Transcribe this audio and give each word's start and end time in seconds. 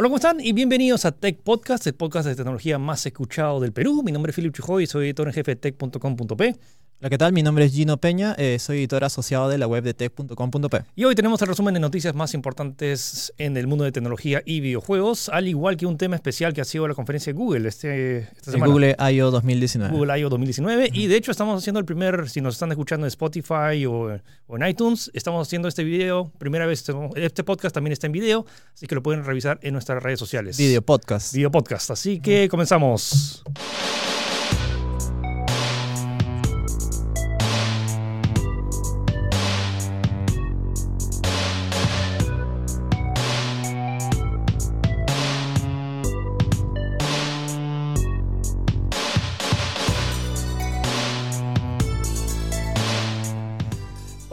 Hola, 0.00 0.06
¿cómo 0.06 0.16
están? 0.18 0.38
Y 0.40 0.52
bienvenidos 0.52 1.04
a 1.06 1.10
Tech 1.10 1.40
Podcast, 1.42 1.84
el 1.88 1.94
podcast 1.96 2.28
de 2.28 2.36
tecnología 2.36 2.78
más 2.78 3.04
escuchado 3.04 3.58
del 3.58 3.72
Perú. 3.72 4.04
Mi 4.04 4.12
nombre 4.12 4.30
es 4.30 4.36
Philip 4.36 4.54
Chujoy 4.54 4.86
soy 4.86 5.06
editor 5.06 5.26
en 5.26 5.34
jefe 5.34 5.56
de 5.56 5.56
tech.com.p. 5.56 6.54
Hola, 7.00 7.10
¿qué 7.10 7.18
tal? 7.18 7.32
Mi 7.32 7.44
nombre 7.44 7.64
es 7.64 7.72
Gino 7.72 7.96
Peña, 7.98 8.34
eh, 8.38 8.58
soy 8.58 8.78
editor 8.78 9.04
asociado 9.04 9.48
de 9.48 9.56
la 9.56 9.68
web 9.68 9.84
de 9.84 9.94
tech.com.p. 9.94 10.82
Y 10.96 11.04
hoy 11.04 11.14
tenemos 11.14 11.40
el 11.42 11.46
resumen 11.46 11.72
de 11.72 11.78
noticias 11.78 12.12
más 12.12 12.34
importantes 12.34 13.32
en 13.38 13.56
el 13.56 13.68
mundo 13.68 13.84
de 13.84 13.92
tecnología 13.92 14.42
y 14.44 14.58
videojuegos, 14.58 15.28
al 15.28 15.46
igual 15.46 15.76
que 15.76 15.86
un 15.86 15.96
tema 15.96 16.16
especial 16.16 16.52
que 16.52 16.60
ha 16.60 16.64
sido 16.64 16.88
la 16.88 16.94
conferencia 16.94 17.32
de 17.32 17.38
Google 17.38 17.68
este, 17.68 18.18
esta 18.36 18.50
semana. 18.50 18.72
Google 18.72 18.96
I.O. 18.98 19.30
2019. 19.30 19.94
Google 19.96 20.18
I.O. 20.18 20.28
2019. 20.28 20.90
Y 20.92 21.06
de 21.06 21.16
hecho 21.16 21.30
estamos 21.30 21.56
haciendo 21.62 21.78
el 21.78 21.86
primer, 21.86 22.28
si 22.28 22.40
nos 22.40 22.56
están 22.56 22.72
escuchando 22.72 23.06
en 23.06 23.08
Spotify 23.10 23.86
o, 23.86 24.18
o 24.48 24.56
en 24.56 24.66
iTunes, 24.66 25.08
estamos 25.14 25.46
haciendo 25.46 25.68
este 25.68 25.84
video, 25.84 26.32
primera 26.38 26.66
vez, 26.66 26.84
este 27.14 27.44
podcast 27.44 27.72
también 27.72 27.92
está 27.92 28.08
en 28.08 28.12
video, 28.12 28.44
así 28.74 28.88
que 28.88 28.96
lo 28.96 29.04
pueden 29.04 29.24
revisar 29.24 29.60
en 29.62 29.72
nuestras 29.72 30.02
redes 30.02 30.18
sociales. 30.18 30.58
Video 30.58 30.82
podcast. 30.82 31.32
Video 31.32 31.52
podcast. 31.52 31.92
Así 31.92 32.18
que 32.18 32.48
comenzamos. 32.48 33.44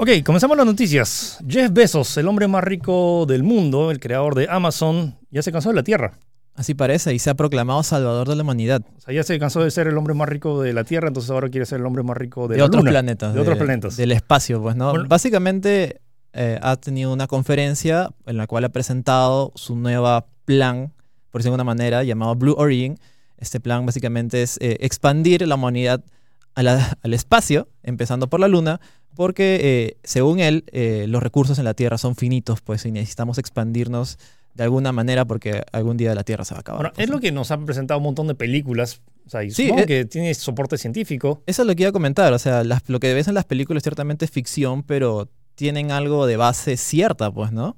Ok, 0.05 0.23
comenzamos 0.23 0.55
las 0.55 0.67
noticias. 0.67 1.39
Jeff 1.47 1.73
Bezos, 1.73 2.15
el 2.17 2.27
hombre 2.27 2.47
más 2.47 2.63
rico 2.63 3.25
del 3.27 3.41
mundo, 3.41 3.89
el 3.89 3.99
creador 3.99 4.35
de 4.35 4.45
Amazon, 4.47 5.17
ya 5.31 5.41
se 5.41 5.51
cansó 5.51 5.69
de 5.69 5.75
la 5.75 5.81
Tierra. 5.81 6.19
Así 6.53 6.75
parece, 6.75 7.15
y 7.15 7.17
se 7.17 7.31
ha 7.31 7.33
proclamado 7.33 7.81
salvador 7.81 8.29
de 8.29 8.35
la 8.35 8.43
humanidad. 8.43 8.83
O 8.97 9.01
sea, 9.01 9.15
ya 9.15 9.23
se 9.23 9.39
cansó 9.39 9.63
de 9.63 9.71
ser 9.71 9.87
el 9.87 9.97
hombre 9.97 10.13
más 10.13 10.29
rico 10.29 10.61
de 10.61 10.73
la 10.73 10.83
Tierra, 10.83 11.07
entonces 11.07 11.31
ahora 11.31 11.49
quiere 11.49 11.65
ser 11.65 11.79
el 11.79 11.87
hombre 11.87 12.03
más 12.03 12.15
rico 12.17 12.47
de, 12.47 12.53
De, 12.53 12.59
la 12.59 12.65
otros 12.65 12.83
Luna, 12.83 12.91
planetas. 12.91 13.33
De, 13.33 13.39
otros 13.39 13.57
planetas. 13.57 13.97
Del 13.97 14.11
espacio, 14.11 14.61
pues, 14.61 14.75
¿no? 14.75 14.91
Bueno. 14.91 15.09
Básicamente 15.09 16.01
eh, 16.33 16.59
ha 16.61 16.75
tenido 16.75 17.11
una 17.11 17.25
conferencia 17.25 18.11
en 18.27 18.37
la 18.37 18.45
cual 18.45 18.65
ha 18.65 18.69
presentado 18.69 19.53
su 19.55 19.75
nueva 19.75 20.27
plan, 20.45 20.93
por 21.31 21.41
decirlo 21.41 21.57
de 21.57 21.61
alguna 21.61 21.63
manera, 21.63 22.03
llamado 22.03 22.35
Blue 22.35 22.53
Origin. 22.59 22.99
Este 23.39 23.59
plan 23.59 23.87
básicamente 23.87 24.43
es 24.43 24.57
eh, 24.61 24.77
expandir 24.81 25.47
la 25.47 25.55
humanidad 25.55 26.03
a 26.55 26.63
la- 26.63 26.97
al 27.01 27.13
espacio, 27.13 27.67
empezando 27.83 28.29
por 28.29 28.39
la 28.39 28.47
Luna, 28.47 28.79
porque 29.15 29.59
eh, 29.61 29.97
según 30.03 30.39
él, 30.39 30.63
eh, 30.71 31.05
los 31.07 31.21
recursos 31.23 31.57
en 31.59 31.65
la 31.65 31.73
Tierra 31.73 31.97
son 31.97 32.15
finitos, 32.15 32.61
pues, 32.61 32.85
y 32.85 32.91
necesitamos 32.91 33.37
expandirnos 33.37 34.17
de 34.55 34.63
alguna 34.63 34.91
manera 34.91 35.25
porque 35.25 35.63
algún 35.71 35.97
día 35.97 36.15
la 36.15 36.23
Tierra 36.23 36.45
se 36.45 36.53
va 36.53 36.59
a 36.59 36.61
acabar. 36.61 36.91
Pues, 36.93 37.03
es 37.03 37.09
¿no? 37.09 37.15
lo 37.15 37.21
que 37.21 37.31
nos 37.31 37.51
han 37.51 37.65
presentado 37.65 37.97
un 37.99 38.05
montón 38.05 38.27
de 38.27 38.35
películas. 38.35 39.01
O 39.25 39.29
sea, 39.29 39.43
y 39.43 39.51
Sí, 39.51 39.63
supongo 39.63 39.83
eh. 39.83 39.85
que 39.85 40.05
tiene 40.05 40.33
soporte 40.33 40.77
científico. 40.77 41.41
Eso 41.45 41.63
es 41.63 41.67
lo 41.67 41.75
que 41.75 41.83
iba 41.83 41.89
a 41.89 41.93
comentar. 41.93 42.31
O 42.33 42.39
sea, 42.39 42.63
las- 42.63 42.87
lo 42.87 42.99
que 42.99 43.13
ves 43.13 43.27
en 43.27 43.33
las 43.33 43.45
películas 43.45 43.83
ciertamente 43.83 44.23
es 44.25 44.31
ficción, 44.31 44.83
pero 44.83 45.29
tienen 45.55 45.91
algo 45.91 46.25
de 46.27 46.37
base 46.37 46.77
cierta, 46.77 47.31
pues, 47.31 47.51
¿no? 47.51 47.75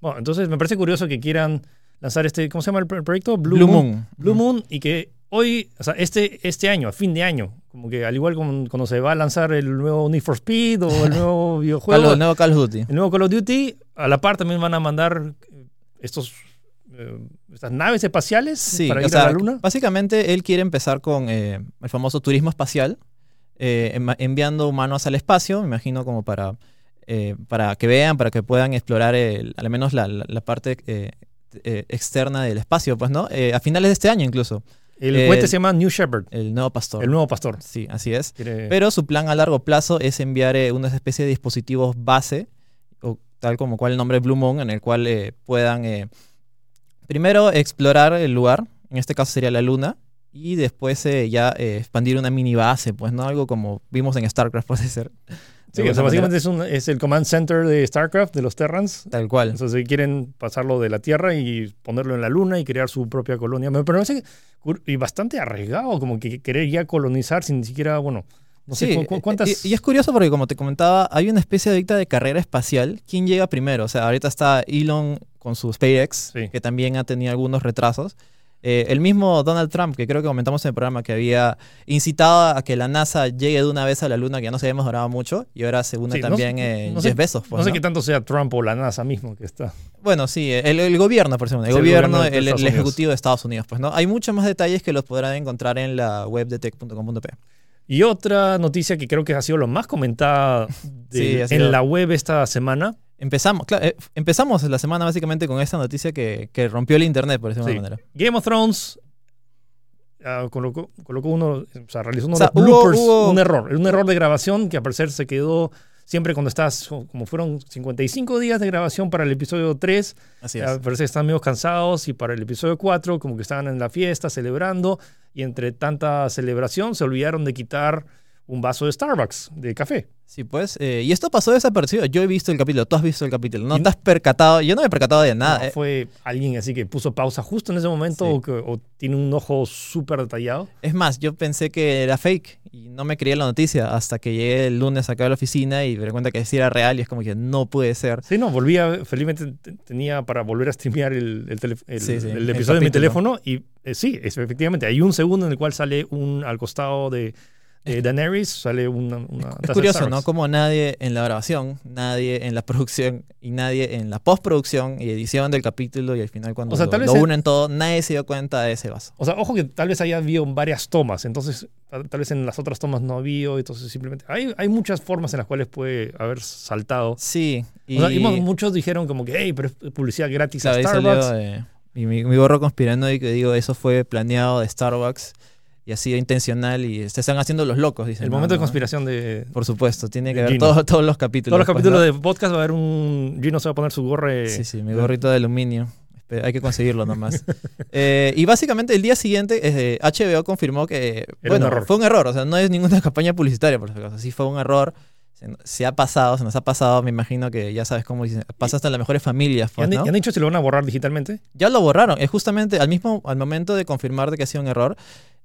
Bueno, 0.00 0.18
entonces 0.18 0.48
me 0.48 0.58
parece 0.58 0.76
curioso 0.76 1.06
que 1.08 1.18
quieran 1.20 1.62
lanzar 2.00 2.26
este, 2.26 2.48
¿cómo 2.48 2.62
se 2.62 2.66
llama 2.66 2.80
el 2.80 2.86
pro- 2.86 3.02
proyecto? 3.04 3.36
Blue 3.36 3.66
Moon. 3.66 4.06
Blue 4.16 4.34
Moon 4.34 4.62
y 4.68 4.80
que 4.80 5.10
hoy, 5.30 5.70
o 5.78 5.84
sea, 5.84 5.94
este, 5.94 6.46
este 6.46 6.68
año, 6.68 6.88
a 6.88 6.92
fin 6.92 7.12
de 7.14 7.22
año, 7.22 7.54
como 7.70 7.88
que 7.88 8.04
al 8.04 8.14
igual 8.14 8.34
como 8.34 8.68
cuando 8.68 8.86
se 8.86 8.98
va 9.00 9.12
a 9.12 9.14
lanzar 9.14 9.52
el 9.52 9.76
nuevo 9.78 10.08
Need 10.08 10.22
for 10.22 10.34
Speed 10.34 10.82
o 10.82 11.06
el 11.06 11.10
nuevo 11.16 11.58
videojuego, 11.60 12.12
el 12.12 12.18
nuevo 12.18 12.34
Call 12.34 12.50
of 12.52 12.56
Duty. 12.56 12.80
el 12.88 12.94
nuevo 12.94 13.10
Call 13.10 13.22
of 13.22 13.30
Duty, 13.30 13.76
a 13.94 14.08
la 14.08 14.20
par 14.20 14.36
también 14.36 14.60
van 14.60 14.74
a 14.74 14.80
mandar 14.80 15.34
eh, 15.52 15.64
estos, 16.00 16.32
eh, 16.94 17.18
estas 17.52 17.70
naves 17.70 18.02
espaciales 18.02 18.58
Sí, 18.58 18.88
para 18.88 19.02
ir 19.02 19.10
sea, 19.10 19.22
a 19.22 19.26
la 19.26 19.32
Luna. 19.32 19.58
básicamente 19.62 20.34
él 20.34 20.42
quiere 20.42 20.62
empezar 20.62 21.00
con 21.00 21.28
eh, 21.28 21.60
el 21.80 21.88
famoso 21.88 22.20
turismo 22.20 22.50
espacial, 22.50 22.98
eh, 23.56 23.98
enviando 24.18 24.66
humanos 24.68 25.06
al 25.06 25.14
espacio, 25.14 25.60
me 25.60 25.66
imagino 25.66 26.04
como 26.04 26.22
para, 26.22 26.56
para 27.48 27.76
que 27.76 27.86
vean, 27.86 28.16
para 28.16 28.30
que 28.30 28.42
puedan 28.42 28.72
explorar 28.74 29.14
el- 29.14 29.52
al 29.56 29.68
menos 29.70 29.92
la, 29.92 30.08
la- 30.08 30.24
la 30.26 30.40
parte 30.40 30.78
externa 31.88 32.42
del 32.44 32.58
espacio, 32.58 32.96
pues, 32.96 33.10
¿no? 33.10 33.28
A 33.54 33.60
finales 33.60 33.88
de 33.88 33.92
este 33.92 34.08
año 34.08 34.24
incluso, 34.24 34.62
El 35.00 35.26
cohete 35.26 35.46
se 35.48 35.52
llama 35.54 35.72
New 35.72 35.88
Shepard, 35.88 36.26
el 36.30 36.52
nuevo 36.54 36.70
pastor. 36.70 37.02
el 37.02 37.10
nuevo 37.10 37.26
pastor. 37.26 37.56
Sí, 37.62 37.86
así 37.90 38.12
es. 38.14 38.32
Quiere- 38.32 38.68
Pero 38.68 38.90
su 38.90 39.06
plan 39.06 39.28
a 39.28 39.34
largo 39.34 39.64
plazo 39.64 39.98
es 40.00 40.20
enviar 40.20 40.56
eh, 40.56 40.72
una 40.72 40.88
especie 40.88 41.24
de 41.24 41.30
dispositivos 41.30 41.96
base, 41.98 42.48
o 43.00 43.18
tal 43.38 43.56
como 43.56 43.76
cual 43.76 43.92
el 43.92 43.98
nombre 43.98 44.20
Blue 44.20 44.36
Moon, 44.36 44.60
en 44.60 44.70
el 44.70 44.80
cual 44.80 45.06
eh, 45.06 45.32
puedan 45.46 45.84
eh, 45.84 46.08
primero 47.06 47.52
explorar 47.52 48.12
el 48.14 48.32
lugar, 48.32 48.64
en 48.90 48.98
este 48.98 49.14
caso 49.14 49.32
sería 49.32 49.50
la 49.50 49.62
luna, 49.62 49.96
y 50.32 50.54
después 50.56 51.04
eh, 51.06 51.28
ya 51.28 51.52
eh, 51.56 51.78
expandir 51.78 52.16
una 52.16 52.30
mini 52.30 52.54
base, 52.54 52.94
pues 52.94 53.12
no 53.12 53.24
algo 53.24 53.46
como 53.46 53.82
vimos 53.90 54.16
en 54.16 54.28
StarCraft, 54.28 54.66
puede 54.68 54.86
ser. 54.88 55.10
Sí, 55.72 55.82
o 55.88 55.94
sea, 55.94 56.02
básicamente 56.02 56.36
es, 56.36 56.46
un- 56.46 56.62
es 56.62 56.88
el 56.88 56.98
command 56.98 57.24
center 57.24 57.64
de 57.64 57.86
StarCraft, 57.86 58.34
de 58.34 58.42
los 58.42 58.56
Terrans. 58.56 59.04
Tal 59.08 59.28
cual. 59.28 59.50
Entonces 59.50 59.84
quieren 59.86 60.34
pasarlo 60.36 60.80
de 60.80 60.88
la 60.88 60.98
Tierra 60.98 61.34
y 61.36 61.72
ponerlo 61.82 62.16
en 62.16 62.20
la 62.20 62.28
Luna 62.28 62.58
y 62.58 62.64
crear 62.64 62.88
su 62.88 63.08
propia 63.08 63.38
colonia. 63.38 63.70
Me 63.70 63.84
parece 63.84 64.16
cur- 64.16 64.24
y 64.86 64.96
bastante 64.96 65.38
arriesgado, 65.40 65.98
como 65.98 66.18
que 66.20 66.40
querer 66.40 66.68
ya 66.68 66.84
colonizar 66.84 67.42
sin 67.44 67.58
ni 67.60 67.64
siquiera, 67.64 67.98
bueno, 67.98 68.24
no 68.66 68.74
sé 68.74 68.86
Sí, 68.88 68.94
cu- 68.96 69.06
cu- 69.06 69.14
eh, 69.16 69.20
cuántas... 69.22 69.64
Y, 69.64 69.68
y 69.70 69.74
es 69.74 69.80
curioso 69.80 70.12
porque, 70.12 70.30
como 70.30 70.46
te 70.46 70.54
comentaba, 70.56 71.08
hay 71.10 71.28
una 71.30 71.40
especie 71.40 71.72
de 71.72 71.78
dicta 71.78 71.96
de 71.96 72.06
carrera 72.06 72.38
espacial. 72.38 73.00
¿Quién 73.08 73.26
llega 73.26 73.46
primero? 73.48 73.84
O 73.84 73.88
sea, 73.88 74.04
ahorita 74.04 74.28
está 74.28 74.62
Elon 74.66 75.18
con 75.38 75.56
su 75.56 75.72
SpaceX, 75.72 76.32
Sí. 76.34 76.48
que 76.50 76.60
también 76.60 76.96
ha 76.96 77.04
tenido 77.04 77.30
algunos 77.32 77.62
retrasos. 77.62 78.16
Eh, 78.62 78.86
el 78.88 79.00
mismo 79.00 79.42
Donald 79.42 79.70
Trump, 79.70 79.96
que 79.96 80.06
creo 80.06 80.20
que 80.20 80.28
comentamos 80.28 80.62
en 80.64 80.68
el 80.70 80.74
programa, 80.74 81.02
que 81.02 81.12
había 81.14 81.56
incitado 81.86 82.56
a 82.56 82.62
que 82.62 82.76
la 82.76 82.88
NASA 82.88 83.28
llegue 83.28 83.56
de 83.62 83.66
una 83.68 83.84
vez 83.86 84.02
a 84.02 84.08
la 84.10 84.16
Luna, 84.18 84.38
que 84.38 84.44
ya 84.44 84.50
no 84.50 84.58
se 84.58 84.66
había 84.66 84.74
mejorado 84.74 85.08
mucho, 85.08 85.46
y 85.54 85.64
ahora 85.64 85.82
se 85.82 85.96
une 85.96 86.16
Sí, 86.16 86.20
también 86.20 86.56
sé- 86.58 86.88
eh, 86.88 86.90
no 86.92 87.00
sé- 87.00 87.14
Bezos. 87.14 87.42
pues, 87.48 87.58
no 87.58 87.64
sé 87.64 87.70
¿no? 87.70 87.74
qué 87.74 87.80
tanto 87.80 88.02
sea 88.02 88.20
Trump 88.20 88.52
o 88.52 88.62
la 88.62 88.74
NASA 88.74 89.02
mismo 89.02 89.34
que 89.34 89.44
está. 89.44 89.72
Bueno, 90.02 90.26
sí, 90.28 90.52
el, 90.52 90.78
el 90.78 90.98
gobierno, 90.98 91.38
por 91.38 91.48
ejemplo, 91.48 91.66
el 91.66 91.72
Sí, 91.72 91.78
gobierno, 91.78 92.22
el, 92.24 92.48
ejecutivo 92.48 93.08
de 93.08 93.14
Estados 93.14 93.44
Unidos. 93.46 93.66
Pues, 93.66 93.80
¿no? 93.80 93.92
Hay 93.94 94.06
muchos 94.06 94.34
más 94.34 94.44
detalles 94.44 94.82
que 94.82 94.92
los 94.92 95.04
podrán 95.04 95.34
encontrar 95.36 95.78
en 95.78 95.96
la 95.96 96.26
web 96.26 96.46
de 96.48 96.58
tech.com.p. 96.58 97.28
Y 97.86 98.02
otra 98.04 98.58
noticia 98.58 98.96
que 98.96 99.08
creo 99.08 99.24
que 99.24 99.34
ha 99.34 99.42
sido 99.42 99.56
lo 99.58 99.66
más 99.66 99.86
comentada 99.86 100.68
de- 101.10 101.46
Sí, 101.48 101.54
en 101.54 101.72
la 101.72 101.82
web 101.82 102.12
esta 102.12 102.46
semana. 102.46 102.94
Empezamos, 103.22 103.66
claro, 103.66 103.84
eh, 103.84 103.94
empezamos 104.14 104.62
la 104.64 104.78
semana 104.78 105.04
básicamente 105.04 105.46
con 105.46 105.60
esta 105.60 105.76
noticia 105.78 106.10
que, 106.10 106.48
que 106.52 106.68
rompió 106.68 106.96
el 106.96 107.02
internet, 107.04 107.40
por 107.40 107.50
decirlo 107.50 107.66
de 107.66 107.72
Sí. 107.72 107.76
alguna 107.78 107.90
manera. 107.96 108.08
Game 108.14 108.36
of 108.36 108.42
Thrones 108.44 108.98
ah, 110.24 110.46
colocó, 110.50 110.90
colocó 111.04 111.28
uno, 111.28 111.46
o 111.50 111.66
sea, 111.88 112.02
realizó 112.02 112.26
uno 112.26 112.34
O 112.36 112.38
sea, 112.38 112.50
de 112.54 112.60
los 112.60 112.68
hubo- 112.70 112.80
bloopers, 112.82 112.98
hubo- 112.98 113.30
un 113.30 113.38
error, 113.38 113.72
un 113.74 113.86
error 113.86 114.06
de 114.06 114.14
grabación 114.14 114.68
que 114.68 114.76
al 114.76 114.82
parecer 114.82 115.10
se 115.10 115.26
quedó 115.26 115.70
siempre 116.04 116.34
cuando 116.34 116.48
estás, 116.48 116.88
como 116.88 117.24
fueron 117.26 117.60
55 117.60 118.38
días 118.40 118.58
de 118.60 118.66
grabación 118.66 119.10
para 119.10 119.22
el 119.24 119.30
episodio 119.30 119.76
3, 119.76 120.16
Así 120.42 120.58
es. 120.58 120.78
parece 120.78 121.02
que 121.02 121.04
están 121.04 121.26
medio 121.26 121.40
cansados 121.40 122.08
y 122.08 122.12
para 122.14 122.34
el 122.34 122.42
episodio 122.42 122.76
4 122.78 123.18
como 123.20 123.36
que 123.36 123.42
estaban 123.42 123.68
en 123.68 123.78
la 123.78 123.88
fiesta 123.90 124.28
celebrando 124.28 124.98
y 125.34 125.42
entre 125.42 125.70
tanta 125.72 126.28
celebración 126.28 126.94
se 126.96 127.04
olvidaron 127.04 127.44
de 127.44 127.54
quitar 127.54 128.06
un 128.50 128.60
vaso 128.60 128.86
de 128.86 128.92
Starbucks 128.92 129.50
de 129.54 129.74
café. 129.74 130.08
Sí, 130.26 130.44
pues. 130.44 130.76
eh, 130.80 131.02
y 131.04 131.10
esto 131.10 131.28
pasó 131.28 131.50
desapercibido. 131.50 132.06
Yo 132.06 132.22
he 132.22 132.26
visto 132.28 132.52
el 132.52 132.58
capítulo, 132.58 132.86
tú 132.86 132.94
has 132.94 133.02
visto 133.02 133.24
el 133.24 133.32
capítulo. 133.32 133.66
No 133.66 133.78
Y- 133.78 133.82
te 133.82 133.88
has 133.88 133.96
percatado. 133.96 134.60
Yo 134.60 134.76
no 134.76 134.82
me 134.82 134.86
he 134.86 134.90
percatado 134.90 135.22
de 135.22 135.34
nada. 135.34 135.58
No, 135.58 135.64
eh. 135.64 135.70
fue 135.72 136.08
alguien 136.22 136.56
así 136.56 136.72
que 136.72 136.86
puso 136.86 137.12
pausa 137.16 137.42
justo 137.42 137.72
en 137.72 137.78
ese 137.78 137.88
momento 137.88 138.24
Sí. 138.26 138.30
o, 138.34 138.40
que- 138.40 138.52
o 138.52 138.80
tiene 138.96 139.16
un 139.16 139.32
ojo 139.34 139.66
súper 139.66 140.20
detallado. 140.20 140.68
Es 140.82 140.94
más, 140.94 141.18
yo 141.18 141.34
pensé 141.34 141.70
que 141.70 142.04
era 142.04 142.16
fake 142.16 142.60
y 142.70 142.90
no 142.90 143.04
me 143.04 143.16
creía 143.16 143.34
la 143.34 143.44
noticia 143.44 143.92
hasta 143.94 144.20
que 144.20 144.32
llegué 144.32 144.68
el 144.68 144.78
lunes 144.78 145.10
acá 145.10 145.26
a 145.26 145.28
la 145.30 145.34
oficina 145.34 145.84
y 145.84 145.96
me 145.96 146.04
di 146.04 146.10
cuenta 146.12 146.30
que 146.30 146.44
sí 146.44 146.56
era 146.56 146.70
real 146.70 146.98
y 147.00 147.02
es 147.02 147.08
como 147.08 147.22
que 147.22 147.34
no 147.34 147.66
puede 147.66 147.96
ser. 147.96 148.20
Sí, 148.22 148.38
no, 148.38 148.50
volvía, 148.50 149.04
felizmente 149.04 149.52
te- 149.60 149.72
tenía 149.72 150.22
para 150.22 150.42
volver 150.42 150.68
a 150.68 150.72
streamear 150.72 151.12
el, 151.12 151.46
el, 151.48 151.58
tele- 151.58 151.76
el- 151.88 152.00
Sí, 152.00 152.20
sí, 152.20 152.28
el 152.30 152.36
el 152.38 152.50
episodio 152.50 152.78
de 152.78 152.84
mi 152.86 152.92
teléfono 152.92 153.40
y 153.44 153.62
eh, 153.82 153.94
sí, 153.96 154.20
es, 154.22 154.36
efectivamente, 154.38 154.86
hay 154.86 155.00
un 155.00 155.12
segundo 155.12 155.46
en 155.46 155.52
el 155.52 155.58
cual 155.58 155.72
sale 155.72 156.06
un 156.10 156.44
al 156.44 156.56
costado 156.58 157.10
de, 157.10 157.34
de 157.84 158.02
Daenerys, 158.02 158.48
sale 158.48 158.86
una, 158.88 159.18
Es 159.62 159.68
de 159.68 159.72
curioso, 159.72 160.08
¿no? 160.10 160.22
Como 160.22 160.46
nadie 160.48 160.96
en 161.00 161.14
la 161.14 161.22
grabación, 161.24 161.80
nadie 161.84 162.46
en 162.46 162.54
la 162.54 162.62
producción 162.62 163.24
y 163.40 163.50
nadie 163.52 163.94
en 163.96 164.10
la 164.10 164.18
postproducción 164.18 165.00
y 165.00 165.08
edición 165.10 165.50
del 165.50 165.62
capítulo 165.62 166.14
y 166.14 166.20
al 166.20 166.28
final 166.28 166.54
cuando 166.54 166.74
O 166.74 166.76
sea, 166.76 166.86
lo, 166.86 166.90
tal 166.90 167.08
unen 167.08 167.42
todo, 167.42 167.68
nadie 167.68 168.02
se 168.02 168.12
dio 168.12 168.26
cuenta 168.26 168.62
de 168.62 168.72
ese 168.72 168.90
vaso. 168.90 169.12
O 169.16 169.24
sea, 169.24 169.34
ojo 169.38 169.54
que 169.54 169.64
tal 169.64 169.88
vez 169.88 170.00
haya 170.02 170.18
habido 170.18 170.44
varias 170.46 170.88
tomas, 170.90 171.24
entonces 171.24 171.68
tal, 171.88 172.08
tal 172.08 172.18
vez 172.20 172.30
en 172.30 172.44
las 172.44 172.58
otras 172.58 172.78
tomas 172.78 173.00
no 173.00 173.14
ha 173.14 173.18
habido, 173.18 173.58
entonces 173.58 173.90
simplemente 173.90 174.24
hay, 174.28 174.52
hay 174.58 174.68
muchas 174.68 175.00
formas 175.00 175.32
en 175.32 175.38
las 175.38 175.46
cuales 175.46 175.66
puede 175.66 176.12
haber 176.18 176.40
saltado. 176.40 177.16
Sí, 177.18 177.64
y, 177.86 177.96
O 177.96 178.00
sea, 178.00 178.12
y 178.12 178.18
mo- 178.20 178.32
muchos 178.32 178.72
dijeron 178.74 179.06
como 179.06 179.24
que, 179.24 179.34
hey, 179.38 179.52
pero 179.54 179.68
es 179.68 179.74
publicidad 179.92 180.30
gratis 180.30 180.62
claro, 180.62 180.78
a 180.78 180.82
Starbucks. 180.82 181.26
eh, 181.34 181.64
y 181.94 182.06
mi, 182.06 182.24
mi 182.24 182.36
gorro 182.36 182.60
conspirando 182.60 183.10
y 183.10 183.18
que 183.18 183.32
digo, 183.32 183.54
eso 183.54 183.74
fue 183.74 184.04
planeado 184.04 184.60
de 184.60 184.68
Starbucks 184.68 185.32
y 185.86 185.92
ha 185.92 185.96
sido 185.96 186.16
intencional 186.18 186.84
y 186.84 187.08
se 187.08 187.20
están 187.20 187.38
haciendo 187.38 187.64
los 187.64 187.78
locos, 187.78 188.06
dicen. 188.06 188.24
el 188.24 188.30
No, 188.30 188.36
momento 188.36 188.54
de 188.54 188.58
no, 188.58 188.62
conspiración 188.62 189.04
de... 189.04 189.46
Por 189.52 189.64
supuesto, 189.64 190.08
tiene 190.08 190.34
que 190.34 190.46
Gino. 190.46 190.58
todo- 190.58 190.84
todos 190.84 191.04
los 191.04 191.16
capítulos. 191.16 191.56
Todos 191.56 191.60
los 191.60 191.66
pues, 191.66 191.74
capítulos 191.84 192.00
¿no? 192.00 192.04
de 192.04 192.22
podcast 192.22 192.52
va 192.52 192.56
a 192.56 192.60
haber 192.60 192.72
un... 192.72 193.40
Gino 193.42 193.58
se 193.60 193.68
va 193.68 193.72
a 193.72 193.74
poner 193.74 193.90
su 193.92 194.02
gorra... 194.02 194.46
Sí, 194.46 194.64
sí, 194.64 194.82
mi 194.82 194.92
gorrito 194.94 195.28
de 195.30 195.36
aluminio. 195.36 195.88
hay 196.44 196.52
que 196.52 196.60
conseguirlo 196.60 197.06
nomás. 197.06 197.44
Eh, 197.92 198.32
y 198.36 198.44
básicamente 198.44 198.94
el 198.94 199.02
día 199.02 199.16
siguiente 199.16 199.58
eh, 199.64 199.98
HBO 200.00 200.44
confirmó 200.44 200.86
que 200.86 201.18
Era 201.18 201.26
un 201.42 201.48
bueno, 201.48 201.66
error. 201.66 201.86
fue 201.86 201.96
un 201.96 202.04
error, 202.04 202.28
o 202.28 202.32
sea, 202.32 202.44
no 202.44 202.56
es 202.56 202.70
ninguna 202.70 203.00
campaña 203.02 203.32
publicitaria, 203.34 203.80
por 203.80 203.92
si 203.92 203.98
acaso, 203.98 204.16
sí 204.18 204.30
fue 204.30 204.46
un 204.46 204.58
error. 204.60 204.94
Se, 205.40 205.56
se 205.64 205.86
ha 205.86 205.92
pasado, 205.92 206.36
se 206.36 206.44
nos 206.44 206.54
ha 206.54 206.60
pasado, 206.60 207.02
me 207.02 207.08
imagino 207.08 207.50
que 207.50 207.72
ya 207.72 207.86
sabes 207.86 208.04
cómo 208.04 208.24
pasa 208.58 208.76
hasta 208.76 208.88
en 208.88 208.92
las 208.92 208.98
mejores 208.98 209.22
familias, 209.22 209.70
¿Y 209.72 209.74
pues, 209.76 209.84
han, 209.86 209.94
¿no? 209.94 210.04
y 210.04 210.08
han 210.08 210.14
dicho 210.14 210.30
si 210.32 210.38
lo 210.38 210.46
van 210.46 210.56
a 210.56 210.58
borrar 210.58 210.84
digitalmente? 210.84 211.40
Ya 211.54 211.70
lo 211.70 211.80
borraron. 211.80 212.20
Es 212.20 212.28
justamente 212.28 212.78
al 212.78 212.88
mismo 212.88 213.22
al 213.24 213.38
momento 213.38 213.74
de 213.74 213.86
confirmar 213.86 214.30
de 214.30 214.36
que 214.36 214.42
ha 214.42 214.46
sido 214.46 214.62
un 214.62 214.68
error, 214.68 214.96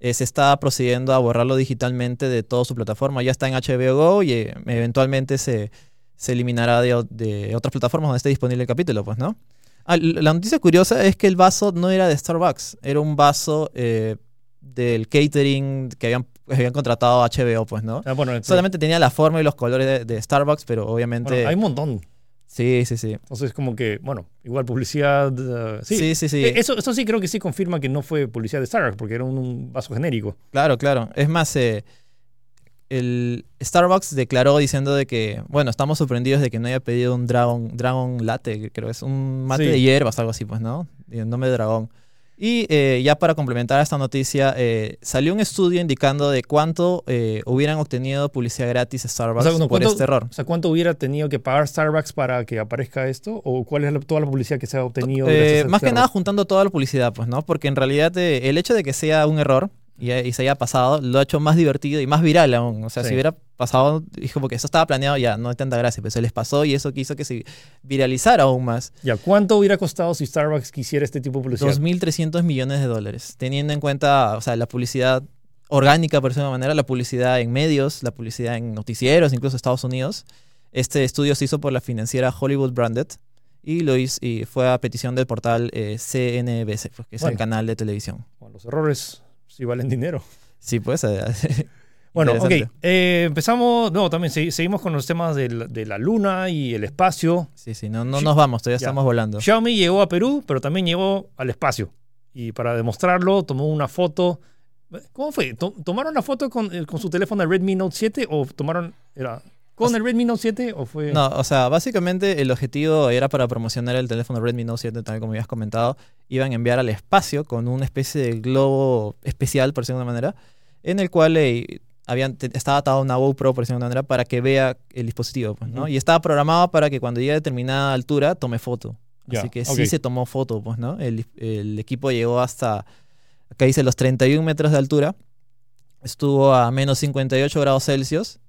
eh, 0.01 0.13
se 0.13 0.25
está 0.25 0.59
procediendo 0.59 1.13
a 1.13 1.18
borrarlo 1.18 1.56
digitalmente 1.56 2.27
de 2.27 2.44
toda 2.44 2.65
su 2.65 2.75
plataforma. 2.75 3.24
Ya 3.24 3.31
está 3.31 3.47
en 3.47 3.53
HBO 3.53 3.95
Go 3.95 4.24
y 4.24 4.33
eh, 4.33 4.53
eventualmente 4.65 5.38
se, 5.38 5.71
se 6.18 6.33
eliminará 6.33 6.81
de, 6.81 7.06
de 7.09 7.56
otras 7.56 7.71
plataformas 7.71 8.09
donde 8.09 8.18
esté 8.18 8.30
disponible 8.30 8.63
el 8.63 8.68
capítulo, 8.68 9.03
pues, 9.06 9.18
¿no? 9.18 9.38
Ah, 9.86 9.98
la 9.98 10.33
noticia 10.33 10.57
curiosa 10.57 11.06
es 11.06 11.15
que 11.15 11.27
el 11.27 11.36
vaso 11.36 11.71
no 11.71 11.91
era 11.91 12.07
de 12.07 12.18
Starbucks, 12.18 12.80
era 12.81 13.00
un 13.00 13.15
vaso 13.15 13.69
eh, 13.75 14.15
del 14.59 15.07
catering 15.07 15.89
que 15.89 16.07
habían, 16.07 16.25
habían 16.50 16.74
contratado 16.74 17.24
a 17.24 17.27
HBO, 17.30 17.65
pues, 17.65 17.83
¿no? 17.83 18.01
Ah, 18.06 18.13
bueno, 18.13 18.31
Solamente 18.44 18.77
tenía 18.77 19.00
la 19.00 19.09
forma 19.09 19.39
y 19.39 19.44
los 19.44 19.56
colores 19.56 19.86
de, 19.88 20.06
de 20.06 20.21
Starbucks, 20.21 20.65
pero 20.65 20.83
bueno, 20.83 20.94
obviamente... 20.95 21.45
hay 21.47 21.56
un 21.56 21.62
montón. 21.62 22.01
Sí, 22.47 22.83
sí, 22.86 22.95
sí. 22.95 23.12
Entonces, 23.13 23.51
como 23.53 23.75
que, 23.75 24.00
bueno, 24.01 24.27
igual 24.44 24.63
publicidad. 24.65 25.31
uh, 25.38 25.83
sí. 25.83 25.97
Sí, 25.97 26.15
sí, 26.15 26.30
sí. 26.30 26.45
Eh, 26.45 26.53
Eso, 26.57 26.77
eso 26.77 26.94
sí 26.94 27.03
creo 27.03 27.19
que 27.19 27.27
sí 27.27 27.38
confirma 27.39 27.80
que 27.80 27.89
no 27.89 28.01
fue 28.01 28.27
publicidad 28.27 28.62
de 28.62 28.68
Starbucks, 28.68 28.95
porque 28.95 29.15
era 29.15 29.24
un, 29.25 29.38
un 29.38 29.74
vaso 29.74 29.94
genérico. 29.94 30.38
Claro, 30.51 30.77
claro. 30.77 31.09
Es 31.15 31.27
más, 31.27 31.53
eh, 31.57 31.83
el 32.89 33.45
Starbucks 33.62 34.15
declaró 34.15 34.57
diciendo 34.57 34.94
de 34.95 35.06
que, 35.07 35.41
bueno, 35.48 35.71
estamos 35.71 35.98
sorprendidos 35.98 36.39
de 36.41 36.50
que 36.51 36.59
no 36.59 36.68
haya 36.68 36.80
pedido 36.80 37.15
un 37.15 37.25
Dragon, 37.25 37.75
Dragon 37.75 38.25
Latte, 38.25 38.62
que 38.62 38.69
creo 38.71 38.88
que 38.88 38.91
es 38.91 39.01
un 39.01 39.44
mate 39.45 39.65
Sí. 39.65 39.69
de 39.71 39.81
hierbas, 39.81 40.18
algo 40.19 40.31
así, 40.31 40.45
pues, 40.45 40.62
¿no? 40.62 40.88
Y 41.12 41.18
el 41.19 41.27
nombre 41.30 41.50
de 41.50 41.53
dragón. 41.56 41.89
Y 42.38 42.66
eh, 42.70 43.02
ya 43.04 43.16
para 43.16 43.34
complementar 43.34 43.82
esta 43.82 43.98
noticia, 43.98 44.54
eh, 44.58 44.98
salió 45.02 45.34
un 45.34 45.40
estudio 45.40 45.80
indicando 45.80 46.30
de 46.30 46.44
cuánto 46.44 47.04
eh, 47.08 47.42
hubieran 47.46 47.78
obtenido 47.78 48.28
publicidad 48.30 48.68
gratis 48.68 49.04
Starbucks 49.04 49.46
O 49.46 49.50
sea, 49.50 49.58
no, 49.58 49.68
por 49.70 49.80
¿cuánto- 49.80 49.90
este 49.90 50.04
error. 50.04 50.28
O 50.30 50.34
sea, 50.34 50.44
¿cuánto 50.44 50.70
hubiera 50.70 50.94
tenido 50.96 51.30
que 51.30 51.40
pagar 51.40 51.66
Starbucks 51.68 52.12
para 52.12 52.44
que 52.46 52.60
aparezca 52.60 53.08
esto? 53.08 53.42
¿O 53.46 53.64
cuál 53.64 53.86
es 53.86 53.94
la- 53.94 54.00
toda 54.02 54.20
la 54.22 54.28
publicidad 54.28 54.60
que 54.60 54.68
se 54.68 54.78
ha 54.78 54.84
obtenido? 54.84 55.28
Eh, 55.30 55.64
más 55.70 55.82
que 55.82 55.94
nada 55.94 56.08
juntando 56.10 56.44
toda 56.46 56.66
la 56.66 56.70
publicidad, 56.70 57.14
pues, 57.14 57.28
¿no? 57.30 57.42
Porque 57.42 57.70
en 57.70 57.78
realidad 57.78 58.16
eh, 58.18 58.50
el 58.50 58.58
hecho 58.58 58.74
de 58.74 58.84
que 58.84 58.92
sea 58.92 59.26
un 59.28 59.40
error 59.40 59.70
y, 59.97 60.12
y 60.12 60.33
se 60.33 60.42
haya 60.42 60.56
pasado 60.56 61.00
lo 61.01 61.19
ha 61.19 61.24
hecho 61.24 61.39
más 61.39 61.56
divertido 61.56 62.01
y 62.01 62.07
más 62.07 62.21
viral 62.21 62.53
aún. 62.53 62.83
O 62.83 62.89
sea, 62.89 63.03
Sí. 63.03 63.09
si 63.09 63.15
hubiera 63.15 63.33
pasado, 63.57 64.03
dijo, 64.12 64.39
porque 64.42 64.56
eso 64.56 64.68
estaba 64.68 64.86
planeado, 64.86 65.15
ya 65.18 65.38
no 65.38 65.50
hay 65.50 65.56
tanta 65.56 65.77
gracia, 65.77 66.01
pero 66.01 66.12
se 66.12 66.21
les 66.21 66.33
pasó 66.33 66.65
y 66.65 66.74
eso 66.74 66.92
quiso 66.92 67.15
que 67.15 67.24
se 67.24 67.45
viralizara 67.83 68.44
aún 68.44 68.65
más. 68.65 68.92
Ya, 69.03 69.15
¿cuánto 69.18 69.57
hubiera 69.57 69.77
costado 69.77 70.13
si 70.13 70.25
Starbucks 70.25 70.71
quisiera 70.71 71.06
este 71.06 71.21
tipo 71.21 71.39
de 71.39 71.44
publicidad? 71.44 71.69
2.300 71.71 72.44
millones 72.44 72.80
de 72.81 72.88
dólares, 72.88 73.36
teniendo 73.38 73.71
en 73.74 73.80
cuenta, 73.80 74.36
o 74.38 74.42
sea, 74.42 74.56
la 74.57 74.68
publicidad 74.68 75.24
orgánica, 75.69 76.19
por 76.21 76.31
decirlo 76.31 76.45
de 76.45 76.50
una 76.50 76.57
manera, 76.59 76.74
la 76.75 76.86
publicidad 76.86 77.39
en 77.39 77.51
medios, 77.51 78.03
la 78.03 78.12
publicidad 78.12 78.57
en 78.57 78.74
noticieros, 78.74 79.33
incluso 79.33 79.56
Estados 79.56 79.83
Unidos. 79.83 80.25
Este 80.74 81.03
estudio 81.06 81.33
se 81.36 81.45
hizo 81.45 81.59
por 81.59 81.71
la 81.71 81.80
financiera 81.81 82.33
Hollywood 82.38 82.74
Branded 82.74 83.07
y 83.63 83.80
lo 83.80 83.95
hizo, 83.95 84.18
y 84.21 84.44
fue 84.45 84.69
a 84.69 84.77
petición 84.80 85.15
del 85.15 85.25
portal 85.25 85.71
eh, 85.74 85.98
CNBC, 85.98 86.91
pues, 86.95 87.07
que 87.07 87.15
es 87.15 87.24
el 87.24 87.38
canal 87.38 87.65
de 87.65 87.75
televisión. 87.75 88.25
Bueno, 88.39 88.53
los 88.53 88.65
errores 88.65 89.24
sí 89.47 89.65
valen 89.65 89.89
dinero. 89.89 90.21
Sí, 90.59 90.80
pues. 90.80 91.03
eh, 91.03 91.24
Bueno, 92.13 92.31
ok. 92.31 92.50
eh, 92.81 93.25
empezamos, 93.27 93.92
no, 93.92 94.09
también 94.09 94.31
segui- 94.31 94.50
seguimos 94.51 94.80
con 94.81 94.94
los 94.94 95.06
temas 95.06 95.36
de 95.36 95.86
la 95.86 95.97
luna 95.97 96.47
y 96.50 96.74
el 96.74 96.86
espacio. 96.86 97.50
Sí, 97.56 97.74
sí, 97.74 97.89
no, 97.89 98.06
no 98.06 98.21
nos 98.21 98.38
vamos, 98.38 98.62
todavía 98.63 98.77
Ya. 98.80 98.86
estamos 98.86 99.03
volando. 99.03 99.42
Xiaomi 99.42 99.75
llegó 99.75 100.01
a 100.01 100.07
Perú, 100.07 100.42
pero 100.47 100.62
también 100.62 100.86
llegó 100.86 101.30
al 101.36 101.50
espacio. 101.50 101.89
Y 102.33 102.53
para 102.53 102.74
demostrarlo, 102.77 103.44
tomó 103.44 103.68
una 103.68 103.89
foto. 103.89 104.39
¿Cómo 105.12 105.33
fue? 105.33 105.56
To- 105.56 105.74
¿Tomaron 105.83 106.13
la 106.13 106.21
foto 106.21 106.50
con, 106.50 106.74
eh, 106.74 106.86
con 106.86 107.01
su 107.01 107.09
teléfono 107.09 107.44
el 107.44 107.50
Redmi 107.50 107.75
Note 107.75 107.94
7 107.98 108.27
o 108.30 108.45
tomaron 108.45 108.94
era 109.13 109.41
con 109.75 109.94
el 109.94 110.04
Redmi 110.04 110.25
Note 110.25 110.42
7 110.42 110.74
o 110.75 110.86
fue 110.86 111.12
No, 111.12 111.27
o 111.27 111.44
sea, 111.44 111.68
básicamente 111.68 112.42
el 112.42 112.50
objetivo 112.50 113.10
era 113.10 113.27
para 113.27 113.48
promocionar 113.48 113.95
el 113.95 114.07
teléfono 114.07 114.39
Redmi 114.39 114.63
Note 114.63 114.81
7, 114.81 115.04
tal 115.04 115.19
como 115.19 115.33
habías 115.33 115.48
comentado. 115.48 115.98
Iban 116.30 116.54
a 116.54 116.56
enviar 116.56 116.80
al 116.80 116.89
espacio 116.89 117.44
con 117.44 117.68
una 117.68 117.86
especie 117.86 118.22
de 118.22 118.39
globo 118.39 119.16
especial, 119.24 119.74
por 119.74 119.83
decirlo 119.83 120.00
de 120.00 120.04
una 120.04 120.12
manera, 120.12 120.36
en 120.81 121.00
el 121.00 121.10
cual 121.10 121.36
eh, 121.38 121.81
habían, 122.07 122.38
estaba 122.54 122.77
atado 122.77 123.01
una 123.01 123.18
GoPro, 123.18 123.54
por 123.54 123.63
decirlo 123.63 123.75
de 123.75 123.80
una 123.80 123.88
manera, 123.88 124.04
para 124.04 124.24
que 124.24 124.39
vea 124.39 124.77
el 124.92 125.06
dispositivo. 125.06 125.56
pues, 125.56 125.69
¿no? 125.69 125.88
Y 125.88 125.98
estaba 125.98 126.22
programado 126.22 126.72
para 126.72 126.89
que 126.89 127.00
cuando 127.00 127.19
llegue 127.19 127.33
a 127.33 127.36
determinada 127.36 127.94
altura 127.94 128.36
tome 128.36 128.60
foto. 128.60 128.95
Así 129.31 129.50
que 129.50 129.66
sí 129.66 129.88
se 129.88 130.00
tomó 130.00 130.25
foto, 130.25 130.62
pues, 130.62 130.77
¿no? 130.77 131.00
El, 131.00 131.25
el 131.36 131.80
equipo 131.80 132.12
llegó 132.12 132.39
hasta, 132.39 132.86
acá 133.50 133.66
dice, 133.66 133.83
los 133.83 133.95
31 133.95 134.42
metros 134.44 134.72
de 134.72 134.77
altura. 134.77 135.16
Estuvo 136.01 136.54
a 136.54 136.69
menos 136.69 137.00
58 137.00 137.60
grados 137.60 137.86
Celsius 137.86 138.39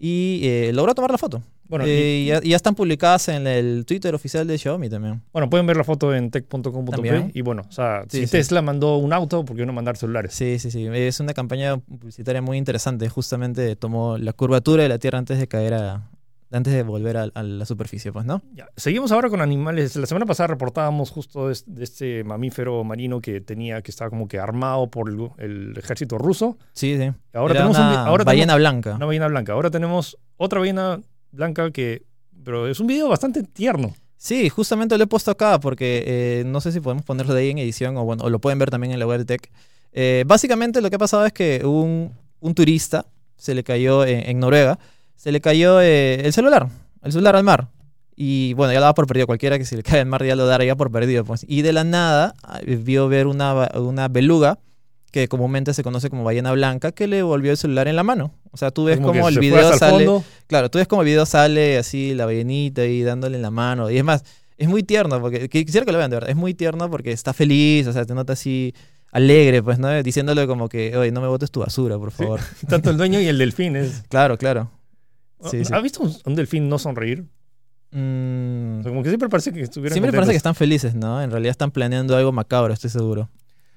y 0.00 0.40
eh, 0.44 0.70
logró 0.72 0.94
tomar 0.94 1.10
la 1.10 1.18
foto. 1.18 1.42
Bueno, 1.68 1.86
y- 1.86 1.90
Eh, 1.90 2.20
y 2.22 2.26
ya, 2.26 2.40
ya 2.40 2.56
están 2.56 2.74
publicadas 2.74 3.28
en 3.28 3.46
el 3.46 3.84
Twitter 3.84 4.14
oficial 4.14 4.46
de 4.46 4.56
Xiaomi 4.56 4.88
también. 4.88 5.20
bueno, 5.32 5.50
pueden 5.50 5.66
ver 5.66 5.76
la 5.76 5.84
foto 5.84 6.14
en 6.14 6.30
tech.com.p 6.30 7.30
y 7.34 7.40
bueno, 7.42 7.64
o 7.68 7.72
sea, 7.72 8.04
Sí, 8.08 8.20
si 8.20 8.26
sí. 8.26 8.32
Tesla 8.32 8.62
mandó 8.62 8.96
un 8.96 9.12
auto, 9.12 9.44
¿por 9.44 9.54
qué 9.56 9.66
no 9.66 9.72
mandar 9.74 9.96
celulares? 9.98 10.32
Sí, 10.32 10.58
sí, 10.58 10.70
sí. 10.70 10.86
Es 10.90 11.20
una 11.20 11.34
campaña 11.34 11.76
publicitaria 11.76 12.40
muy 12.40 12.56
interesante. 12.56 13.08
Justamente 13.10 13.76
tomó 13.76 14.16
la 14.18 14.32
curvatura 14.32 14.82
de 14.82 14.88
la 14.88 14.98
Tierra 14.98 15.18
antes 15.18 15.38
de 15.38 15.46
caer 15.46 15.74
a. 15.74 16.08
antes 16.50 16.72
de 16.72 16.82
volver 16.82 17.16
a, 17.16 17.22
a 17.34 17.42
la 17.42 17.64
superficie, 17.66 18.12
pues, 18.12 18.24
¿no? 18.24 18.42
Ya, 18.54 18.68
Seguimos 18.76 19.12
ahora 19.12 19.28
con 19.28 19.40
animales. 19.40 19.94
La 19.96 20.06
semana 20.06 20.24
pasada 20.26 20.46
reportábamos 20.48 21.10
justo 21.10 21.46
de, 21.48 21.52
es- 21.52 21.64
de 21.66 21.84
este 21.84 22.24
mamífero 22.24 22.82
marino 22.84 23.20
que 23.20 23.40
tenía, 23.40 23.82
que 23.82 23.90
estaba 23.90 24.08
como 24.10 24.28
que 24.28 24.38
armado 24.38 24.90
por 24.90 25.08
el, 25.10 25.28
el 25.38 25.76
ejército 25.78 26.16
ruso. 26.18 26.56
Sí, 26.72 26.96
sí. 26.96 27.10
Ahora 27.34 27.52
Era 27.54 27.60
tenemos 27.60 27.78
un 27.78 27.84
una 27.86 28.06
ahora 28.06 28.24
ballena 28.24 28.54
tenemos 28.54 28.60
blanca. 28.72 28.94
una 28.96 29.06
ballena 29.06 29.28
blanca. 29.28 29.52
Ahora 29.52 29.70
tenemos 29.70 30.16
otra 30.36 30.60
ballena 30.60 31.00
blanca 31.32 31.70
que, 31.70 32.02
pero 32.44 32.66
es 32.68 32.80
un 32.80 32.86
video 32.86 33.08
bastante 33.08 33.42
tierno. 33.42 33.94
Sí, 34.16 34.48
justamente 34.48 34.96
lo 34.98 35.04
he 35.04 35.06
puesto 35.06 35.30
acá 35.30 35.60
porque 35.60 36.02
eh, 36.06 36.44
no 36.46 36.60
sé 36.60 36.72
si 36.72 36.80
podemos 36.80 37.04
ponerlo 37.04 37.34
de 37.34 37.42
ahí 37.42 37.50
en 37.50 37.58
edición 37.58 37.96
o 37.98 38.04
bueno, 38.04 38.24
o 38.24 38.30
lo 38.30 38.40
pueden 38.40 38.58
ver 38.58 38.70
también 38.70 38.92
en 38.92 38.98
la 38.98 39.06
web 39.06 39.18
de 39.18 39.24
Tech. 39.26 39.50
Eh, 39.92 40.24
básicamente 40.26 40.80
lo 40.80 40.90
que 40.90 40.96
ha 40.96 40.98
pasado 40.98 41.24
es 41.24 41.32
que 41.32 41.62
un, 41.64 42.12
un 42.40 42.54
turista 42.54 43.06
se 43.36 43.54
le 43.54 43.62
cayó 43.62 44.04
en, 44.04 44.28
en 44.28 44.40
Noruega, 44.40 44.78
se 45.18 45.32
le 45.32 45.40
cayó 45.40 45.80
eh, 45.82 46.22
el 46.24 46.32
celular, 46.32 46.68
el 47.02 47.12
celular 47.12 47.34
al 47.36 47.44
mar. 47.44 47.68
Y 48.16 48.54
bueno, 48.54 48.72
ya 48.72 48.78
lo 48.78 48.82
daba 48.82 48.94
por 48.94 49.06
perdido. 49.06 49.26
Cualquiera 49.26 49.58
que 49.58 49.64
se 49.64 49.76
le 49.76 49.82
cae 49.82 50.00
al 50.00 50.06
mar 50.06 50.24
ya 50.24 50.34
lo 50.34 50.46
daría 50.46 50.74
por 50.76 50.90
perdido. 50.90 51.24
Pues. 51.24 51.44
Y 51.46 51.62
de 51.62 51.72
la 51.72 51.84
nada 51.84 52.34
ah, 52.42 52.60
vio 52.64 53.08
ver 53.08 53.26
una, 53.26 53.68
una 53.74 54.08
beluga 54.08 54.58
que 55.12 55.28
comúnmente 55.28 55.72
se 55.74 55.82
conoce 55.82 56.10
como 56.10 56.24
ballena 56.24 56.52
blanca 56.52 56.92
que 56.92 57.06
le 57.06 57.22
volvió 57.22 57.50
el 57.50 57.56
celular 57.56 57.88
en 57.88 57.96
la 57.96 58.02
mano. 58.02 58.32
O 58.50 58.56
sea, 58.56 58.70
tú 58.70 58.84
ves 58.84 58.96
Como 58.96 59.08
como, 59.08 59.28
el 59.28 59.38
video 59.38 59.72
sale... 59.74 60.04
fondo. 60.04 60.24
Claro, 60.46 60.70
tú 60.70 60.78
ves 60.78 60.86
como 60.88 61.02
el 61.02 61.06
video 61.06 61.26
sale 61.26 61.78
así, 61.78 62.14
la 62.14 62.26
ballenita 62.26 62.82
ahí 62.82 63.02
dándole 63.02 63.36
en 63.36 63.42
la 63.42 63.50
mano. 63.50 63.90
Y 63.90 63.98
es 63.98 64.04
más, 64.04 64.24
es 64.56 64.68
muy 64.68 64.82
tierno, 64.82 65.20
porque 65.20 65.48
que- 65.48 65.64
quisiera 65.64 65.84
que 65.86 65.92
lo 65.92 65.98
vean 65.98 66.10
de 66.10 66.16
verdad. 66.16 66.30
Es 66.30 66.36
muy 66.36 66.54
tierno 66.54 66.90
porque 66.90 67.12
está 67.12 67.32
feliz, 67.32 67.86
o 67.86 67.92
sea, 67.92 68.04
te 68.04 68.14
nota 68.14 68.32
así 68.34 68.74
alegre, 69.12 69.62
pues, 69.62 69.78
¿no? 69.78 69.90
Diciéndole 70.02 70.46
como 70.46 70.68
que, 70.68 70.96
oye, 70.96 71.10
no 71.12 71.20
me 71.20 71.28
botes 71.28 71.50
tu 71.50 71.60
basura, 71.60 71.96
por 71.98 72.10
favor. 72.10 72.40
Tanto 72.68 72.90
el 72.90 72.96
dueño 72.96 73.20
y 73.20 73.26
el 73.28 73.38
delfín 73.38 73.76
es. 73.76 74.02
Claro, 74.08 74.36
claro. 74.36 74.70
Sí, 75.44 75.64
sí. 75.64 75.72
¿Has 75.72 75.82
visto 75.82 76.02
un, 76.02 76.12
un 76.24 76.34
delfín 76.34 76.68
no 76.68 76.78
sonreír? 76.78 77.24
Mm, 77.90 78.80
O 78.80 78.82
sea, 78.82 78.90
como 78.90 79.02
que 79.02 79.08
siempre 79.08 79.28
parece 79.28 79.52
que 79.52 79.62
estuvieran 79.62 79.94
siempre 79.94 80.08
contentos. 80.10 80.26
parece 80.26 80.32
que 80.32 80.36
están 80.36 80.54
felices, 80.54 80.94
¿no? 80.94 81.22
En 81.22 81.30
realidad 81.30 81.50
están 81.52 81.70
planeando 81.70 82.16
algo 82.16 82.32
macabro, 82.32 82.72
estoy 82.74 82.90
seguro. 82.90 83.30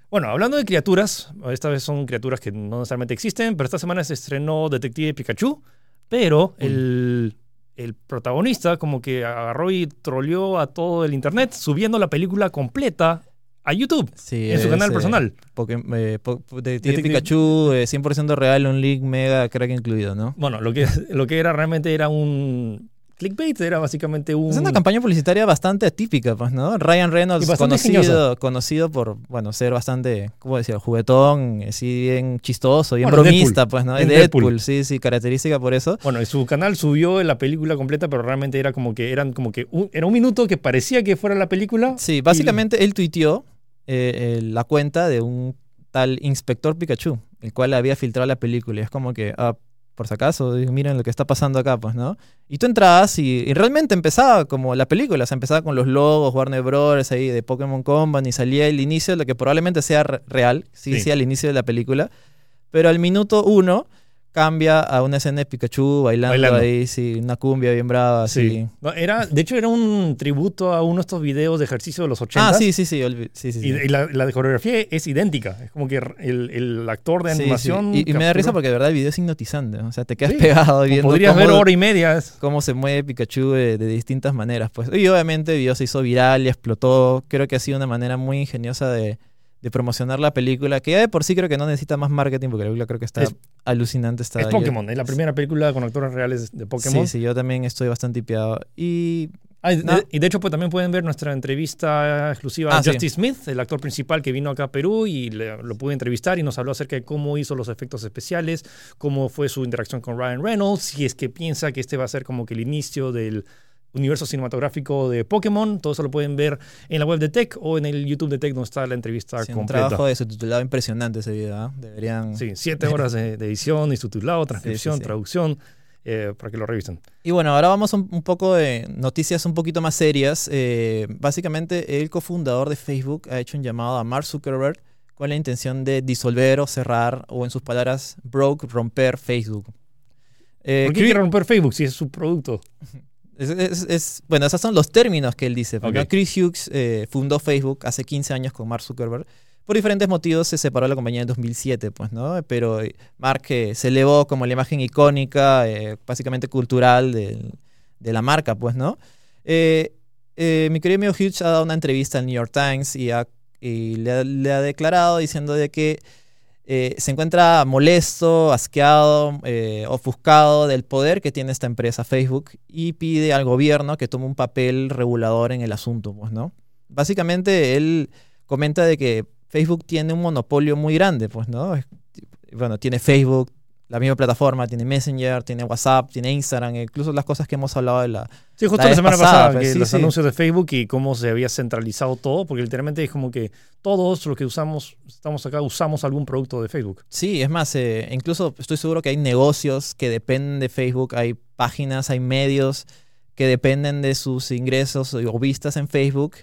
Bueno, 0.09 0.27
hablando 0.27 0.57
de 0.57 0.65
criaturas, 0.65 1.31
esta 1.51 1.69
vez 1.69 1.83
son 1.83 2.05
criaturas 2.05 2.39
que 2.41 2.51
no 2.51 2.79
necesariamente 2.79 3.13
existen, 3.13 3.55
pero 3.55 3.65
esta 3.65 3.79
semana 3.79 4.03
se 4.03 4.13
estrenó 4.15 4.67
Detective 4.67 5.13
Pikachu, 5.13 5.61
pero 6.09 6.53
el, 6.57 7.37
el 7.77 7.93
protagonista 7.93 8.75
como 8.75 9.01
que 9.01 9.23
agarró 9.23 9.71
y 9.71 9.87
troleó 9.87 10.59
a 10.59 10.67
todo 10.67 11.05
el 11.05 11.13
internet 11.13 11.53
subiendo 11.53 11.97
la 11.97 12.09
película 12.09 12.49
completa 12.49 13.21
a 13.63 13.73
YouTube, 13.73 14.09
Sí, 14.15 14.51
en 14.51 14.59
su 14.59 14.65
es, 14.67 14.71
canal 14.71 14.89
eh, 14.89 14.93
personal. 14.93 15.33
Eh, 15.95 16.17
po- 16.21 16.39
po- 16.41 16.61
Detective 16.61 16.93
Detective- 16.97 17.03
Pikachu, 17.03 17.71
eh, 17.73 17.85
100% 17.87 18.35
real, 18.35 18.65
un 18.65 18.81
link 18.81 19.01
mega 19.03 19.47
crack 19.49 19.69
incluido, 19.71 20.15
¿no? 20.15 20.33
Bueno, 20.37 20.61
lo 20.61 20.73
que, 20.73 20.85
lo 21.09 21.27
que 21.27 21.37
era 21.39 21.53
realmente 21.53 21.93
era 21.93 22.09
un 22.09 22.89
clickbait, 23.21 23.61
era 23.61 23.77
básicamente 23.77 24.33
un... 24.33 24.49
Es 24.49 24.57
una 24.57 24.71
campaña 24.71 24.99
publicitaria 24.99 25.45
bastante 25.45 25.85
atípica, 25.85 26.35
pues, 26.35 26.51
¿no? 26.51 26.75
Ryan 26.79 27.11
Reynolds, 27.11 27.47
Y 27.47 27.55
conocido, 27.55 28.35
conocido 28.37 28.89
por, 28.89 29.17
bueno, 29.29 29.53
ser 29.53 29.73
bastante, 29.73 30.31
¿cómo 30.39 30.57
decir? 30.57 30.75
Juguetón, 30.75 31.63
así 31.67 32.01
bien 32.01 32.39
chistoso, 32.39 32.95
bien 32.95 33.09
Bueno, 33.09 33.21
bromista, 33.21 33.61
Deadpool. 33.61 33.69
pues, 33.69 33.85
¿no? 33.85 33.97
Es 33.97 34.07
Deadpool, 34.07 34.41
Deadpool. 34.41 34.59
sí, 34.59 34.83
sí, 34.83 34.97
característica 34.97 35.59
por 35.59 35.75
eso. 35.75 35.99
Bueno, 36.03 36.19
en 36.19 36.25
su 36.25 36.47
canal 36.47 36.75
subió 36.75 37.21
la 37.21 37.37
película 37.37 37.75
completa, 37.75 38.07
pero 38.07 38.23
realmente 38.23 38.57
era 38.59 38.73
como 38.73 38.95
que 38.95 39.11
eran 39.11 39.33
como 39.33 39.51
que 39.51 39.67
un, 39.69 39.89
era 39.93 40.07
un 40.07 40.13
minuto 40.13 40.47
que 40.47 40.57
parecía 40.57 41.03
que 41.03 41.15
fuera 41.15 41.35
la 41.35 41.47
película. 41.47 41.95
Sí, 41.99 42.21
básicamente 42.21 42.83
él 42.83 42.95
tuiteó 42.95 43.45
eh, 43.85 44.39
eh, 44.39 44.41
la 44.41 44.63
cuenta 44.63 45.07
de 45.09 45.21
un 45.21 45.55
tal 45.91 46.17
Inspector 46.21 46.75
Pikachu, 46.75 47.19
el 47.41 47.53
cual 47.53 47.73
había 47.75 47.95
filtrado 47.95 48.25
la 48.25 48.37
película. 48.37 48.79
Y 48.81 48.83
es 48.83 48.89
como 48.89 49.13
que, 49.13 49.33
ah, 49.37 49.55
por 49.95 50.07
si 50.07 50.13
acaso, 50.13 50.55
digo, 50.55 50.71
miren 50.71 50.97
lo 50.97 51.03
que 51.03 51.09
está 51.09 51.25
pasando 51.25 51.59
acá, 51.59 51.77
pues, 51.77 51.95
¿no? 51.95 52.17
Y 52.47 52.57
tú 52.57 52.65
entrabas 52.65 53.19
y, 53.19 53.43
y 53.47 53.53
realmente 53.53 53.93
empezaba 53.93 54.45
como 54.45 54.73
la 54.75 54.87
película, 54.87 55.23
o 55.23 55.27
sea, 55.27 55.35
empezaba 55.35 55.61
con 55.61 55.75
los 55.75 55.85
logos, 55.87 56.33
Warner 56.33 56.61
Bros. 56.63 57.11
ahí 57.11 57.27
de 57.27 57.43
Pokémon 57.43 57.83
Company, 57.83 58.31
salía 58.31 58.67
el 58.67 58.79
inicio, 58.79 59.15
lo 59.15 59.25
que 59.25 59.35
probablemente 59.35 59.81
sea 59.81 60.03
re- 60.03 60.21
real, 60.27 60.65
sí, 60.71 60.93
Sí. 60.95 61.01
sí, 61.01 61.11
al 61.11 61.21
inicio 61.21 61.49
de 61.49 61.53
la 61.53 61.63
película, 61.63 62.09
pero 62.71 62.89
al 62.89 62.99
minuto 62.99 63.43
uno 63.43 63.87
cambia 64.31 64.79
a 64.79 65.03
una 65.03 65.17
escena 65.17 65.39
de 65.39 65.45
Pikachu 65.45 66.03
bailando, 66.03 66.31
Bailando. 66.33 66.59
ahí, 66.59 66.87
sí, 66.87 67.19
una 67.21 67.35
cumbia 67.35 67.71
bien 67.73 67.87
brava, 67.87 68.23
así. 68.23 68.67
No, 68.81 68.93
era, 68.93 69.25
de 69.25 69.41
hecho, 69.41 69.55
era 69.57 69.67
un 69.67 70.15
tributo 70.17 70.73
a 70.73 70.81
uno 70.83 70.95
de 70.95 71.01
estos 71.01 71.21
videos 71.21 71.59
de 71.59 71.65
ejercicio 71.65 72.03
de 72.03 72.07
los 72.07 72.21
80. 72.21 72.49
Ah, 72.49 72.53
sí, 72.53 72.71
sí, 72.73 72.85
sí, 72.85 73.01
sí, 73.03 73.29
sí, 73.33 73.51
sí. 73.53 73.59
Y, 73.67 73.71
y 73.71 73.87
la, 73.89 74.07
la 74.11 74.31
coreografía 74.31 74.85
es 74.89 75.07
idéntica. 75.07 75.57
Es 75.63 75.71
como 75.71 75.87
que 75.87 75.97
el, 76.19 76.49
el 76.51 76.89
actor 76.89 77.23
de 77.23 77.31
Sí, 77.31 77.37
sí. 77.37 77.41
animación. 77.43 77.93
Y, 77.93 78.03
y 78.09 78.13
me 78.13 78.23
da 78.25 78.33
risa 78.33 78.53
porque 78.53 78.67
de 78.67 78.73
verdad 78.73 78.89
el 78.89 78.95
video 78.95 79.09
es 79.09 79.17
hipnotizante. 79.17 79.77
O 79.79 79.91
sea, 79.91 80.05
te 80.05 80.15
quedas 80.15 80.31
Sí. 80.33 80.37
pegado 80.39 80.83
viendo 80.83 81.09
Podrías 81.09 81.33
cómo, 81.33 81.45
ver 81.45 81.55
hora 81.55 81.71
y 81.71 81.77
media. 81.77 82.19
cómo 82.39 82.61
se 82.61 82.73
mueve 82.73 83.03
Pikachu 83.03 83.51
de, 83.51 83.77
de 83.77 83.85
distintas 83.87 84.33
maneras. 84.33 84.69
Pues. 84.73 84.89
Y 84.93 85.07
obviamente 85.07 85.51
el 85.53 85.59
video 85.59 85.75
se 85.75 85.83
hizo 85.83 86.01
viral 86.01 86.43
y 86.43 86.47
explotó. 86.49 87.25
Creo 87.27 87.47
que 87.47 87.55
ha 87.57 87.59
sido 87.59 87.77
una 87.77 87.87
manera 87.87 88.17
muy 88.17 88.39
ingeniosa 88.39 88.89
de, 88.91 89.19
de 89.61 89.71
promocionar 89.71 90.19
la 90.19 90.33
película, 90.33 90.79
que 90.79 90.91
ya 90.91 90.99
de 90.99 91.07
por 91.07 91.23
sí 91.23 91.35
creo 91.35 91.47
que 91.49 91.57
no 91.57 91.65
necesita 91.67 91.97
más 91.97 92.09
marketing, 92.09 92.49
porque 92.49 92.63
la 92.63 92.69
película 92.69 92.87
creo 92.87 92.99
que 92.99 93.05
está 93.05 93.23
Es- 93.23 93.35
alucinante. 93.65 94.23
Está 94.23 94.39
Es 94.41 94.47
yo- 94.47 94.51
Pokémon, 94.51 94.89
es 94.89 94.97
la 94.97 95.05
primera 95.05 95.33
película 95.35 95.71
con 95.73 95.83
actores 95.83 96.13
reales 96.13 96.51
de 96.51 96.65
Pokémon. 96.65 97.05
Sí, 97.07 97.19
sí, 97.19 97.21
yo 97.21 97.35
también 97.35 97.63
estoy 97.63 97.87
bastante 97.87 98.19
hipeado. 98.19 98.59
Y 98.75 99.29
Ah, 99.63 99.73
y 99.73 99.77
de- 99.77 99.83
No. 99.83 99.99
y 100.09 100.17
de 100.17 100.25
hecho, 100.25 100.39
pues 100.39 100.49
también 100.49 100.71
pueden 100.71 100.89
ver 100.89 101.03
nuestra 101.03 101.33
entrevista 101.33 102.31
exclusiva 102.31 102.71
a 102.73 102.79
Ah, 102.79 102.83
sí. 102.83 102.89
Justice 102.89 103.13
Smith, 103.13 103.47
el 103.47 103.59
actor 103.59 103.79
principal 103.79 104.23
que 104.23 104.31
vino 104.31 104.49
acá 104.49 104.63
a 104.63 104.71
Perú 104.71 105.05
y 105.05 105.29
le- 105.29 105.61
lo 105.61 105.75
pude 105.75 105.93
entrevistar 105.93 106.39
y 106.39 106.43
nos 106.43 106.57
habló 106.57 106.71
acerca 106.71 106.95
de 106.95 107.03
cómo 107.03 107.37
hizo 107.37 107.53
los 107.53 107.67
efectos 107.69 108.03
especiales, 108.03 108.63
cómo 108.97 109.29
fue 109.29 109.49
su 109.49 109.63
interacción 109.63 110.01
con 110.01 110.17
Ryan 110.17 110.41
Reynolds, 110.43 110.81
si 110.81 111.05
es 111.05 111.13
que 111.13 111.29
piensa 111.29 111.71
que 111.71 111.79
este 111.79 111.95
va 111.95 112.05
a 112.05 112.07
ser 112.07 112.23
como 112.23 112.47
que 112.47 112.55
el 112.55 112.61
inicio 112.61 113.11
del 113.11 113.45
universo 113.93 114.25
cinematográfico 114.25 115.09
de 115.09 115.25
Pokémon. 115.25 115.79
Todo 115.79 115.93
eso 115.93 116.03
lo 116.03 116.11
pueden 116.11 116.35
ver 116.35 116.59
en 116.89 116.99
la 116.99 117.05
web 117.05 117.19
de 117.19 117.29
Tech 117.29 117.57
o 117.59 117.77
en 117.77 117.85
el 117.85 118.05
YouTube 118.05 118.29
de 118.29 118.37
Tech 118.37 118.53
donde 118.53 118.65
está 118.65 118.85
la 118.87 118.95
entrevista 118.95 119.43
sí, 119.43 119.51
un 119.51 119.59
completa. 119.59 119.87
trabajo 119.87 120.05
de 120.05 120.15
subtitulado 120.15 120.61
impresionante 120.61 121.19
ese 121.19 121.31
video. 121.31 121.55
¿ah? 121.55 121.73
Deberían. 121.77 122.37
Sí, 122.37 122.51
siete 122.55 122.87
horas 122.87 123.11
de, 123.13 123.37
de 123.37 123.45
edición 123.45 123.91
y 123.93 123.97
subtitulado, 123.97 124.45
transcripción, 124.47 124.97
sí. 124.97 125.03
traducción, 125.03 125.59
eh, 126.03 126.33
para 126.37 126.49
que 126.49 126.57
lo 126.57 126.65
revisen. 126.65 126.99
Y 127.23 127.31
bueno, 127.31 127.53
ahora 127.53 127.67
vamos 127.67 127.93
a 127.93 127.97
un, 127.97 128.09
un 128.11 128.23
poco 128.23 128.55
de 128.55 128.87
noticias 128.89 129.45
un 129.45 129.53
poquito 129.53 129.81
más 129.81 129.93
serias. 129.95 130.49
Eh, 130.51 131.07
básicamente, 131.19 132.01
el 132.01 132.09
cofundador 132.09 132.69
de 132.69 132.75
Facebook 132.75 133.27
ha 133.29 133.39
hecho 133.39 133.57
un 133.57 133.63
llamado 133.63 133.97
a 133.97 134.03
Mark 134.03 134.25
Zuckerberg 134.25 134.79
con 135.13 135.29
la 135.29 135.35
intención 135.35 135.83
de 135.83 136.01
disolver 136.01 136.59
o 136.59 136.65
cerrar, 136.65 137.25
o 137.27 137.45
en 137.45 137.51
sus 137.51 137.61
palabras, 137.61 138.15
broke, 138.23 138.65
romper 138.67 139.19
Facebook. 139.19 139.67
Eh, 140.63 140.85
¿Por 140.87 140.95
qué 140.95 141.01
quiere 141.01 141.19
romper 141.19 141.45
Facebook 141.45 141.75
si 141.75 141.83
es 141.83 141.93
su 141.93 142.09
producto? 142.09 142.59
es, 143.41 143.49
es- 143.49 143.85
es- 143.89 144.23
bueno, 144.27 144.45
esos 144.45 144.59
son 144.61 144.73
los 144.75 144.91
términos 144.91 145.35
que 145.35 145.45
él 145.47 145.55
dice. 145.55 145.79
porque. 145.79 145.99
Chris 146.07 146.35
Hughes 146.37 146.69
eh, 146.73 147.07
fundó 147.09 147.39
Facebook 147.39 147.79
hace 147.83 148.03
15 148.03 148.33
años 148.33 148.53
con 148.53 148.67
Mark 148.67 148.83
Zuckerberg. 148.83 149.25
Por 149.65 149.75
diferentes 149.75 150.07
motivos 150.07 150.47
se 150.47 150.57
separó 150.57 150.85
de 150.85 150.89
la 150.89 150.95
compañía 150.95 151.21
en 151.21 151.27
2007, 151.27 151.91
pues, 151.91 152.11
¿no? 152.11 152.41
Pero 152.43 152.81
eh, 152.81 152.95
Mark 153.17 153.43
eh, 153.49 153.73
se 153.75 153.89
elevó 153.89 154.25
como 154.27 154.45
la 154.45 154.53
imagen 154.53 154.81
icónica, 154.81 155.67
eh, 155.69 155.97
básicamente 156.05 156.47
cultural 156.47 157.11
de 157.13 158.13
la 158.13 158.21
marca, 158.21 158.55
pues, 158.55 158.75
¿no? 158.75 158.97
Mi 159.45 160.79
querido 160.79 160.95
amigo 160.95 161.13
Hughes 161.13 161.41
ha 161.41 161.49
dado 161.49 161.63
una 161.63 161.73
entrevista 161.73 162.17
al 162.19 162.25
New 162.25 162.35
York 162.35 162.51
Times 162.51 162.95
y, 162.95 163.11
ha- 163.11 163.27
y 163.59 163.95
le, 163.97 164.11
ha, 164.11 164.23
le 164.23 164.51
ha 164.51 164.61
declarado 164.61 165.17
diciendo 165.19 165.53
de 165.53 165.69
que 165.69 165.99
eh, 166.65 166.95
se 166.97 167.11
encuentra 167.11 167.65
molesto, 167.65 168.53
asqueado, 168.53 169.39
eh, 169.43 169.85
ofuscado 169.87 170.67
del 170.67 170.83
poder 170.83 171.21
que 171.21 171.31
tiene 171.31 171.51
esta 171.51 171.67
empresa 171.67 172.03
Facebook 172.03 172.51
y 172.67 172.93
pide 172.93 173.33
al 173.33 173.45
gobierno 173.45 173.97
que 173.97 174.07
tome 174.07 174.25
un 174.25 174.35
papel 174.35 174.89
regulador 174.89 175.51
en 175.51 175.61
el 175.61 175.71
asunto, 175.71 176.13
pues, 176.13 176.31
¿no? 176.31 176.53
Básicamente 176.87 177.75
él 177.75 178.09
comenta 178.45 178.85
de 178.85 178.97
que 178.97 179.25
Facebook 179.47 179.85
tiene 179.85 180.13
un 180.13 180.21
monopolio 180.21 180.75
muy 180.75 180.93
grande, 180.93 181.29
pues, 181.29 181.47
¿no? 181.47 181.73
Bueno, 182.53 182.77
tiene 182.77 182.99
Facebook, 182.99 183.51
la 183.91 183.99
misma 183.99 184.15
plataforma, 184.15 184.67
tiene 184.67 184.85
Messenger, 184.85 185.43
tiene 185.43 185.65
WhatsApp, 185.65 186.09
tiene 186.09 186.31
Instagram, 186.31 186.77
incluso 186.77 187.11
las 187.11 187.25
cosas 187.25 187.45
que 187.45 187.55
hemos 187.55 187.75
hablado 187.75 187.99
de 187.99 188.07
la... 188.07 188.29
Sí, 188.55 188.65
justo 188.65 188.87
La 188.87 188.95
semana 188.95 189.17
pasada, 189.17 189.47
pasada, 189.47 189.59
que 189.59 189.73
sí, 189.73 189.79
los 189.79 189.89
sí. 189.89 189.97
anuncios 189.97 190.23
de 190.23 190.31
Facebook 190.31 190.67
y 190.71 190.87
cómo 190.87 191.13
se 191.13 191.29
había 191.29 191.49
centralizado 191.49 192.15
todo, 192.15 192.45
porque 192.45 192.63
literalmente 192.63 193.03
es 193.03 193.11
como 193.11 193.31
que 193.31 193.51
todos 193.81 194.25
los 194.25 194.37
que 194.37 194.45
usamos, 194.45 194.95
estamos 195.05 195.45
acá, 195.45 195.61
usamos 195.61 196.05
algún 196.05 196.25
producto 196.25 196.61
de 196.61 196.69
Facebook. 196.69 197.03
Sí, 197.09 197.41
es 197.41 197.49
más, 197.49 197.75
eh, 197.75 198.07
incluso 198.11 198.55
estoy 198.57 198.77
seguro 198.77 199.01
que 199.01 199.09
hay 199.09 199.17
negocios 199.17 199.93
que 199.93 200.09
dependen 200.09 200.61
de 200.61 200.69
Facebook, 200.69 201.13
hay 201.13 201.33
páginas, 201.57 202.09
hay 202.09 202.21
medios 202.21 202.87
que 203.35 203.45
dependen 203.45 204.01
de 204.01 204.15
sus 204.15 204.51
ingresos 204.51 205.13
o 205.13 205.37
vistas 205.37 205.75
en 205.75 205.89
Facebook. 205.89 206.37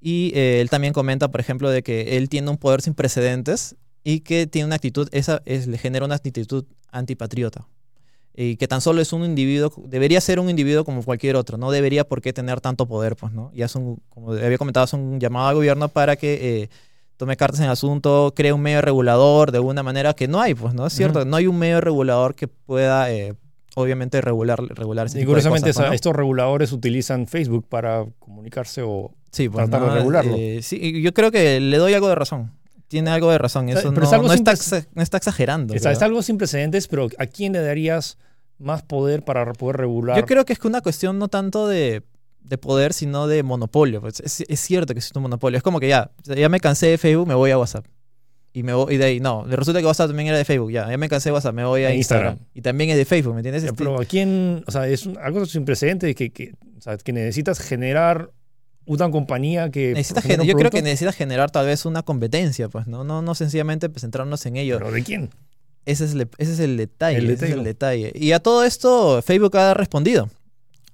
Y 0.00 0.32
eh, 0.34 0.60
él 0.60 0.70
también 0.70 0.92
comenta, 0.92 1.30
por 1.30 1.38
ejemplo, 1.38 1.70
de 1.70 1.84
que 1.84 2.16
él 2.16 2.28
tiene 2.28 2.50
un 2.50 2.58
poder 2.58 2.82
sin 2.82 2.94
precedentes 2.94 3.76
y 4.04 4.20
que 4.20 4.46
tiene 4.46 4.66
una 4.66 4.76
actitud, 4.76 5.08
esa 5.12 5.42
es, 5.46 5.66
le 5.66 5.78
genera 5.78 6.04
una 6.04 6.14
actitud 6.16 6.64
antipatriota. 6.92 7.66
Y 8.36 8.56
que 8.56 8.66
tan 8.66 8.80
solo 8.80 9.00
es 9.00 9.12
un 9.12 9.24
individuo, 9.24 9.72
debería 9.86 10.20
ser 10.20 10.40
un 10.40 10.50
individuo 10.50 10.84
como 10.84 11.02
cualquier 11.04 11.36
otro, 11.36 11.56
no 11.56 11.70
debería 11.70 12.04
por 12.04 12.20
qué 12.20 12.32
tener 12.32 12.60
tanto 12.60 12.86
poder, 12.86 13.14
pues, 13.16 13.32
¿no? 13.32 13.50
Y 13.54 13.62
es 13.62 13.74
un, 13.76 14.00
como 14.08 14.32
había 14.32 14.58
comentado, 14.58 14.84
es 14.84 14.92
un 14.92 15.20
llamado 15.20 15.48
al 15.48 15.54
gobierno 15.54 15.88
para 15.88 16.16
que 16.16 16.62
eh, 16.64 16.68
tome 17.16 17.36
cartas 17.36 17.60
en 17.60 17.66
el 17.66 17.70
asunto, 17.72 18.32
cree 18.34 18.52
un 18.52 18.60
medio 18.60 18.82
regulador 18.82 19.52
de 19.52 19.60
una 19.60 19.84
manera 19.84 20.14
que 20.14 20.26
no 20.26 20.40
hay, 20.40 20.54
pues, 20.54 20.74
¿no? 20.74 20.84
Es 20.86 20.92
cierto, 20.94 21.20
Ujú. 21.20 21.28
no 21.28 21.36
hay 21.36 21.46
un 21.46 21.56
medio 21.58 21.80
regulador 21.80 22.34
que 22.34 22.48
pueda, 22.48 23.08
eh, 23.12 23.34
obviamente, 23.76 24.20
regular, 24.20 24.60
regular 24.60 25.06
ese 25.06 25.18
Y 25.18 25.20
tipo 25.20 25.30
de 25.30 25.34
curiosamente 25.34 25.68
cosas, 25.70 25.76
pues, 25.76 25.84
esa- 25.84 25.88
¿no? 25.90 25.94
estos 25.94 26.16
reguladores 26.16 26.72
utilizan 26.72 27.28
Facebook 27.28 27.66
para 27.68 28.04
comunicarse 28.18 28.82
o... 28.82 29.12
Sí, 29.30 29.48
pues, 29.48 29.68
tratar 29.70 29.82
de 29.82 29.86
¿no? 29.90 29.94
regularlo. 29.94 30.34
Eh, 30.36 30.58
sí, 30.60 31.00
yo 31.02 31.14
creo 31.14 31.30
que 31.30 31.60
le 31.60 31.76
doy 31.78 31.94
algo 31.94 32.08
de 32.08 32.16
razón. 32.16 32.50
Tiene 32.94 33.10
algo 33.10 33.28
de 33.32 33.38
razón. 33.38 33.68
Eso 33.68 33.88
pero 33.90 34.02
no, 34.02 34.06
es 34.06 34.12
algo 34.12 34.28
no 34.28 34.32
está, 34.34 34.54
no 34.94 35.02
exagerando. 35.02 35.74
es 35.74 35.84
algo 35.84 36.22
sin 36.22 36.38
precedentes, 36.38 36.86
pero 36.86 37.08
¿a 37.18 37.26
quién 37.26 37.52
le 37.52 37.60
darías 37.60 38.18
más 38.58 38.82
poder 38.82 39.24
para 39.24 39.52
poder 39.52 39.78
regular? 39.78 40.16
Yo 40.16 40.24
creo 40.26 40.44
que 40.44 40.52
es 40.52 40.60
una 40.60 40.80
cuestión 40.80 41.18
no 41.18 41.26
tanto 41.26 41.66
de, 41.66 42.04
de 42.42 42.56
poder, 42.56 42.92
sino 42.92 43.26
de 43.26 43.42
monopolio. 43.42 44.00
Pues 44.00 44.20
es, 44.20 44.44
es 44.46 44.60
cierto 44.60 44.94
que 44.94 45.00
existe 45.00 45.18
un 45.18 45.24
monopolio. 45.24 45.56
Es 45.56 45.64
como 45.64 45.80
que 45.80 45.88
ya, 45.88 46.12
ya 46.22 46.48
me 46.48 46.60
cansé 46.60 46.86
de 46.86 46.96
Facebook, 46.96 47.26
me 47.26 47.34
voy 47.34 47.50
a 47.50 47.58
WhatsApp. 47.58 47.84
Y, 48.52 48.62
me 48.62 48.72
voy, 48.74 48.94
y 48.94 48.98
de 48.98 49.06
ahí, 49.06 49.18
no, 49.18 49.44
resulta 49.44 49.80
que 49.80 49.86
WhatsApp 49.86 50.10
también 50.10 50.28
era 50.28 50.38
de 50.38 50.44
Facebook. 50.44 50.70
Ya, 50.70 50.88
ya 50.88 50.96
me 50.96 51.08
cansé 51.08 51.30
de 51.30 51.32
WhatsApp, 51.32 51.52
me 51.56 51.64
voy 51.64 51.82
a 51.82 51.92
Instagram. 51.92 52.34
Instagram. 52.34 52.50
Y 52.54 52.62
también 52.62 52.90
es 52.90 52.96
de 52.96 53.04
Facebook, 53.04 53.34
¿me 53.34 53.40
entiendes? 53.40 53.64
Ya, 53.64 53.70
Este- 53.70 53.78
pero 53.82 54.00
¿a 54.00 54.04
quién? 54.04 54.62
O 54.68 54.70
sea, 54.70 54.86
es 54.86 55.04
un- 55.04 55.18
algo 55.18 55.44
sin 55.46 55.64
precedentes 55.64 56.14
que, 56.14 56.30
que, 56.30 56.52
o 56.78 56.80
sea, 56.80 56.96
que 56.96 57.12
necesitas 57.12 57.58
generar 57.58 58.30
una 58.86 59.10
compañía 59.10 59.70
que... 59.70 59.94
un 59.94 60.44
yo 60.44 60.54
creo 60.54 60.70
que 60.70 60.82
necesitas 60.82 61.14
generar 61.16 61.50
tal 61.50 61.66
vez 61.66 61.84
una 61.86 62.02
competencia, 62.02 62.68
pues, 62.68 62.86
¿no? 62.86 63.04
No, 63.04 63.22
no 63.22 63.34
sencillamente 63.34 63.88
pues, 63.88 64.02
centrarnos 64.02 64.44
en 64.46 64.56
ello. 64.56 64.78
¿Pero 64.78 64.92
de 64.92 65.02
quién? 65.02 65.30
Ese 65.86 66.04
es 66.04 66.12
el, 66.12 66.28
ese 66.38 66.52
es 66.52 66.60
el 66.60 66.76
detalle. 66.76 67.18
El 67.18 67.30
ese 67.30 67.46
es 67.46 67.52
el 67.52 67.64
detalle. 67.64 68.12
Y 68.14 68.32
a 68.32 68.40
todo 68.40 68.64
esto, 68.64 69.20
Facebook 69.22 69.56
ha 69.56 69.74
respondido. 69.74 70.30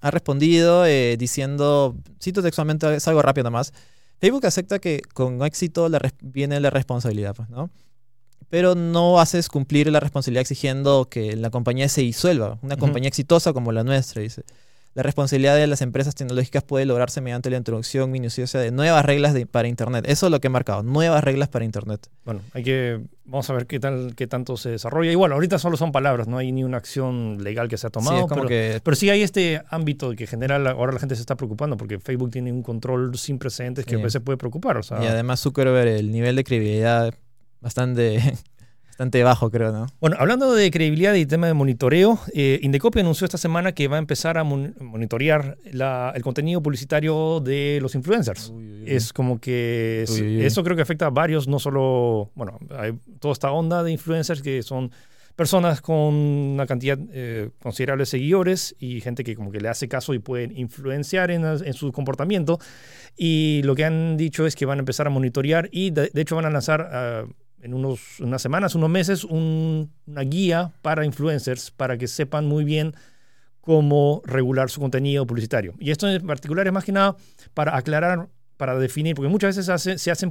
Ha 0.01 0.11
respondido 0.11 0.87
eh, 0.87 1.17
diciendo, 1.19 1.97
cito 2.21 2.43
textualmente, 2.43 2.95
es 2.95 3.07
algo 3.07 3.23
rápido 3.23 3.45
nomás. 3.45 3.73
Facebook 4.21 4.47
acepta 4.47 4.79
que 4.79 5.01
con 5.15 5.43
éxito 5.45 5.89
la 5.89 6.01
viene 6.23 6.61
la 6.61 6.71
responsabilidad, 6.71 7.35
pues, 7.35 7.49
¿no? 7.51 7.71
Pero 8.49 8.75
no 8.75 9.21
haces 9.21 9.49
cumplir 9.49 9.91
la 9.93 10.01
responsabilidad 10.01 10.43
exigiendo 10.43 11.09
que 11.09 11.37
la 11.37 11.51
compañía 11.51 11.89
se 11.89 12.01
disuelva. 12.01 12.59
Una 12.63 12.75
Ujú. 12.75 12.81
compañía 12.81 13.09
exitosa 13.09 13.53
como 13.53 13.71
la 13.71 13.85
nuestra, 13.85 14.23
dice. 14.23 14.43
La 14.93 15.05
responsabilidad 15.05 15.55
de 15.55 15.69
las 15.69 15.83
empresas 15.83 16.17
tecnológicas 16.17 16.65
puede 16.65 16.85
lograrse 16.85 17.21
mediante 17.21 17.49
la 17.49 17.57
introducción 17.57 18.11
minuciosa 18.11 18.59
de 18.59 18.73
nuevas 18.73 19.05
reglas 19.05 19.35
de- 19.35 19.47
para 19.47 19.69
Internet. 19.69 20.05
Eso 20.09 20.27
es 20.27 20.33
lo 20.33 20.41
que 20.41 20.49
he 20.49 20.51
marcado, 20.51 20.83
nuevas 20.83 21.23
reglas 21.23 21.49
para 21.49 21.65
Internet. 21.65 22.09
Bueno, 22.25 22.41
hay 22.55 22.65
que... 22.65 23.01
Vamos 23.25 23.49
a 23.49 23.53
ver 23.53 23.69
qué 23.69 23.79
tal, 23.79 24.15
qué 24.17 24.27
tanto 24.27 24.57
se 24.57 24.71
desarrolla. 24.71 25.17
Bueno, 25.17 25.37
ahorita 25.37 25.61
solo 25.61 25.77
son 25.77 25.93
palabras, 25.93 26.27
no 26.27 26.39
hay 26.39 26.51
ni 26.51 26.65
una 26.65 26.79
acción 26.79 27.39
legal 27.45 27.69
que 27.69 27.77
se 27.79 27.87
ha 27.87 27.91
tomado. 27.91 28.19
sí, 28.23 28.25
pero, 28.29 28.49
que 28.49 28.81
pero 28.83 28.97
sí 28.97 29.09
hay 29.09 29.23
este 29.23 29.63
ámbito 29.71 30.11
que 30.17 30.27
genera, 30.27 30.59
la- 30.59 30.73
ahora 30.73 30.93
la 30.93 30.99
gente 30.99 31.15
se 31.15 31.21
está 31.21 31.37
preocupando 31.37 31.77
porque 31.77 32.01
Facebook 32.01 32.33
tiene 32.33 32.51
un 32.53 32.65
control 32.65 33.17
sin 33.17 33.39
precedentes 33.39 33.85
que 33.87 33.95
a 33.95 33.99
veces 33.99 34.21
puede 34.21 34.37
preocupar. 34.39 34.77
O 34.79 34.83
sea, 34.83 35.01
Y 35.05 35.07
además 35.07 35.39
Zuckerberg, 35.41 35.87
el 35.89 36.11
nivel 36.11 36.35
de 36.35 36.43
credibilidad 36.43 37.15
bastante, 37.61 38.21
bastante 39.01 39.23
bajo, 39.25 39.51
creo, 39.51 39.73
¿no? 39.73 39.87
Bueno, 39.99 40.17
hablando 40.19 40.53
de 40.55 40.71
credibilidad 40.71 41.15
y 41.15 41.25
tema 41.25 41.47
de 41.47 41.55
monitoreo, 41.55 42.19
eh, 42.35 42.59
Indecopy 42.63 43.01
anunció 43.01 43.25
esta 43.25 43.39
semana 43.39 43.73
que 43.73 43.89
va 43.89 43.97
a 43.97 43.99
empezar 43.99 44.37
a 44.37 44.45
mon- 44.45 44.75
monitorear 44.79 45.57
la- 45.73 46.13
el 46.15 46.23
contenido 46.23 46.63
publicitario 46.63 47.41
de 47.41 47.79
los 47.81 47.95
influencers. 47.95 48.53
Es 48.85 49.15
como 49.15 49.41
que 49.41 50.03
es- 50.03 50.11
Uy, 50.11 50.21
uy, 50.21 50.37
uy. 50.37 50.45
eso 50.45 50.63
creo 50.63 50.77
que 50.77 50.83
afecta 50.83 51.07
a 51.07 51.11
varios, 51.11 51.49
no 51.49 51.59
solo, 51.59 52.31
bueno, 52.35 52.59
hay 52.79 52.93
toda 53.21 53.33
esta 53.33 53.51
onda 53.53 53.83
de 53.83 53.91
influencers 53.91 54.43
que 54.43 54.63
son 54.63 54.91
personas 55.35 55.81
con 55.81 55.97
una 56.15 56.67
cantidad 56.67 56.99
eh, 57.15 57.49
considerable 57.63 58.03
de 58.03 58.07
seguidores 58.07 58.77
y 58.79 59.01
gente 59.01 59.25
que 59.25 59.35
como 59.35 59.51
que 59.51 59.61
le 59.63 59.71
hace 59.71 59.89
caso 59.89 60.13
y 60.13 60.19
pueden 60.19 60.55
influenciar 60.59 61.31
en, 61.31 61.43
en 61.47 61.73
su 61.73 61.91
comportamiento. 61.93 62.59
Y 63.17 63.63
lo 63.65 63.75
que 63.75 63.87
han 63.87 64.19
dicho 64.19 64.45
es 64.47 64.55
que 64.57 64.67
van 64.67 64.77
a 64.79 64.81
empezar 64.81 65.07
a 65.07 65.11
monitorear 65.11 65.71
y 65.73 65.91
de, 65.91 66.11
de 66.13 66.21
hecho 66.21 66.37
van 66.37 66.45
a 66.45 66.51
lanzar 66.51 66.91
ah, 66.93 67.25
en 67.63 67.75
unos, 67.75 68.21
unas 68.21 68.41
semanas, 68.43 68.75
unos 68.75 68.91
meses, 68.91 69.25
un- 69.25 69.91
una 70.07 70.23
guía 70.23 70.73
para 70.83 71.05
influencers 71.05 71.71
para 71.71 71.99
que 71.99 72.07
sepan 72.09 72.47
muy 72.47 72.65
bien 72.65 72.95
cómo 73.61 74.23
regular 74.25 74.71
su 74.71 74.81
contenido 74.81 75.27
publicitario. 75.27 75.75
Y 75.79 75.91
esto 75.91 76.09
en 76.09 76.27
particular 76.27 76.67
es 76.67 76.73
más 76.73 76.85
que 76.85 76.93
nada 76.93 77.17
para 77.55 77.77
aclarar, 77.77 78.29
para 78.57 78.79
definir, 78.79 79.15
porque 79.15 79.29
muchas 79.29 79.57
veces 79.57 79.69
hace- 79.69 79.99
se 79.99 80.11
hacen 80.11 80.31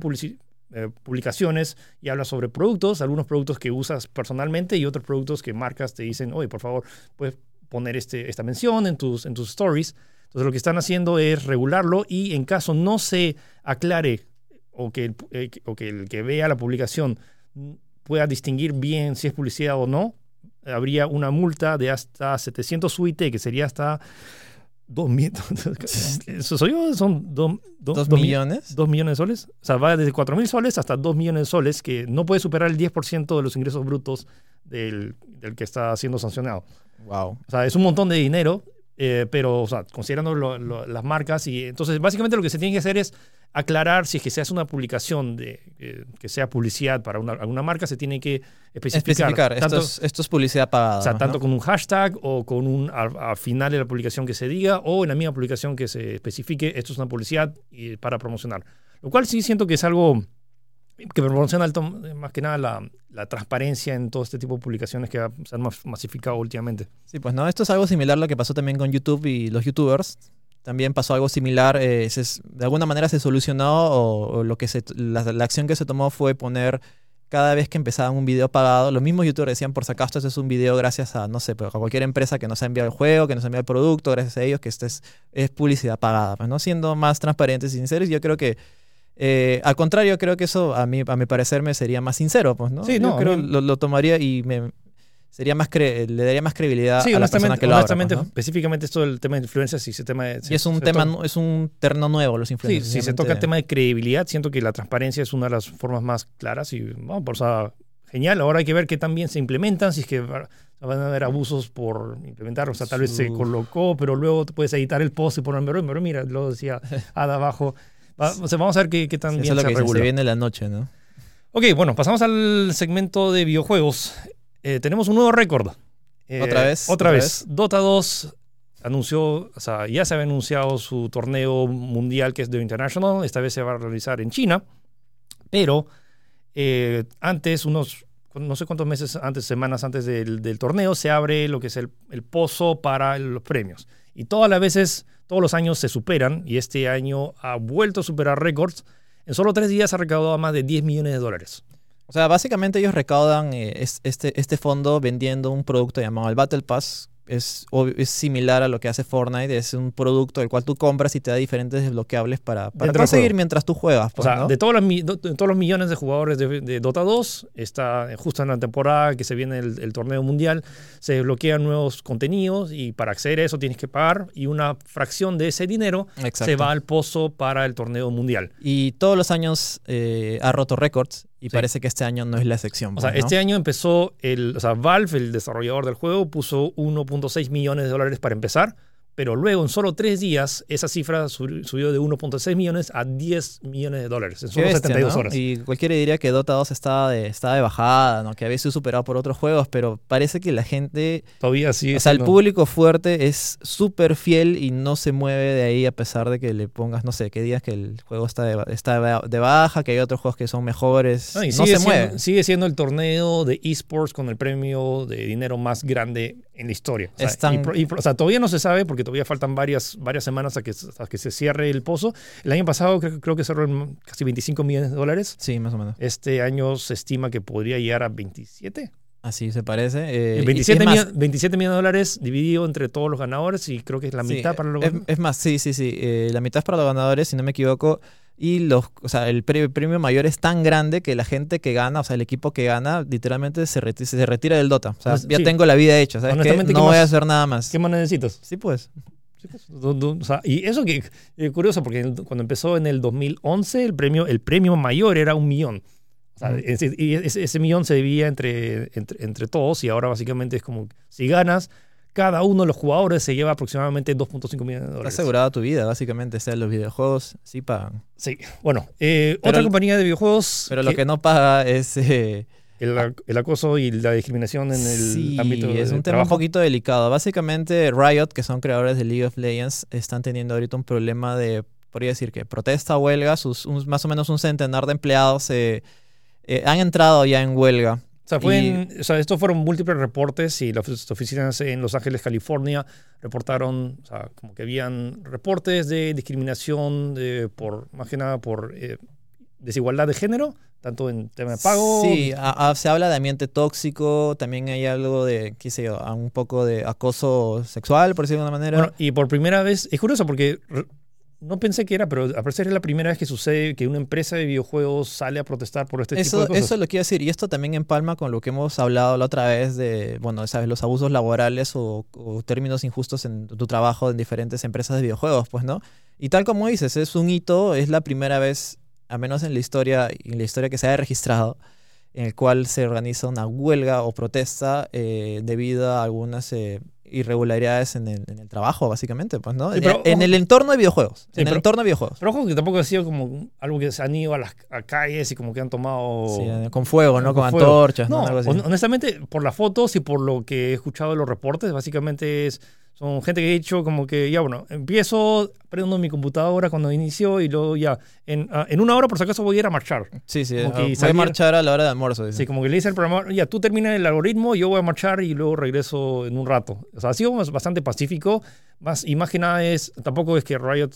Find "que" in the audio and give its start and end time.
3.57-3.71, 5.41-5.51, 10.51-10.57, 14.91-15.05, 15.75-15.89, 16.07-16.21, 23.29-23.39, 31.83-32.05, 35.55-35.65, 42.43-42.49, 42.73-42.79, 44.23-44.29, 46.19-46.29, 48.19-48.41, 54.27-54.33, 55.75-55.87, 59.65-59.75, 61.13-61.21, 62.31-62.41, 65.09-65.17, 68.27-68.37, 74.57-74.67, 75.67-75.75, 77.69-77.77, 82.39-82.47, 83.27-83.35, 84.59-84.67, 88.35-88.57, 90.37-90.45, 97.55-97.67, 104.51-104.59, 108.65-108.73, 110.07-110.19, 119.67-119.69, 132.33-132.43, 141.59-141.67, 158.79-158.89, 169.15-169.23, 173.77-173.87, 181.79-181.87, 196.17-196.31, 198.33-198.45, 200.39-200.53, 206.39-206.53, 207.29-207.41, 207.61-207.71, 209.83-209.91, 210.37-210.47, 220.61-220.71, 221.07-221.17, 223.35-223.43, 227.29-227.41, 233.99-234.07, 241.01-241.13, 241.59-241.73, 242.53-242.63, 250.85-251.03, 270.93-271.05, 278.27-278.41, 282.31-282.45, 294.53-294.61, 298.07-298.17, 311.85-311.95, 313.17-313.25, 313.75-313.87, 316.87-316.97, 318.41-318.49, 330.69-330.77, 342.45-342.55, 343.79-343.91, 345.53-345.61, 350.45-350.71, 353.39-353.47, 354.05-354.29, 360.73-360.81, 362.61-362.67, 369.29-369.39, 370.43-370.57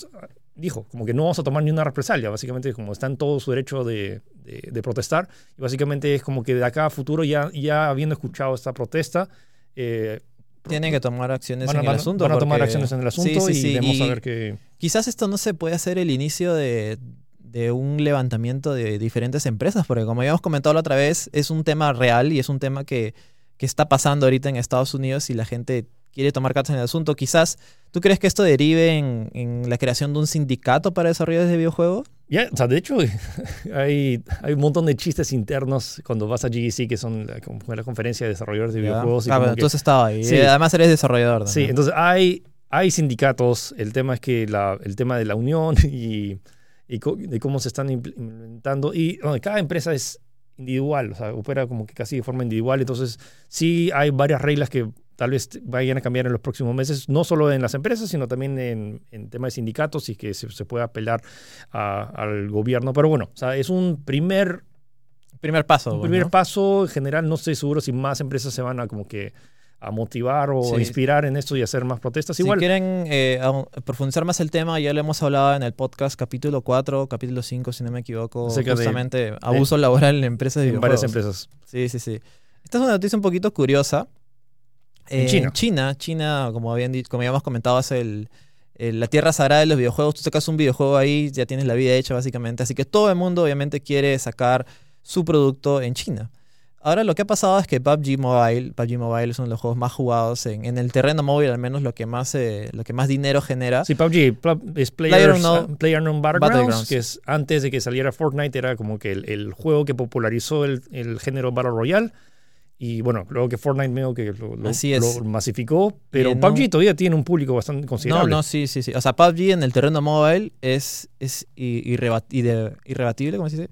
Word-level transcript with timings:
dijo, 0.56 0.86
como 0.92 1.06
que 1.06 1.14
no 1.14 1.24
vamos 1.24 1.40
a 1.40 1.44
tomar 1.44 1.64
ni 1.64 1.72
una 1.72 1.86
represalia, 1.86 2.30
básicamente 2.30 2.74
como 2.74 2.92
está 2.92 3.08
en 3.08 3.16
todo 3.16 3.40
su 3.40 3.52
derecho 3.52 3.86
de, 3.86 4.20
de- 4.44 4.70
de 4.72 4.82
protestar, 4.82 5.30
y 5.58 5.62
básicamente 5.62 6.14
es 6.14 6.22
como 6.22 6.44
que 6.44 6.54
de 6.54 6.66
acá 6.66 6.88
a 6.88 6.90
futuro, 6.90 7.24
ya, 7.24 7.50
ya 7.54 7.88
habiendo 7.90 8.14
escuchado 8.14 8.54
esta 8.54 8.74
protesta, 8.74 9.30
eh, 9.76 10.20
Tienen 10.68 10.92
que 10.92 11.00
tomar 11.00 11.32
acciones 11.32 11.68
van, 11.68 11.76
en 11.78 11.80
el 11.82 11.88
van 11.88 11.96
asunto. 11.98 12.24
van 12.24 12.32
a 12.34 12.38
tomar 12.38 12.58
porque- 12.60 12.64
acciones 12.66 12.92
en 12.92 13.02
el 13.02 13.08
asunto 13.08 13.42
sí, 13.42 13.68
y 13.68 13.76
vamos 13.80 14.02
a 14.02 14.06
ver 14.08 14.22
qué... 14.22 14.58
Quizás 14.78 15.08
esto 15.08 15.28
no 15.28 15.38
se 15.38 15.54
puede 15.54 15.76
hacer 15.76 15.98
el 15.98 16.10
inicio 16.12 16.54
de, 16.54 16.98
de 17.40 17.72
un 17.72 18.04
levantamiento 18.04 18.74
de 18.74 18.98
diferentes 19.00 19.46
empresas, 19.46 19.86
porque 19.86 20.06
como 20.06 20.22
habíamos 20.22 20.42
comentado 20.42 20.74
la 20.74 20.80
otra 20.82 20.96
vez, 20.96 21.30
es 21.34 21.50
un 21.50 21.64
tema 21.64 21.94
real 21.94 22.32
y 22.34 22.40
es 22.40 22.50
un 22.50 22.60
tema 22.60 22.84
que, 22.84 23.14
que 23.58 23.66
está 23.66 23.88
pasando 23.90 24.26
ahorita 24.26 24.50
en 24.50 24.56
Estados 24.58 24.94
Unidos 24.94 25.30
y 25.30 25.34
la 25.34 25.46
gente 25.46 25.86
quiere 26.12 26.32
tomar 26.32 26.54
cartas 26.54 26.72
en 26.72 26.78
el 26.78 26.84
asunto. 26.84 27.16
Quizás, 27.16 27.58
¿tú 27.92 28.00
crees 28.02 28.20
que 28.20 28.28
esto 28.28 28.44
derive 28.44 28.98
en, 28.98 29.30
en 29.34 29.70
la 29.70 29.78
creación 29.78 30.14
de 30.14 30.20
un 30.20 30.28
sindicato 30.28 30.94
para 30.94 31.10
desarrolladores 31.10 31.52
de 31.52 31.58
videojuegos? 31.58 32.08
Ya, 32.34 32.50
o 32.52 32.58
sea, 32.58 32.68
de 32.68 32.78
hecho, 32.78 32.98
hay, 33.74 34.24
hay 34.42 34.54
un 34.54 34.60
montón 34.60 34.86
de 34.86 34.96
chistes 34.96 35.32
internos 35.34 36.02
cuando 36.06 36.28
vas 36.28 36.44
a 36.46 36.50
GDC, 36.50 36.88
que 36.88 36.98
son 36.98 37.28
la, 37.28 37.40
como 37.40 37.60
la 37.76 37.84
conferencia 37.84 38.26
de 38.26 38.34
desarrolladores 38.34 38.74
de 38.74 38.82
videojuegos. 38.82 39.28
y 39.28 39.32
Ah, 39.32 39.52
que- 39.56 39.60
tú 39.60 39.66
has 39.68 39.76
estado 39.76 40.04
ahí. 40.06 40.24
Sí. 40.24 40.38
Además 40.40 40.74
eres 40.74 40.90
desarrollador. 40.90 41.48
Sí, 41.48 41.54
también. 41.54 41.70
entonces 41.72 41.94
hay, 41.96 42.44
hay 42.70 42.92
sindicatos, 42.92 43.76
el 43.78 43.94
tema 43.94 44.16
es 44.16 44.20
que 44.20 44.48
la, 44.48 44.78
el 44.84 44.96
tema 44.96 45.18
de 45.18 45.26
la 45.26 45.36
unión 45.36 45.76
y, 45.84 46.40
y 46.88 47.00
de 47.28 47.40
cómo 47.40 47.60
se 47.60 47.68
están 47.70 47.88
impl- 47.90 48.14
implementando, 48.18 48.94
y 48.94 49.20
bueno, 49.22 49.38
cada 49.42 49.60
empresa 49.60 49.94
es 49.94 50.20
individual, 50.58 51.12
o 51.12 51.16
sea, 51.16 51.34
opera 51.34 51.66
como 51.68 51.86
que 51.86 51.94
casi 51.94 52.16
de 52.18 52.24
forma 52.24 52.44
individual, 52.44 52.80
entonces 52.80 53.20
sí 53.48 53.90
hay 53.94 54.10
varias 54.12 54.42
reglas 54.42 54.70
que 54.70 54.88
tal 55.16 55.32
vez 55.32 55.50
vayan 55.64 55.98
a 55.98 56.02
cambiar 56.02 56.26
en 56.26 56.32
los 56.32 56.42
próximos 56.42 56.74
meses, 56.76 57.08
no 57.10 57.24
solo 57.24 57.52
en 57.52 57.62
las 57.62 57.74
empresas, 57.74 58.10
sino 58.10 58.28
también 58.28 58.58
en, 58.60 59.02
en 59.12 59.30
tema 59.30 59.48
de 59.48 59.52
sindicatos 59.52 60.10
y 60.10 60.16
que 60.16 60.34
se, 60.34 60.50
se 60.50 60.66
pueda 60.66 60.86
apelar 60.86 61.22
a- 61.72 62.04
al 62.16 62.50
gobierno, 62.50 62.94
pero 62.94 63.10
bueno, 63.10 63.30
o 63.34 63.38
sea, 63.38 63.56
es 63.56 63.70
un 63.70 64.02
primer 64.04 64.64
Primer 65.42 65.66
paso. 65.66 65.96
un 65.96 66.02
primer 66.02 66.24
¿no? 66.24 66.30
paso, 66.30 66.84
en 66.84 66.88
general, 66.90 67.28
no 67.28 67.36
estoy 67.36 67.56
seguro 67.56 67.82
si 67.82 67.92
más 67.92 68.22
empresas 68.22 68.54
se 68.54 68.62
van 68.62 68.80
a 68.80 68.88
como 68.88 69.08
que 69.08 69.34
a 69.82 69.92
motivar 69.92 70.50
o 70.52 70.64
Sí. 70.64 70.76
a 70.76 70.80
inspirar 70.80 71.26
en 71.26 71.36
esto 71.36 71.58
y 71.58 71.62
hacer 71.62 71.84
más 71.84 72.00
protestas. 72.00 72.38
Si 72.38 72.44
Igual, 72.44 72.58
quieren 72.60 73.04
eh, 73.08 73.42
profundizar 73.84 74.24
más 74.24 74.40
el 74.40 74.50
tema, 74.50 74.80
ya 74.80 74.94
lo 74.94 75.02
hemos 75.02 75.22
hablado 75.22 75.54
en 75.56 75.64
el 75.64 75.74
podcast 75.74 76.18
capítulo 76.18 76.62
4, 76.62 77.08
capítulo 77.10 77.42
5, 77.42 77.74
si 77.74 77.84
no 77.84 77.92
me 77.92 78.00
equivoco, 78.00 78.48
Acerca 78.48 78.70
de- 78.72 78.76
justamente 78.78 79.34
abuso 79.42 79.76
laboral 79.78 80.16
en 80.20 80.24
empresas 80.24 80.64
de 80.64 80.70
en 80.70 80.80
varias 80.80 81.04
empresas. 81.04 81.50
Sí, 81.66 81.90
sí, 81.90 82.00
sí. 82.00 82.22
Esta 82.64 82.78
es 82.78 82.84
una 82.86 82.94
noticia 82.94 83.18
un 83.18 83.22
poquito 83.22 83.54
curiosa. 83.54 84.08
En 85.10 85.22
Eh, 85.22 85.26
China. 85.28 85.46
En 85.48 85.52
China, 85.54 85.96
China, 85.98 86.50
como, 86.54 86.72
habían 86.72 86.94
como 87.04 87.22
habíamos 87.22 87.44
comentado, 87.44 87.80
es 87.80 87.92
el, 87.92 88.30
el- 88.76 89.00
la 89.00 89.08
tierra 89.08 89.32
sagrada 89.34 89.62
de 89.62 89.68
los 89.68 89.78
videojuegos. 89.78 90.16
Tú 90.16 90.22
sacas 90.22 90.48
un 90.48 90.58
videojuego 90.58 90.98
ahí, 90.98 91.30
ya 91.32 91.46
tienes 91.46 91.66
la 91.66 91.74
vida 91.74 91.94
hecha 91.94 92.14
básicamente. 92.14 92.64
Así 92.64 92.74
que 92.76 92.86
todo 92.86 93.10
el 93.10 93.16
mundo 93.16 93.44
obviamente 93.44 93.82
quiere 93.82 94.18
sacar 94.20 94.66
su 95.02 95.26
producto 95.26 95.82
en 95.82 95.94
China. 95.94 96.30
Ahora 96.86 97.06
lo 97.06 97.16
que 97.16 97.22
ha 97.22 97.26
pasado 97.26 97.58
es 97.60 97.66
que 97.68 97.80
PUBG 97.80 98.18
Mobile, 98.20 98.74
PUBG 98.74 98.98
Mobile 98.98 99.32
es 99.32 99.40
uno 99.40 99.46
de 99.46 99.52
los 99.52 99.62
juegos 99.62 99.78
más 99.78 99.94
jugados 99.94 100.46
en, 100.48 100.66
en 100.66 100.78
el 100.78 100.92
terreno 100.92 101.24
móvil, 101.24 101.50
al 101.50 101.58
menos 101.58 101.82
lo 101.82 101.94
que 101.96 102.06
más, 102.06 102.36
eh, 102.36 102.70
lo 102.74 102.84
que 102.84 102.92
más 102.92 103.08
dinero 103.08 103.42
genera. 103.42 103.86
Sí, 103.86 103.96
PUBG 103.96 104.36
es 104.76 104.92
PlayerUnknown- 104.94 105.78
PlayerUnknown 105.78 106.22
Battlegrounds, 106.22 106.58
Battlegrounds. 106.58 106.90
que 106.90 106.98
es 106.98 107.22
antes 107.26 107.62
de 107.64 107.72
que 107.72 107.80
saliera 107.80 108.12
Fortnite, 108.12 108.58
era 108.58 108.76
como 108.76 109.00
que 109.00 109.14
el, 109.14 109.30
el 109.30 109.54
juego 109.54 109.86
que 109.86 109.96
popularizó 109.96 110.66
el, 110.66 110.82
el 110.92 111.22
género 111.22 111.54
Battle 111.54 111.72
Royale. 111.72 112.12
Y 112.86 113.00
bueno, 113.02 113.26
luego 113.30 113.48
que 113.48 113.58
Fortnite 113.58 113.88
medio 113.88 114.14
que 114.14 114.34
lo, 114.34 114.58
lo- 114.58 114.68
Así 114.70 114.94
es. 114.94 115.00
lo 115.00 115.24
masificó, 115.24 115.98
pero 116.10 116.38
PUBG 116.38 116.64
un- 116.64 116.70
todavía 116.70 116.94
tiene 116.94 117.16
un 117.16 117.24
público 117.24 117.54
bastante 117.54 117.84
No, 117.84 117.88
considerable. 117.88 118.30
no, 118.30 118.44
sí, 118.44 118.68
sí, 118.68 118.84
sí. 118.84 118.92
O 118.94 119.00
sea, 119.00 119.14
PUBG 119.16 119.52
en 119.52 119.64
el 119.64 119.72
terreno 119.72 120.02
móvil 120.02 120.52
es, 120.62 121.08
es 121.22 121.48
i- 121.56 121.82
irrebat- 121.96 122.26
ide- 122.32 122.76
irrebatible, 122.84 123.38
¿cómo 123.38 123.50
se 123.50 123.56
dice? 123.56 123.70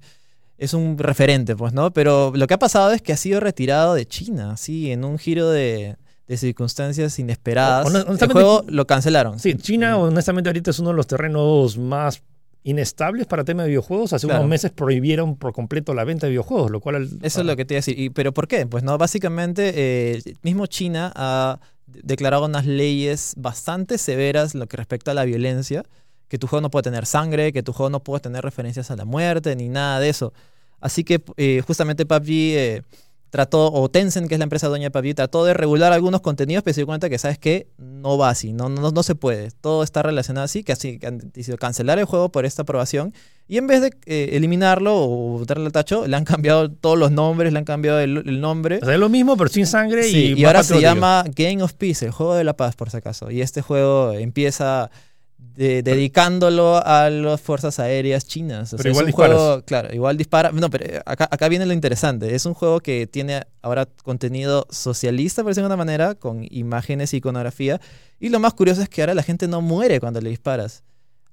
Es 0.56 0.72
un 0.72 0.96
referente, 0.96 1.54
pues, 1.54 1.74
¿no? 1.74 1.92
Pero 1.92 2.32
lo 2.34 2.46
que 2.46 2.54
ha 2.54 2.58
pasado 2.58 2.92
es 2.92 3.02
que 3.02 3.12
ha 3.12 3.18
sido 3.18 3.38
retirado 3.40 3.92
de 3.92 4.06
China, 4.06 4.56
sí, 4.56 4.90
en 4.92 5.04
un 5.04 5.18
giro 5.18 5.50
de, 5.50 5.96
de 6.26 6.36
circunstancias 6.38 7.18
inesperadas. 7.18 7.92
El 7.94 8.32
juego 8.32 8.64
lo 8.66 8.86
cancelaron. 8.86 9.38
Sí, 9.38 9.54
China 9.56 9.98
honestamente 9.98 10.48
ahorita 10.48 10.70
es 10.70 10.78
uno 10.78 10.88
de 10.88 10.96
los 10.96 11.06
terrenos 11.06 11.76
más 11.76 12.22
inestables 12.64 13.26
para 13.26 13.44
tema 13.44 13.62
de 13.64 13.70
videojuegos. 13.70 14.12
Hace 14.12 14.26
Claro. 14.26 14.40
unos 14.42 14.50
meses 14.50 14.70
prohibieron 14.70 15.36
por 15.36 15.52
completo 15.52 15.94
la 15.94 16.04
venta 16.04 16.26
de 16.26 16.30
videojuegos, 16.30 16.70
lo 16.70 16.80
cual... 16.80 17.08
Eso 17.22 17.40
es 17.40 17.46
lo 17.46 17.56
que 17.56 17.64
te 17.64 17.74
iba 17.74 17.78
a 17.78 17.80
decir. 17.80 17.98
¿Y, 17.98 18.10
¿Pero 18.10 18.32
por 18.32 18.46
qué? 18.48 18.66
Pues 18.66 18.82
no, 18.84 18.96
básicamente, 18.98 19.72
eh, 19.74 20.22
mismo 20.42 20.66
China 20.66 21.12
ha 21.16 21.58
de- 21.86 22.00
declarado 22.04 22.44
unas 22.46 22.64
leyes 22.66 23.34
bastante 23.36 23.98
severas 23.98 24.54
en 24.54 24.60
lo 24.60 24.66
que 24.68 24.76
respecta 24.76 25.10
a 25.10 25.14
la 25.14 25.24
violencia, 25.24 25.82
que 26.28 26.38
tu 26.38 26.46
juego 26.46 26.60
no 26.62 26.70
puede 26.70 26.84
tener 26.84 27.04
sangre, 27.04 27.52
que 27.52 27.62
tu 27.62 27.72
juego 27.72 27.90
no 27.90 28.00
puede 28.00 28.20
tener 28.20 28.42
referencias 28.44 28.90
a 28.90 28.96
la 28.96 29.04
muerte, 29.04 29.54
ni 29.56 29.68
nada 29.68 29.98
de 30.00 30.08
eso. 30.08 30.32
Así 30.80 31.04
que 31.04 31.22
eh, 31.36 31.62
justamente 31.66 32.06
PUBG 32.06 32.28
eh, 32.30 32.82
trató, 33.32 33.72
o 33.72 33.88
Tencent, 33.88 34.28
que 34.28 34.34
es 34.34 34.38
la 34.38 34.44
empresa 34.44 34.68
dueña 34.68 34.84
de 34.84 34.90
PUBG, 34.90 35.14
trató 35.14 35.46
de 35.46 35.54
regular 35.54 35.90
algunos 35.94 36.20
contenidos, 36.20 36.62
pero 36.62 36.74
se 36.74 36.82
dio 36.82 36.86
cuenta 36.86 37.08
que, 37.08 37.16
¿sabes 37.16 37.38
qué? 37.38 37.66
No 37.78 38.18
va 38.18 38.28
así, 38.28 38.52
no, 38.52 38.68
no, 38.68 38.90
no 38.90 39.02
se 39.02 39.14
puede. 39.14 39.50
Todo 39.62 39.82
está 39.82 40.02
relacionado 40.02 40.44
así, 40.44 40.62
que 40.62 40.72
así 40.72 40.98
que 40.98 41.06
han 41.06 41.16
decidido 41.18 41.56
cancelar 41.56 41.98
el 41.98 42.04
juego 42.04 42.28
por 42.28 42.44
esta 42.44 42.60
aprobación. 42.60 43.14
Y 43.48 43.56
en 43.56 43.66
vez 43.66 43.80
de 43.80 43.94
eh, 44.04 44.36
eliminarlo 44.36 44.94
o 44.94 45.38
botarle 45.38 45.64
al 45.64 45.72
tacho, 45.72 46.06
le 46.06 46.14
han 46.14 46.26
cambiado 46.26 46.70
todos 46.70 46.98
los 46.98 47.10
nombres, 47.10 47.54
le 47.54 47.58
han 47.58 47.64
cambiado 47.64 48.00
el, 48.00 48.18
el 48.18 48.38
nombre. 48.42 48.80
O 48.82 48.84
sea, 48.84 48.92
es 48.92 49.00
lo 49.00 49.08
mismo, 49.08 49.34
pero 49.38 49.48
sin 49.48 49.66
sangre 49.66 50.02
Sí, 50.02 50.34
y, 50.36 50.40
y, 50.40 50.44
ahora 50.44 50.62
se 50.62 50.78
llama 50.78 51.24
Game 51.34 51.62
of 51.62 51.72
Peace, 51.72 52.04
el 52.04 52.12
juego 52.12 52.34
de 52.34 52.44
la 52.44 52.54
paz, 52.54 52.76
por 52.76 52.90
si 52.90 52.98
acaso. 52.98 53.30
Y 53.30 53.40
este 53.40 53.62
juego 53.62 54.12
empieza 54.12 54.90
de- 55.54 55.82
dedicándolo 55.82 56.80
a 56.84 57.10
las 57.10 57.40
fuerzas 57.40 57.78
aéreas 57.78 58.26
chinas. 58.26 58.72
O 58.72 58.76
Pero 58.76 58.82
sea, 58.82 58.90
es 58.90 58.94
igual 58.94 59.04
un 59.04 59.06
disparas. 59.06 59.36
juego, 59.38 59.62
claro, 59.64 59.94
igual 59.94 60.16
dispara. 60.16 60.50
No, 60.52 60.70
pero 60.70 60.84
eh, 60.86 61.02
acá, 61.04 61.28
acá 61.30 61.48
viene 61.48 61.66
lo 61.66 61.72
interesante. 61.72 62.34
Es 62.34 62.46
un 62.46 62.54
juego 62.54 62.80
que 62.80 63.06
tiene 63.06 63.42
ahora 63.60 63.86
contenido 64.02 64.66
socialista, 64.70 65.42
por 65.42 65.50
decirlo 65.50 65.68
de 65.68 65.74
una 65.74 65.84
manera, 65.84 66.14
con 66.14 66.46
imágenes 66.50 67.12
y 67.14 67.18
iconografía. 67.18 67.80
Y 68.18 68.28
lo 68.30 68.38
más 68.40 68.54
curioso 68.54 68.82
es 68.82 68.88
que 68.88 69.02
ahora 69.02 69.14
la 69.14 69.22
gente 69.22 69.48
no 69.48 69.60
muere 69.60 70.00
cuando 70.00 70.20
le 70.20 70.30
disparas. 70.30 70.82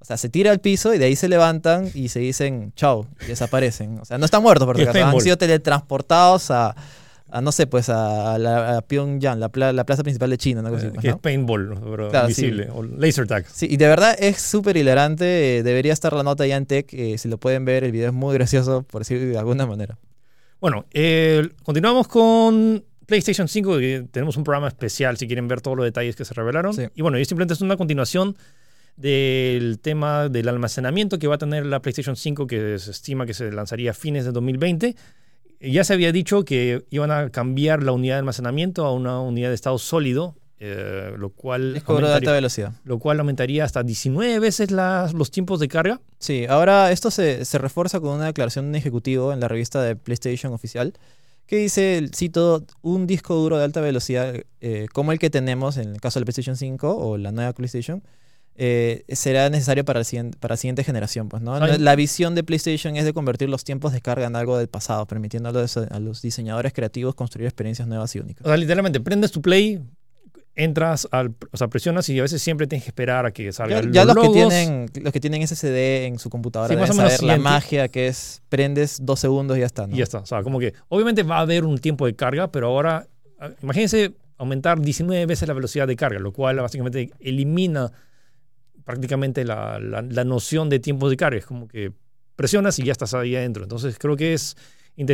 O 0.01 0.05
sea, 0.05 0.15
se 0.15 0.29
tira 0.29 0.51
al 0.51 0.59
piso 0.59 0.93
y 0.93 0.97
de 0.97 1.05
ahí 1.05 1.15
se 1.17 1.27
levantan 1.27 1.91
y 1.93 2.07
se 2.07 2.19
dicen 2.19 2.71
chao 2.75 3.05
y 3.21 3.25
desaparecen. 3.25 3.99
O 3.99 4.05
sea, 4.05 4.17
no 4.17 4.25
están 4.25 4.41
muertos 4.41 4.65
por 4.65 4.77
si 4.77 4.81
Y 4.83 4.85
es 4.85 4.89
acaso. 4.89 5.07
Han 5.17 5.21
sido 5.21 5.37
teletransportados 5.37 6.51
a, 6.51 6.75
a, 7.31 7.41
no 7.41 7.51
sé, 7.51 7.67
pues 7.67 7.89
a, 7.89 8.37
la, 8.37 8.77
a 8.77 8.81
Pyongyang, 8.81 9.39
la, 9.39 9.49
pla- 9.49 9.71
la 9.73 9.85
plaza 9.85 10.03
principal 10.03 10.29
de 10.29 10.37
China, 10.37 10.61
una 10.61 10.69
cosa 10.69 10.81
así, 10.81 10.87
Eh, 10.87 10.91
pues, 10.93 11.01
que 11.03 11.07
¿no? 11.09 11.15
es 11.15 11.21
paintball, 11.21 11.79
pero 11.89 12.09
Claro, 12.09 12.27
visible, 12.27 12.69
o 12.73 12.83
laser 12.83 13.27
tag. 13.27 13.45
Sí, 13.47 13.67
y 13.69 13.77
de 13.77 13.87
verdad 13.87 14.15
es 14.19 14.41
súper 14.41 14.77
hilarante. 14.77 15.57
eh, 15.59 15.63
Debería 15.63 15.93
estar 15.93 16.13
la 16.13 16.23
nota 16.23 16.45
ya 16.47 16.57
en 16.57 16.65
tech. 16.65 16.93
eh, 16.93 17.17
si 17.17 17.27
lo 17.29 17.37
pueden 17.37 17.65
ver, 17.65 17.83
el 17.83 17.91
video 17.91 18.07
es 18.07 18.13
muy 18.13 18.33
gracioso, 18.33 18.83
por 18.83 19.01
decirlo 19.01 19.25
de 19.27 19.37
alguna 19.37 19.65
manera. 19.65 19.97
Bueno, 20.61 20.85
continuamos 21.63 22.07
con 22.07 22.83
PlayStation 23.05 23.47
5. 23.47 23.77
que 23.77 24.05
tenemos 24.11 24.35
un 24.37 24.43
programa 24.43 24.67
especial 24.67 25.17
si 25.17 25.25
quieren 25.25 25.47
ver 25.47 25.61
todos 25.61 25.77
los 25.77 25.85
detalles 25.85 26.15
que 26.15 26.25
se 26.25 26.33
revelaron. 26.33 26.73
Sí. 26.73 26.83
Y 26.95 27.01
bueno, 27.01 27.17
y 27.17 27.25
simplemente 27.25 27.53
es 27.53 27.61
una 27.61 27.77
continuación 27.77 28.35
del 28.97 29.79
tema 29.79 30.27
del 30.29 30.49
almacenamiento 30.49 31.17
que 31.19 31.27
va 31.27 31.35
a 31.35 31.37
tener 31.37 31.65
la 31.65 31.81
PlayStation 31.81 32.15
5, 32.15 32.47
que 32.47 32.77
se 32.79 32.91
estima 32.91 33.25
que 33.25 33.33
se 33.33 33.51
lanzaría 33.51 33.91
a 33.91 33.93
fines 33.93 34.25
de 34.25 34.31
2020. 34.31 34.95
Ya 35.61 35.83
se 35.83 35.93
había 35.93 36.11
dicho 36.11 36.45
que 36.45 36.85
iban 36.89 37.11
a 37.11 37.29
cambiar 37.31 37.83
la 37.83 37.91
unidad 37.91 38.15
de 38.15 38.19
almacenamiento 38.19 38.85
a 38.85 38.93
una 38.93 39.19
unidad 39.19 39.49
de 39.49 39.55
estado 39.55 39.77
sólido, 39.77 40.35
eh, 40.61 41.13
lo 41.17 41.29
cual 41.31 41.73
Disco 41.73 41.93
duro 41.93 42.07
de 42.07 42.13
alta 42.13 42.31
aumentaría- 42.31 42.33
velocidad. 42.37 42.71
lo 42.83 42.99
cual 42.99 43.19
aumentaría 43.19 43.63
hasta 43.65 43.83
19 43.83 44.39
veces 44.39 44.71
las- 44.71 45.13
los 45.13 45.31
tiempos 45.31 45.59
de 45.59 45.67
carga. 45.67 45.99
Sí, 46.17 46.45
ahora 46.47 46.91
esto 46.91 47.11
se, 47.11 47.43
se 47.45 47.57
refuerza 47.57 47.99
con 47.99 48.11
una 48.15 48.25
declaración 48.27 48.65
de 48.65 48.69
un 48.69 48.75
ejecutivo 48.75 49.33
en 49.33 49.39
la 49.41 49.47
revista 49.47 49.81
de 49.81 49.95
PlayStation 49.95 50.53
oficial 50.53 50.93
que 51.45 51.57
dice, 51.57 52.07
cito, 52.15 52.63
un 52.81 53.07
disco 53.07 53.35
duro 53.35 53.57
de 53.57 53.63
alta 53.63 53.81
velocidad 53.81 54.35
eh, 54.61 54.87
como 54.93 55.11
el 55.11 55.19
que 55.19 55.29
tenemos 55.29 55.77
en 55.77 55.89
el 55.95 55.99
caso 56.01 56.19
del 56.19 56.25
PlayStation 56.25 56.55
5 56.55 56.95
o 56.95 57.17
la 57.17 57.31
nueva 57.31 57.53
PlayStation 57.53 58.03
eh, 58.61 59.05
será 59.15 59.49
necesario 59.49 59.85
para, 59.85 59.99
el 59.99 60.05
siguiente, 60.05 60.37
para 60.37 60.51
la 60.53 60.57
siguiente 60.57 60.83
generación. 60.83 61.29
Pues, 61.29 61.41
¿no? 61.41 61.55
Ay. 61.55 61.77
La 61.79 61.95
visión 61.95 62.35
de 62.35 62.43
PlayStation 62.43 62.97
es 62.97 63.05
de 63.05 63.13
convertir 63.13 63.49
los 63.49 63.63
tiempos 63.63 63.93
de 63.93 64.01
carga 64.01 64.27
en 64.27 64.35
algo 64.35 64.57
del 64.57 64.67
pasado, 64.67 65.05
permitiendo 65.05 65.47
a 65.47 65.51
los, 65.53 65.77
a 65.77 65.99
los 65.99 66.21
diseñadores 66.21 66.73
creativos 66.73 67.15
construir 67.15 67.47
experiencias 67.47 67.87
nuevas 67.87 68.13
y 68.17 68.19
únicas. 68.19 68.45
O 68.45 68.49
sea, 68.49 68.57
literalmente, 68.57 68.99
prendes 68.99 69.31
tu 69.31 69.41
play, 69.41 69.81
entras 70.55 71.07
al. 71.11 71.33
O 71.51 71.57
sea, 71.57 71.69
presionas 71.69 72.09
y 72.09 72.19
a 72.19 72.21
veces 72.21 72.41
siempre 72.41 72.67
tienes 72.67 72.83
que 72.83 72.89
esperar 72.89 73.25
a 73.25 73.31
que 73.31 73.49
salga 73.53 73.81
Ya, 73.81 73.91
ya 73.91 74.03
los, 74.03 74.15
que 74.15 74.21
logos. 74.23 74.49
tienen, 74.49 74.89
los 75.03 75.13
que 75.13 75.21
tienen 75.21 75.47
SSD 75.47 76.07
en 76.07 76.19
su 76.19 76.29
computadora 76.29 76.73
Sí, 76.73 76.77
más 76.77 76.89
deben 76.89 76.99
o 76.99 77.03
menos 77.03 77.17
saber 77.17 77.37
la 77.37 77.41
magia 77.41 77.87
que 77.87 78.07
es 78.07 78.41
prendes 78.49 78.97
dos 79.01 79.21
segundos 79.21 79.55
y 79.55 79.61
ya 79.61 79.67
está. 79.67 79.87
¿no? 79.87 79.95
Y 79.95 79.99
ya 79.99 80.03
está. 80.03 80.17
O 80.19 80.25
sea, 80.25 80.43
como 80.43 80.59
que 80.59 80.73
obviamente 80.89 81.23
va 81.23 81.37
a 81.37 81.41
haber 81.41 81.63
un 81.63 81.77
tiempo 81.77 82.05
de 82.05 82.13
carga, 82.13 82.51
pero 82.51 82.67
ahora, 82.67 83.07
ah, 83.39 83.51
imagínense 83.63 84.11
aumentar 84.37 84.81
19 84.81 85.25
veces 85.27 85.47
la 85.47 85.53
velocidad 85.53 85.87
de 85.87 85.95
carga, 85.95 86.19
lo 86.19 86.33
cual 86.33 86.57
básicamente 86.57 87.11
elimina 87.21 87.93
prácticamente 88.89 89.45
la, 89.45 89.80
la- 89.80 90.02
la 90.02 90.23
noción 90.23 90.69
de 90.69 90.80
tiempos 90.80 91.10
de 91.10 91.17
carga. 91.17 91.38
Es 91.39 91.45
como 91.45 91.67
que 91.67 91.91
presionas 92.36 92.80
y 92.80 92.84
ya 92.84 92.91
estás 92.91 93.13
ahí 93.13 93.36
adentro. 93.36 93.63
Entonces 93.63 93.97
creo 93.99 94.15
que 94.15 94.34
es 94.34 94.56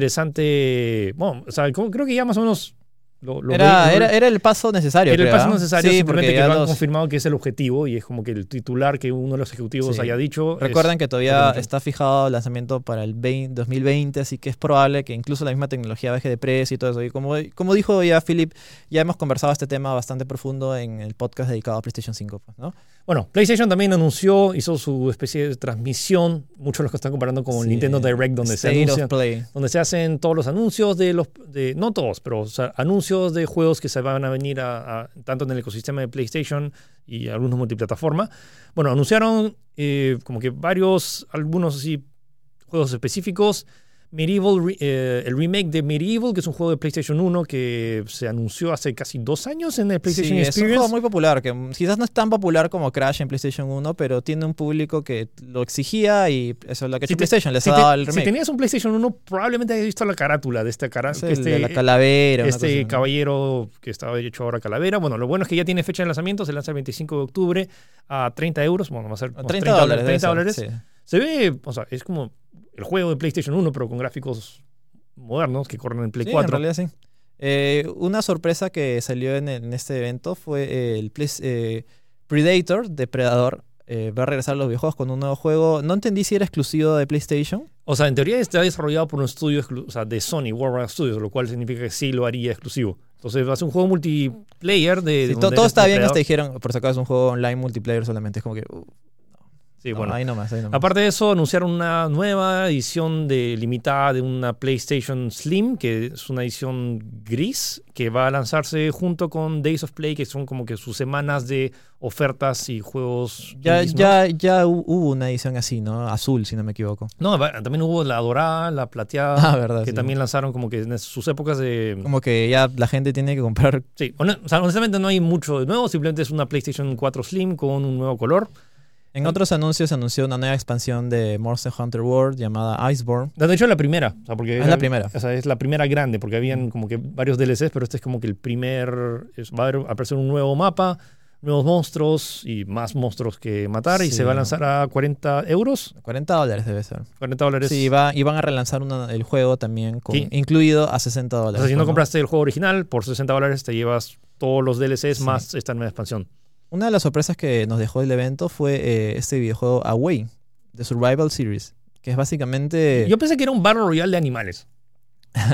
interesante. 0.09 1.13
Bueno, 1.15 1.43
o 1.47 1.51
sea, 1.51 1.71
creo 1.71 2.05
que 2.05 2.15
ya 2.15 2.25
más 2.25 2.37
o 2.37 2.41
menos 2.41 2.75
lo, 3.21 3.41
lo 3.41 3.53
Era, 3.55 3.91
era, 3.93 4.11
era 4.11 4.27
el 4.27 4.39
paso 4.39 4.71
necesario. 4.71 5.11
Era 5.11 5.23
el 5.23 5.29
creo, 5.29 5.37
paso 5.39 5.49
¿ah? 5.49 5.53
necesario, 5.55 5.89
Sí, 5.89 5.97
simplemente 5.97 6.27
porque 6.31 6.41
que 6.41 6.47
lo 6.47 6.53
han 6.53 6.59
los- 6.59 6.69
confirmado 6.69 7.07
que 7.09 7.15
es 7.15 7.25
el 7.25 7.33
objetivo 7.33 7.87
y 7.87 7.97
es 7.97 8.05
como 8.05 8.23
que 8.23 8.31
el 8.31 8.45
titular 8.47 8.99
que 8.99 9.11
uno 9.11 9.31
de 9.33 9.37
los 9.39 9.51
ejecutivos 9.51 9.95
Sí. 9.95 10.01
haya 10.01 10.15
dicho. 10.15 10.55
es- 10.57 10.61
Recuerden 10.61 10.97
que 10.99 11.07
todavía 11.07 11.49
está 11.51 11.79
fijado 11.79 12.27
el 12.27 12.33
lanzamiento 12.33 12.81
para 12.81 13.03
el 13.03 13.13
20 13.15 13.55
2020, 13.55 14.19
así 14.19 14.37
que 14.37 14.49
es 14.49 14.57
probable 14.57 15.03
que 15.03 15.13
incluso 15.13 15.43
la 15.43 15.51
misma 15.51 15.67
tecnología 15.67 16.11
baje 16.11 16.29
de 16.29 16.37
precio 16.37 16.75
y 16.75 16.77
todo 16.77 16.91
eso. 16.91 17.01
Y 17.01 17.09
como, 17.09 17.33
como 17.55 17.73
dijo 17.73 18.03
ya 18.03 18.21
Philip, 18.21 18.53
ya 18.91 19.01
hemos 19.01 19.15
conversado 19.17 19.51
este 19.53 19.65
tema 19.65 19.93
bastante 19.93 20.25
profundo 20.25 20.77
en 20.77 20.99
el 21.01 21.15
podcast 21.15 21.49
dedicado 21.49 21.77
a 21.77 21.81
PlayStation 21.81 22.13
5. 22.13 22.39
Pues, 22.39 22.57
¿no? 22.59 22.73
Bueno, 23.05 23.29
PlayStation 23.31 23.69
también 23.69 23.93
anunció, 23.93 24.55
hizo 24.55 24.79
su 24.79 25.11
especie 25.11 25.49
de 25.49 25.55
transmisión. 25.57 26.47
Muchos 26.57 26.83
los 26.83 26.91
que 26.91 26.97
están 26.97 27.11
comparando 27.11 27.43
con 27.43 27.61
Sí, 27.63 27.69
Nintendo 27.69 27.99
Direct, 27.99 28.33
donde 28.33 28.57
se 28.57 28.67
State 28.67 28.77
of 28.77 28.83
anuncian, 28.85 29.07
Play. 29.09 29.43
donde 29.53 29.69
se 29.69 29.77
hacen 29.77 30.17
todos 30.17 30.35
los 30.35 30.47
anuncios 30.47 30.97
de 30.97 31.13
los, 31.13 31.27
de, 31.47 31.75
no 31.75 31.91
todos, 31.93 32.19
pero 32.19 32.41
o 32.41 32.47
sea, 32.47 32.73
anuncios 32.77 33.35
de 33.35 33.45
juegos 33.45 33.79
que 33.79 33.89
se 33.89 34.01
van 34.01 34.25
a 34.25 34.29
venir 34.31 34.59
a, 34.59 35.01
a- 35.01 35.09
tanto 35.23 35.45
en 35.45 35.51
el 35.51 35.59
ecosistema 35.59 36.01
de 36.01 36.07
PlayStation 36.07 36.73
y 37.05 37.27
algunos 37.27 37.59
multiplataforma. 37.59 38.31
Bueno, 38.73 38.89
anunciaron 38.91 39.55
eh, 39.77 40.17
como 40.23 40.39
que 40.39 40.49
varios, 40.49 41.27
algunos 41.29 41.75
así 41.77 42.03
juegos 42.65 42.91
específicos. 42.91 43.67
Medieval, 44.15 44.75
eh, 44.79 45.23
el 45.25 45.37
remake 45.37 45.67
de 45.67 45.83
Medieval, 45.83 46.33
que 46.33 46.39
es 46.39 46.47
un 46.47 46.53
juego 46.53 46.71
de 46.71 46.77
PlayStation 46.77 47.19
1 47.19 47.43
que 47.43 48.03
se 48.07 48.27
anunció 48.27 48.71
hace 48.71 48.95
casi 48.95 49.17
dos 49.19 49.45
años 49.45 49.77
en 49.77 49.91
el 49.91 49.99
PlayStation 49.99 50.35
Sí, 50.37 50.41
es 50.41 50.57
un 50.57 50.67
juego 50.69 50.87
muy 50.89 51.01
popular, 51.01 51.41
que 51.41 51.53
quizás 51.75 51.97
no 51.97 52.05
es 52.05 52.11
tan 52.11 52.29
popular 52.29 52.69
como 52.69 52.91
Crash 52.91 53.21
en 53.21 53.27
PlayStation 53.27 53.69
1, 53.69 53.93
pero 53.95 54.21
tiene 54.21 54.45
un 54.45 54.53
público 54.53 55.03
que 55.03 55.27
lo 55.45 55.61
exigía 55.61 56.29
y 56.29 56.55
eso 56.67 56.85
es 56.85 56.91
lo 56.91 56.97
que 56.99 57.05
ha 57.05 57.07
Si 57.07 57.13
te- 57.13 57.17
PlayStation, 57.17 57.53
les 57.53 57.63
si, 57.63 57.69
ha 57.69 57.75
te- 57.75 57.81
dado 57.81 57.93
el 57.93 58.01
si 58.05 58.11
remake. 58.11 58.25
tenías 58.25 58.49
un 58.49 58.57
PlayStation 58.57 58.93
1, 58.93 59.17
probablemente 59.25 59.73
hayas 59.73 59.85
visto 59.85 60.05
la 60.05 60.13
carátula 60.15 60.63
de 60.63 60.69
esta 60.69 60.87
cara, 60.89 61.11
Es 61.11 61.21
el 61.23 61.31
este, 61.31 61.49
de 61.49 61.59
la 61.59 61.69
calavera. 61.69 62.45
cosa 62.45 62.55
este 62.67 62.87
caballero 62.87 63.69
que 63.81 63.89
estaba 63.91 64.19
hecho 64.19 64.43
ahora 64.45 64.59
calavera. 64.59 64.97
Bueno, 64.97 65.17
lo 65.17 65.27
bueno 65.27 65.43
es 65.43 65.49
que 65.49 65.55
ya 65.57 65.65
tiene 65.65 65.83
fecha 65.83 66.03
de 66.03 66.07
lanzamiento, 66.07 66.45
se 66.45 66.53
lanza 66.53 66.71
el 66.71 66.75
25 66.75 67.17
de 67.17 67.21
octubre 67.23 67.69
a 68.07 68.31
30 68.35 68.63
euros. 68.63 68.89
Bueno, 68.89 69.09
va 69.09 69.15
a 69.15 69.17
ser 69.17 69.29
A 69.35 69.39
unos 69.41 69.47
30 69.47 69.71
dólares. 69.71 70.05
debe 70.05 70.17
30 70.17 70.19
ser, 70.19 70.29
dólares. 70.29 70.55
sí. 70.55 70.65
Se 71.03 71.19
ve, 71.19 71.55
o 71.63 71.73
sea, 71.73 71.85
es 71.91 72.03
como 72.03 72.31
el 72.75 72.83
juego 72.83 73.09
de 73.09 73.15
PlayStation 73.17 73.55
1, 73.55 73.71
pero 73.71 73.87
con 73.89 73.97
gráficos 73.97 74.63
modernos 75.15 75.67
que 75.67 75.77
corren 75.77 76.03
en 76.03 76.11
Play 76.11 76.25
Sí, 76.25 76.31
4. 76.31 76.47
en 76.47 76.51
realidad 76.63 76.73
sí. 76.73 76.95
Eh, 77.39 77.85
una 77.95 78.21
sorpresa 78.21 78.69
que 78.69 79.01
salió 79.01 79.35
en, 79.35 79.49
en 79.49 79.73
este 79.73 79.97
evento 79.97 80.35
fue 80.35 80.97
el 80.99 81.11
Play- 81.11 81.29
eh, 81.41 81.85
Predator, 82.27 82.89
Depredador. 82.89 83.63
eh, 83.87 84.11
va 84.17 84.23
a 84.23 84.25
regresar 84.25 84.53
a 84.53 84.57
los 84.57 84.67
videojuegos 84.67 84.95
con 84.95 85.11
un 85.11 85.19
nuevo 85.19 85.35
juego. 85.35 85.81
No 85.83 85.93
entendí 85.93 86.23
si 86.23 86.35
era 86.35 86.43
exclusivo 86.45 86.95
de 86.95 87.05
PlayStation. 87.05 87.69
O 87.83 87.95
sea, 87.95 88.07
en 88.07 88.15
teoría 88.15 88.39
está 88.39 88.61
desarrollado 88.61 89.07
por 89.07 89.19
un 89.19 89.25
estudio 89.25 89.63
o 89.87 89.91
sea, 89.91 90.05
de 90.05 90.19
Sony, 90.21 90.51
Warner 90.53 90.89
Studios, 90.89 91.21
lo 91.21 91.29
cual 91.29 91.47
significa 91.47 91.81
que 91.81 91.89
sí 91.91 92.11
lo 92.11 92.25
haría 92.25 92.51
exclusivo. 92.51 92.97
Entonces 93.17 93.47
va 93.47 93.53
a 93.53 93.55
ser 93.55 93.65
un 93.65 93.71
juego 93.71 93.87
multiplayer 93.87 95.01
de... 95.03 95.27
Sí, 95.27 95.33
to- 95.35 95.39
todo 95.41 95.51
eres 95.53 95.65
está 95.67 95.85
bien 95.85 96.01
hasta 96.01 96.17
dijeron, 96.17 96.59
por 96.59 96.71
si 96.71 96.77
acaso 96.79 96.91
es 96.93 96.97
un 96.97 97.05
juego 97.05 97.27
online 97.27 97.57
multiplayer 97.57 98.05
solamente. 98.05 98.39
Es 98.39 98.43
como 98.43 98.55
que... 98.55 98.63
uh, 98.69 98.85
Sí, 99.85 99.91
no, 99.91 99.97
bueno. 99.99 100.13
ahí 100.15 100.25
nomás, 100.25 100.51
ahí 100.51 100.61
nomás. 100.63 100.75
Aparte 100.77 101.01
de 101.01 101.07
eso, 101.07 101.31
anunciaron 101.33 101.69
una 101.69 102.09
nueva 102.09 102.67
edición 102.67 103.27
de 103.27 103.55
limitada 103.57 104.13
de 104.13 104.21
una 104.21 104.53
PlayStation 104.53 105.29
Slim, 105.29 105.77
que 105.77 106.07
es 106.07 106.27
una 106.29 106.41
edición 106.41 106.99
gris, 107.23 107.83
que 107.93 108.09
va 108.09 108.25
a 108.27 108.31
lanzarse 108.31 108.89
junto 108.91 109.29
con 109.29 109.61
Days 109.61 109.83
of 109.83 109.91
Play, 109.91 110.15
que 110.15 110.25
son 110.25 110.45
como 110.47 110.65
que 110.65 110.75
sus 110.75 110.97
semanas 110.97 111.47
de 111.47 111.71
ofertas 111.99 112.67
y 112.69 112.79
juegos. 112.81 113.55
ya, 113.61 113.77
indies, 113.83 113.93
¿no? 113.93 113.99
ya, 113.99 114.27
ya 114.27 114.65
hu- 114.65 114.83
hubo 114.85 115.09
una 115.11 115.29
edición 115.29 115.55
así, 115.57 115.81
¿no? 115.81 116.07
Azul, 116.07 116.45
si 116.45 116.55
no 116.55 116.63
me 116.63 116.71
equivoco. 116.71 117.07
No, 117.19 117.37
también 117.39 117.81
hubo 117.81 118.03
la 118.03 118.17
dorada, 118.17 118.69
la 118.71 118.87
plateada, 118.89 119.35
Ah, 119.53 119.55
verdad. 119.55 119.83
que 119.83 119.91
sí. 119.91 119.95
también 119.95 120.19
lanzaron 120.19 120.51
como 120.51 120.69
que 120.69 120.81
en 120.81 120.99
sus 120.99 121.27
épocas 121.27 121.57
de... 121.57 121.97
Como 122.03 122.21
que 122.21 122.49
ya 122.49 122.69
la 122.75 122.87
gente 122.87 123.13
tiene 123.13 123.35
que 123.35 123.41
comprar 123.41 123.81
Sí, 123.95 124.13
hone- 124.17 124.37
o 124.43 124.49
sea, 124.49 124.61
honestamente 124.61 124.99
no 124.99 125.07
hay 125.07 125.19
mucho 125.19 125.59
de 125.59 125.65
nuevo, 125.65 125.87
simplemente 125.87 126.21
es 126.21 126.29
una 126.31 126.47
PlayStation 126.47 126.95
4 126.95 127.23
Slim 127.23 127.55
con 127.55 127.85
un 127.85 127.97
nuevo 127.97 128.17
color. 128.17 128.49
En 129.15 129.27
otros 129.27 129.51
anuncios 129.53 129.87
se 129.89 129.95
anunció 129.95 130.25
una 130.25 130.37
nueva 130.37 130.53
expansión 130.53 131.09
de 131.09 131.39
Monster 131.39 131.71
Hunter 131.77 132.01
World 132.01 132.37
llamada 132.37 132.91
Iceborne. 132.91 133.31
De 133.37 133.53
hecho, 133.53 133.65
la 133.65 133.77
primera. 133.77 134.13
O 134.23 134.25
sea, 134.25 134.35
porque 134.35 134.59
es 134.59 134.67
la 134.67 134.77
primera. 134.77 135.09
O 135.13 135.19
sea, 135.21 135.33
es 135.33 135.45
la 135.45 135.55
primera 135.55 135.87
grande, 135.87 136.19
porque 136.19 136.35
habían 136.35 136.69
como 136.69 136.89
que 136.89 136.97
varios 136.97 137.37
DLCs, 137.37 137.71
pero 137.71 137.85
este 137.85 137.95
es 137.97 138.01
como 138.01 138.19
que 138.19 138.27
el 138.27 138.35
primer. 138.35 139.27
es- 139.37 139.51
va 139.51 139.63
a 139.65 139.67
haber- 139.69 139.89
aparecer 139.89 140.17
un 140.17 140.27
nuevo 140.27 140.53
mapa, 140.57 140.97
nuevos 141.41 141.63
monstruos 141.63 142.41
y 142.45 142.65
más 142.65 142.93
monstruos 142.93 143.39
que 143.39 143.69
matar, 143.69 144.01
y 144.01 144.11
se 144.11 144.25
va 144.25 144.33
a 144.33 144.35
lanzar 144.35 144.63
a 144.65 144.85
40 144.87 145.43
euros, 145.47 145.95
40 146.01 146.33
dólares 146.35 146.65
debe 146.65 146.83
ser. 146.83 147.03
40 147.19 147.45
dólares. 147.45 147.69
Sí, 147.69 147.87
va, 147.87 148.11
y 148.13 148.23
van 148.23 148.35
a 148.35 148.41
relanzar 148.41 148.81
una- 148.81 149.11
el 149.13 149.23
juego 149.23 149.55
también, 149.55 150.01
con, 150.01 150.15
Sí. 150.15 150.27
incluido 150.31 150.91
a 150.91 150.99
60 150.99 151.37
o 151.37 151.45
dólares. 151.45 151.61
sea, 151.61 151.69
si 151.69 151.75
no 151.77 151.85
compraste 151.85 152.19
el 152.19 152.25
juego 152.25 152.41
original, 152.41 152.85
por 152.85 153.05
60 153.05 153.31
dólares 153.33 153.63
te 153.63 153.73
llevas 153.73 154.17
todos 154.39 154.61
los 154.63 154.77
DLCs 154.77 155.19
Sí. 155.19 155.23
más 155.23 155.53
esta 155.53 155.73
nueva 155.73 155.87
expansión. 155.89 156.27
Una 156.69 156.85
de 156.85 156.91
las 156.91 157.03
sorpresas 157.03 157.37
que 157.37 157.67
nos 157.67 157.79
dejó 157.79 158.01
el 158.01 158.11
evento 158.11 158.49
fue 158.49 158.75
eh, 158.75 159.17
este 159.17 159.39
videojuego 159.39 159.85
Away, 159.85 160.27
de 160.73 160.83
Survival 160.83 161.31
Series, 161.31 161.73
que 162.01 162.11
es 162.11 162.17
básicamente... 162.17 163.05
Yo 163.07 163.17
pensé 163.17 163.37
que 163.37 163.43
era 163.43 163.51
un 163.51 163.63
Battle 163.63 163.83
Royale 163.83 164.11
de 164.11 164.17
animales. 164.17 164.67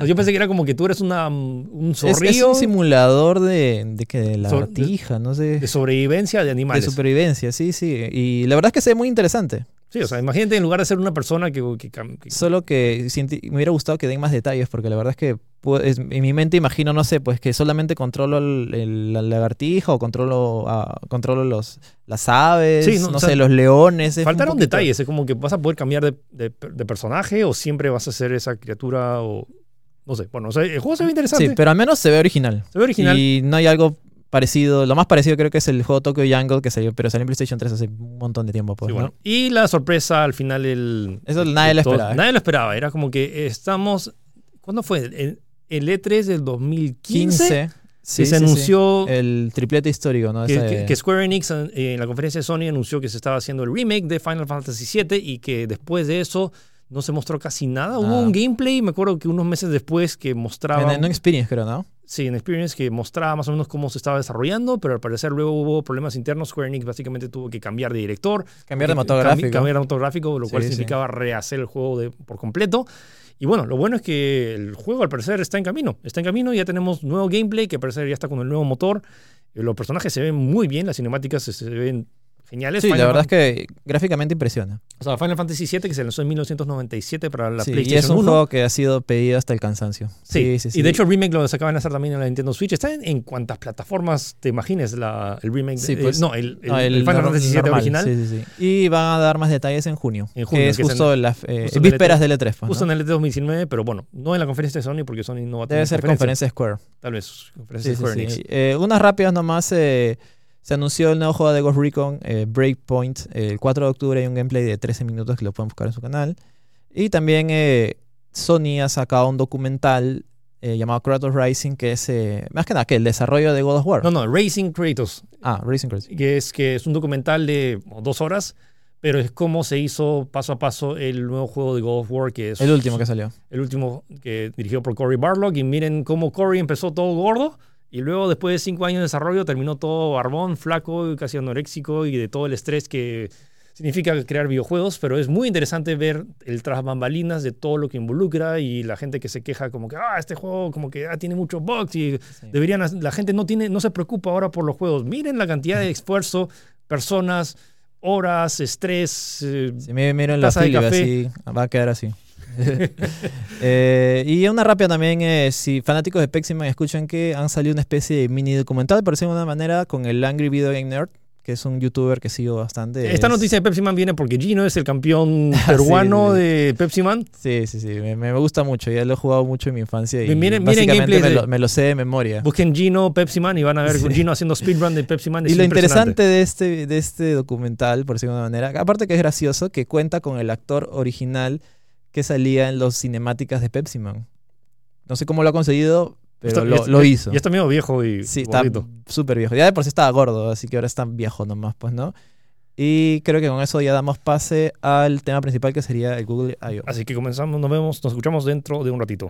Yo 0.05 0.15
pensé 0.15 0.31
que 0.31 0.37
era 0.37 0.47
como 0.47 0.63
que 0.63 0.73
tú 0.73 0.85
eres 0.85 1.01
una, 1.01 1.27
un 1.27 1.91
es, 1.95 2.03
es 2.03 2.17
zorrillo 2.17 2.49
un 2.49 2.55
simulador 2.55 3.39
de, 3.39 3.83
de 3.85 4.05
que 4.05 4.21
de 4.21 4.37
lagartija, 4.37 5.19
no 5.19 5.33
sé, 5.33 5.59
de 5.59 5.67
sobrevivencia 5.67 6.39
de 6.41 6.45
de 6.45 6.51
animales. 6.51 6.85
supervivencia, 6.85 7.51
sí, 7.51 7.73
sí. 7.73 8.07
Y 8.11 8.45
la 8.47 8.55
verdad 8.55 8.69
es 8.69 8.73
que 8.73 8.81
se 8.81 8.91
ve 8.91 8.95
muy 8.95 9.07
interesante. 9.07 9.65
Sí, 9.91 9.99
o 9.99 10.07
sea, 10.07 10.19
imagínate 10.19 10.55
en 10.55 10.63
lugar 10.63 10.79
de 10.79 10.85
ser 10.85 10.97
una 10.99 11.13
persona 11.13 11.51
que, 11.51 11.61
que 11.77 12.31
Solo 12.31 12.63
que 12.63 13.07
me 13.43 13.55
hubiera 13.57 13.71
gustado 13.71 13.97
que 13.97 14.07
den 14.07 14.21
más 14.21 14.31
detalles, 14.31 14.69
porque 14.69 14.89
la 14.89 14.95
verdad 14.95 15.11
es 15.11 15.17
que 15.17 15.35
en 15.63 16.21
mi 16.21 16.31
mente 16.31 16.55
imagino, 16.55 16.93
no 16.93 17.03
sé, 17.03 17.19
pues 17.19 17.41
que 17.41 17.51
solamente 17.51 17.93
controlo 17.93 18.37
el- 18.37 18.73
el- 18.73 19.13
la 19.13 19.21
lagartija 19.21 19.91
o 19.91 19.99
controlo, 19.99 20.65
controlo 21.09 21.43
los, 21.43 21.79
las 22.07 22.29
aves, 22.29 22.85
Sí, 22.85 22.99
no, 22.99 23.11
no, 23.11 23.17
o 23.17 23.19
sea, 23.19 23.29
sé, 23.29 23.35
los 23.35 23.49
leones. 23.49 24.15
Faltaron 24.23 24.53
poquito- 24.53 24.77
detalles, 24.77 24.97
es 25.01 25.05
como 25.05 25.25
que 25.25 25.33
vas 25.33 25.51
a 25.51 25.57
poder 25.61 25.75
cambiar 25.75 26.03
de, 26.05 26.13
de- 26.31 26.53
de 26.71 26.85
personaje 26.85 27.43
o 27.43 27.53
siempre 27.53 27.89
vas 27.89 28.07
a 28.07 28.13
ser 28.13 28.31
esa 28.31 28.55
criatura 28.55 29.21
o 29.21 29.45
no 30.05 30.15
sé. 30.15 30.27
Bueno, 30.31 30.49
o 30.49 30.51
sea, 30.53 30.63
el 30.63 30.79
juego 30.79 30.95
se 30.95 31.03
ve 31.03 31.09
interesante. 31.11 31.47
Sí, 31.49 31.53
pero 31.55 31.69
al 31.69 31.77
menos 31.77 31.99
se 31.99 32.09
ve 32.09 32.17
original. 32.17 32.63
se 32.71 32.79
ve 32.79 32.85
original. 32.85 33.17
Y 33.19 33.41
no 33.43 33.57
hay 33.57 33.67
algo 33.67 33.97
parecido. 34.31 34.87
Lo 34.87 34.95
más 34.95 35.05
parecido 35.05 35.37
creo 35.37 35.51
que 35.51 35.59
es 35.59 35.67
el 35.67 35.83
juego 35.83 36.01
Tokyo 36.01 36.23
Jungle 36.23 36.61
que 36.63 36.71
salió, 36.71 36.91
pero 36.93 37.11
salió 37.11 37.21
en 37.21 37.27
PlayStation 37.27 37.59
3 37.59 37.71
hace 37.73 37.85
un 37.85 38.17
montón 38.17 38.47
de 38.47 38.51
tiempo. 38.53 38.75
Pues, 38.75 38.91
Sí. 38.95 39.11
Y 39.23 39.49
la 39.51 39.67
sorpresa 39.67 40.23
al 40.23 40.33
final 40.33 40.65
el 40.65 41.19
Eso 41.27 41.45
nadie 41.45 41.75
lo 41.75 41.81
esperaba. 41.81 42.15
Nadie 42.15 42.31
lo 42.31 42.37
esperaba, 42.39 42.75
era 42.75 42.89
como 42.89 43.11
que 43.11 43.45
estamos 43.45 44.15
¿Cuándo 44.61 44.81
fue? 44.83 44.99
El, 44.99 45.39
el 45.69 45.87
E3 45.89 46.23
del 46.25 46.43
2015 46.45 46.99
15. 47.01 47.69
Sí, 48.03 48.23
que 48.23 48.25
se 48.25 48.25
sí, 48.25 48.25
sí. 48.25 48.35
anunció 48.43 49.07
El 49.07 49.51
triplete 49.53 49.89
histórico, 49.89 50.33
¿no? 50.33 50.45
que, 50.47 50.55
Ese- 50.55 50.67
que- 50.67 50.85
que 50.85 50.95
Square 50.95 51.23
Enix 51.25 51.51
en 51.51 51.99
la 51.99 52.07
conferencia 52.07 52.39
de 52.39 52.43
Sony 52.43 52.67
anunció 52.69 52.99
que 52.99 53.09
se 53.09 53.17
estaba 53.17 53.35
haciendo 53.37 53.63
el 53.63 53.73
remake 53.73 54.05
de 54.05 54.19
Final 54.19 54.47
Fantasy 54.47 55.03
VII 55.03 55.17
y 55.17 55.37
que 55.39 55.67
después 55.67 56.07
de 56.07 56.19
eso 56.21 56.51
no 56.89 57.01
se 57.01 57.11
mostró 57.11 57.39
casi 57.39 57.67
nada. 57.67 57.99
Hubo 57.99 58.19
un 58.19 58.31
gameplay, 58.31 58.81
me 58.81 58.89
acuerdo 58.89 59.17
que 59.17 59.27
unos 59.27 59.45
meses 59.45 59.69
después 59.69 60.17
que 60.17 60.35
mostraba... 60.35 60.93
En, 60.93 61.05
en 61.05 61.09
Experience, 61.11 61.47
creo, 61.47 61.63
¿no? 61.65 61.85
Sí, 62.11 62.27
en 62.27 62.35
Experience 62.35 62.75
que 62.75 62.91
mostraba 62.91 63.37
más 63.37 63.47
o 63.47 63.51
menos 63.51 63.69
cómo 63.69 63.89
se 63.89 63.97
estaba 63.97 64.17
desarrollando, 64.17 64.79
pero 64.79 64.95
al 64.95 64.99
parecer 64.99 65.31
luego 65.31 65.51
hubo 65.61 65.81
problemas 65.81 66.17
internos. 66.17 66.49
Square 66.49 66.67
Enix 66.67 66.83
básicamente 66.83 67.29
tuvo 67.29 67.49
que 67.49 67.61
cambiar 67.61 67.93
de 67.93 67.99
director, 67.99 68.43
Cambiar 68.65 68.89
de 68.89 68.95
cambi- 68.95 68.97
motográfico. 68.97 69.49
Cambiar 69.49 69.75
de 69.75 69.79
motográfico, 69.79 70.37
lo 70.37 70.49
cual 70.49 70.61
Sí, 70.63 70.67
sí. 70.67 70.73
significaba 70.73 71.07
rehacer 71.07 71.61
el 71.61 71.67
juego 71.67 71.97
de, 71.97 72.11
por 72.11 72.35
completo. 72.35 72.85
Y 73.39 73.45
bueno, 73.45 73.65
lo 73.65 73.77
bueno 73.77 73.95
es 73.95 74.01
que 74.01 74.53
el 74.55 74.75
juego 74.75 75.03
al 75.03 75.07
parecer 75.09 75.39
está 75.39 75.57
en 75.57 75.63
camino. 75.63 75.95
Está 76.03 76.19
en 76.19 76.25
camino, 76.25 76.53
ya 76.53 76.65
tenemos 76.65 77.01
nuevo 77.01 77.29
gameplay 77.29 77.69
que 77.69 77.77
al 77.77 77.79
parecer 77.79 78.05
ya 78.09 78.13
está 78.13 78.27
con 78.27 78.39
el 78.41 78.47
nuevo 78.49 78.65
motor. 78.65 79.01
Eh, 79.55 79.63
Los 79.63 79.73
personajes 79.75 80.11
se 80.11 80.19
ven 80.19 80.35
muy 80.35 80.67
bien, 80.67 80.87
las 80.87 80.97
cinemáticas 80.97 81.43
se 81.43 81.69
ven 81.69 82.07
geniales. 82.51 82.81
Sí, 82.83 82.89
la 82.89 83.07
verdad 83.07 83.21
es 83.21 83.27
que 83.27 83.65
gráficamente 83.85 84.33
impresiona. 84.33 84.79
O 84.99 85.03
sea, 85.03 85.17
Final 85.17 85.35
Fantasy 85.35 85.65
VII 85.65 85.79
que 85.89 85.93
se 85.95 86.03
lanzó 86.03 86.21
en 86.21 86.27
1997 86.27 87.31
para 87.31 87.49
la 87.49 87.63
Sí, 87.63 87.71
y 87.71 87.73
PlayStation 87.73 88.03
es 88.03 88.09
un 88.11 88.17
1. 88.19 88.29
juego 88.31 88.47
que 88.47 88.61
ha 88.61 88.69
sido 88.69 89.01
pedido 89.01 89.39
hasta 89.39 89.53
el 89.53 89.59
cansancio. 89.59 90.09
Sí, 90.21 90.59
sí, 90.59 90.69
sí. 90.69 90.79
y 90.79 90.83
de 90.83 90.89
hecho 90.91 91.01
el 91.03 91.09
remake 91.09 91.33
lo 91.33 91.43
acaban 91.43 91.73
de 91.73 91.79
hacer 91.79 91.91
también 91.91 92.13
en 92.13 92.19
la 92.19 92.25
Nintendo 92.25 92.53
Switch. 92.53 92.73
Está 92.73 92.93
en, 92.93 93.03
en 93.03 93.21
cuantas 93.21 93.57
plataformas 93.57 94.35
te 94.39 94.49
imagines 94.49 94.93
la, 94.93 95.39
el 95.41 95.51
remake. 95.51 95.79
Sí, 95.79 95.95
de- 95.95 96.03
pues. 96.03 96.19
no, 96.19 96.35
el, 96.35 96.59
el- 96.61 96.69
No, 96.69 96.77
el 96.79 96.99
Final 96.99 97.23
Fantasy 97.23 97.47
VII 97.47 97.55
normal, 97.55 97.73
original. 97.73 98.03
Sí, 98.05 98.15
sí, 98.27 98.43
sí. 98.59 98.63
Y 98.63 98.87
van 98.89 99.15
a 99.15 99.17
dar 99.19 99.39
más 99.39 99.49
detalles 99.49 99.87
en 99.87 99.95
junio. 99.95 100.29
En 100.35 100.45
junio, 100.45 100.65
que 100.65 100.69
es 100.69 100.77
que 100.77 100.83
justo 100.83 101.13
en 101.13 101.21
las 101.23 101.43
eh, 101.45 101.69
el 101.73 101.79
vísperas 101.81 102.19
del 102.19 102.31
E3. 102.33 102.37
pues, 102.39 102.57
Justo 102.67 102.85
¿no? 102.85 102.91
en 102.91 102.99
el 102.99 103.05
E3 103.05 103.09
2019, 103.09 103.65
pero 103.67 103.83
bueno, 103.83 104.05
no 104.11 104.35
en 104.35 104.39
la 104.39 104.45
conferencia 104.45 104.79
de 104.79 104.83
Sony 104.83 105.03
porque 105.05 105.23
Sony 105.23 105.45
no 105.47 105.59
va 105.59 105.63
a 105.63 105.67
tener 105.67 105.79
Debe 105.79 105.87
ser 105.87 106.05
conferencia 106.05 106.47
Square. 106.49 106.75
Tal 106.99 107.13
vez 107.13 107.51
conferencia 107.57 107.95
Square 107.95 108.13
sí. 108.13 108.19
Enix. 108.21 108.39
Eh, 108.49 108.77
unas 108.79 109.01
rápidas 109.01 109.33
nomás. 109.33 109.71
Se 110.61 110.73
anunció 110.75 111.11
el 111.11 111.17
nuevo 111.19 111.33
juego 111.33 111.53
de 111.53 111.61
Ghost 111.61 111.77
Recon, 111.77 112.19
eh, 112.23 112.45
Breakpoint. 112.47 113.21
el 113.33 113.59
4 113.59 113.85
de 113.85 113.91
octubre 113.91 114.19
hay 114.21 114.27
un 114.27 114.35
gameplay 114.35 114.63
de 114.63 114.77
13 114.77 115.05
minutos 115.05 115.35
que 115.37 115.45
lo 115.45 115.51
pueden 115.53 115.69
buscar 115.69 115.87
en 115.87 115.93
su 115.93 116.01
canal. 116.01 116.35
Y 116.93 117.09
también 117.09 117.47
eh, 117.49 117.97
Sony 118.31 118.81
ha 118.83 118.89
sacado 118.89 119.27
un 119.29 119.37
documental 119.37 120.25
eh, 120.61 120.77
llamado 120.77 121.01
Kratos 121.01 121.33
Rising, 121.33 121.75
que 121.75 121.93
es 121.93 122.07
eh, 122.09 122.45
más 122.53 122.65
que 122.65 122.73
nada 122.75 122.85
que 122.85 122.95
el 122.95 123.03
desarrollo 123.03 123.53
de 123.53 123.61
God 123.63 123.77
of 123.77 123.85
War. 123.87 124.03
No, 124.03 124.11
no, 124.11 124.27
Racing 124.31 124.71
Kratos, 124.71 125.23
Ah, 125.41 125.59
Racing 125.65 125.87
Kratos. 125.89 126.07
que 126.15 126.37
es, 126.37 126.53
que 126.53 126.75
es 126.75 126.85
un 126.85 126.93
documental 126.93 127.47
de 127.47 127.81
dos 128.03 128.21
horas, 128.21 128.55
pero 128.99 129.17
es 129.19 129.31
cómo 129.31 129.63
se 129.63 129.79
hizo 129.79 130.27
paso 130.31 130.53
a 130.53 130.59
paso 130.59 130.97
el 130.97 131.25
nuevo 131.25 131.47
juego 131.47 131.75
de 131.75 131.81
God 131.81 132.01
of 132.01 132.11
War, 132.11 132.31
que 132.31 132.51
es 132.51 132.61
El 132.61 132.69
último 132.69 132.99
que 132.99 133.07
salió. 133.07 133.31
el 133.49 133.61
último 133.61 134.03
que 134.21 134.51
dirigió 134.55 134.83
por 134.83 134.93
Cory 134.93 135.15
Barlog. 135.15 135.57
Y 135.57 135.63
miren 135.63 136.03
cómo 136.03 136.31
Cory 136.31 136.59
empezó 136.59 136.93
todo 136.93 137.15
gordo. 137.15 137.57
Y 137.93 137.99
luego, 138.01 138.29
después 138.29 138.53
de 138.53 138.59
cinco 138.59 138.85
años 138.85 138.99
de 138.99 139.03
desarrollo, 139.03 139.43
terminó 139.43 139.75
todo 139.75 140.13
barbón, 140.13 140.55
flaco, 140.55 141.13
casi 141.17 141.37
anoréxico 141.37 142.05
y 142.05 142.15
de 142.15 142.29
todo 142.29 142.45
el 142.45 142.53
estrés 142.53 142.87
que 142.87 143.29
significa 143.73 144.23
crear 144.23 144.47
videojuegos. 144.47 144.97
Pero 144.97 145.17
es 145.19 145.27
muy 145.27 145.47
interesante 145.49 145.95
ver 145.95 146.25
el 146.45 146.63
tras 146.63 146.81
bambalinas 146.83 147.43
de 147.43 147.51
todo 147.51 147.75
lo 147.77 147.89
que 147.89 147.97
involucra 147.97 148.59
y 148.59 148.83
la 148.83 148.95
gente 148.95 149.19
que 149.19 149.27
se 149.27 149.41
queja 149.41 149.69
como 149.71 149.89
que, 149.89 149.97
ah, 149.97 150.17
este 150.17 150.35
juego 150.35 150.71
como 150.71 150.89
que 150.89 151.07
ah, 151.07 151.17
tiene 151.17 151.35
muchos 151.35 151.61
bugs 151.61 151.93
y 151.95 152.17
deberían, 152.51 152.81
la 153.01 153.11
gente 153.11 153.33
no, 153.33 153.45
tiene, 153.45 153.67
no 153.67 153.81
se 153.81 153.91
preocupa 153.91 154.29
ahora 154.29 154.51
por 154.51 154.63
los 154.63 154.77
juegos. 154.77 155.03
Miren 155.03 155.37
la 155.37 155.45
cantidad 155.45 155.79
de 155.79 155.89
esfuerzo, 155.89 156.47
personas, 156.87 157.57
horas, 157.99 158.59
estrés. 158.61 159.41
eh, 159.45 159.73
Si 159.77 159.93
me 159.93 160.13
miren 160.13 160.39
la 160.39 160.47
café. 160.71 160.77
así, 160.87 161.29
va 161.57 161.63
a 161.63 161.67
quedar 161.67 161.89
así. 161.89 162.09
Eh, 163.63 164.23
y 164.25 164.47
una 164.47 164.63
rápida 164.63 164.87
también, 164.87 165.21
eh, 165.21 165.49
si 165.51 165.81
fanáticos 165.81 166.19
de 166.21 166.27
Peximan 166.27 166.67
escuchan 166.67 167.05
que 167.07 167.35
han 167.35 167.47
salido 167.49 167.73
una 167.73 167.81
especie 167.81 168.17
de 168.17 168.29
mini 168.29 168.55
documental, 168.55 169.03
por 169.03 169.13
decirlo 169.13 169.33
de 169.35 169.39
alguna 169.41 169.51
manera, 169.55 169.85
con 169.85 170.05
el 170.07 170.23
Angry 170.23 170.49
Video 170.49 170.69
Game 170.71 170.85
Nerd, 170.85 171.09
que 171.43 171.51
es 171.53 171.63
un 171.65 171.79
youtuber 171.79 172.19
que 172.19 172.29
sigo 172.29 172.55
bastante. 172.55 173.13
Esta 173.13 173.27
Es- 173.27 173.33
noticia 173.33 173.57
de 173.59 173.61
Pepsi 173.61 173.81
Man 173.83 173.93
viene 173.95 174.13
porque 174.15 174.37
Gino 174.39 174.65
es 174.65 174.75
el 174.77 174.83
campeón 174.83 175.51
peruano 175.67 176.33
sí, 176.33 176.39
de 176.39 176.75
Pepsi 176.77 177.03
Man. 177.03 177.25
Sí, 177.39 177.67
sí, 177.67 177.79
sí, 177.79 177.87
me, 177.87 178.15
me 178.15 178.33
gusta 178.33 178.63
mucho, 178.63 178.89
ya 178.91 179.05
lo 179.05 179.13
he 179.13 179.17
jugado 179.17 179.45
mucho 179.45 179.69
en 179.69 179.75
mi 179.75 179.81
infancia 179.81 180.23
y 180.23 180.27
Miren- 180.29 180.39
miren 180.39 180.65
básicamente 180.65 181.19
me, 181.19 181.29
de- 181.29 181.35
lo, 181.35 181.47
me 181.47 181.59
lo 181.59 181.67
sé 181.67 181.81
de 181.83 181.95
memoria. 181.95 182.41
Busquen 182.41 182.73
Gino 182.73 183.13
Pepsi 183.13 183.39
Man 183.39 183.57
y 183.59 183.63
van 183.63 183.77
a 183.77 183.83
ver 183.83 183.97
Sí. 183.99 184.07
Gino 184.11 184.31
haciendo 184.31 184.55
speedrun 184.55 184.95
de 184.95 185.03
Pepsi 185.03 185.29
Man. 185.29 185.45
Es 185.47 185.51
Y 185.51 185.55
lo 185.55 185.63
interesante 185.63 186.23
de 186.23 186.41
este, 186.41 186.87
de 186.87 186.97
este 186.97 187.33
documental, 187.33 188.05
por 188.05 188.15
decirlo 188.15 188.33
de 188.33 188.41
una 188.41 188.49
manera, 188.49 188.71
aparte 188.81 189.05
que 189.07 189.13
es 189.13 189.19
gracioso, 189.19 189.71
que 189.71 189.85
cuenta 189.85 190.19
con 190.21 190.39
el 190.39 190.49
actor 190.49 190.89
original 190.91 191.61
que 192.11 192.23
salía 192.23 192.69
en 192.69 192.79
los 192.79 192.95
cinemáticas 192.97 193.61
de 193.61 193.69
Pepsi 193.69 193.99
Man. 193.99 194.27
No 195.07 195.15
sé 195.15 195.25
cómo 195.25 195.43
lo 195.43 195.49
ha 195.49 195.53
conseguido, 195.53 196.17
pero 196.39 196.65
lo, 196.65 196.87
lo 196.87 197.03
hizo. 197.03 197.31
Ya 197.31 197.37
está 197.37 197.49
medio 197.49 197.67
viejo 197.67 198.03
y 198.03 198.23
sí, 198.23 198.41
está 198.41 198.63
súper 199.07 199.37
viejo. 199.37 199.55
Ya 199.55 199.65
de 199.65 199.73
por 199.73 199.83
sí 199.83 199.89
estaba 199.89 200.09
gordo, 200.11 200.49
así 200.49 200.67
que 200.67 200.77
ahora 200.77 200.87
está 200.87 201.05
viejo 201.05 201.45
nomás, 201.45 201.75
pues, 201.77 201.93
¿no? 201.93 202.13
Y 202.75 203.21
creo 203.21 203.41
que 203.41 203.47
con 203.47 203.61
eso 203.61 203.81
ya 203.81 203.93
damos 203.93 204.17
pase 204.17 204.73
al 204.81 205.23
tema 205.23 205.41
principal 205.41 205.73
que 205.73 205.81
sería 205.81 206.17
el 206.17 206.25
Google 206.25 206.57
I.O. 206.61 206.83
Así 206.87 207.05
que 207.05 207.13
comenzamos, 207.13 207.59
nos 207.59 207.69
vemos, 207.69 208.03
nos 208.03 208.13
escuchamos 208.13 208.45
dentro 208.45 208.83
de 208.83 208.91
un 208.91 208.99
ratito. 208.99 209.29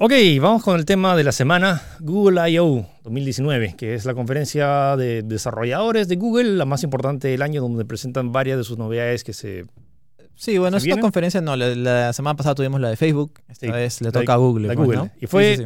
Ok, 0.00 0.12
vamos 0.40 0.62
con 0.62 0.78
el 0.78 0.84
tema 0.84 1.16
de 1.16 1.24
la 1.24 1.32
semana, 1.32 1.82
Google 2.00 2.48
I.O. 2.52 2.86
2019, 3.02 3.74
que 3.76 3.94
es 3.94 4.04
la 4.04 4.14
conferencia 4.14 4.96
de 4.96 5.22
desarrolladores 5.22 6.06
de 6.06 6.14
Google, 6.16 6.52
la 6.56 6.64
más 6.64 6.84
importante 6.84 7.26
del 7.28 7.42
año, 7.42 7.60
donde 7.60 7.84
presentan 7.84 8.30
varias 8.30 8.58
de 8.58 8.64
sus 8.64 8.78
novedades 8.78 9.24
que 9.24 9.32
se... 9.32 9.64
Sí, 10.36 10.56
bueno, 10.56 10.78
¿Se 10.78 10.86
es 10.88 10.92
una 10.94 11.02
conferencia, 11.02 11.40
no, 11.40 11.56
la, 11.56 11.74
la 11.74 12.12
semana 12.12 12.36
pasada 12.36 12.54
tuvimos 12.54 12.80
la 12.80 12.90
de 12.90 12.96
Facebook, 12.96 13.40
esta 13.48 13.66
Sí, 13.66 13.72
vez 13.72 14.00
le 14.00 14.08
de- 14.08 14.12
toca 14.12 14.34
a 14.34 14.36
Google. 14.36 14.68
la 14.68 14.74
pues, 14.74 14.86
Google. 14.86 14.98
¿no? 14.98 15.10
Y 15.20 15.26
fue- 15.26 15.56
sí. 15.56 15.64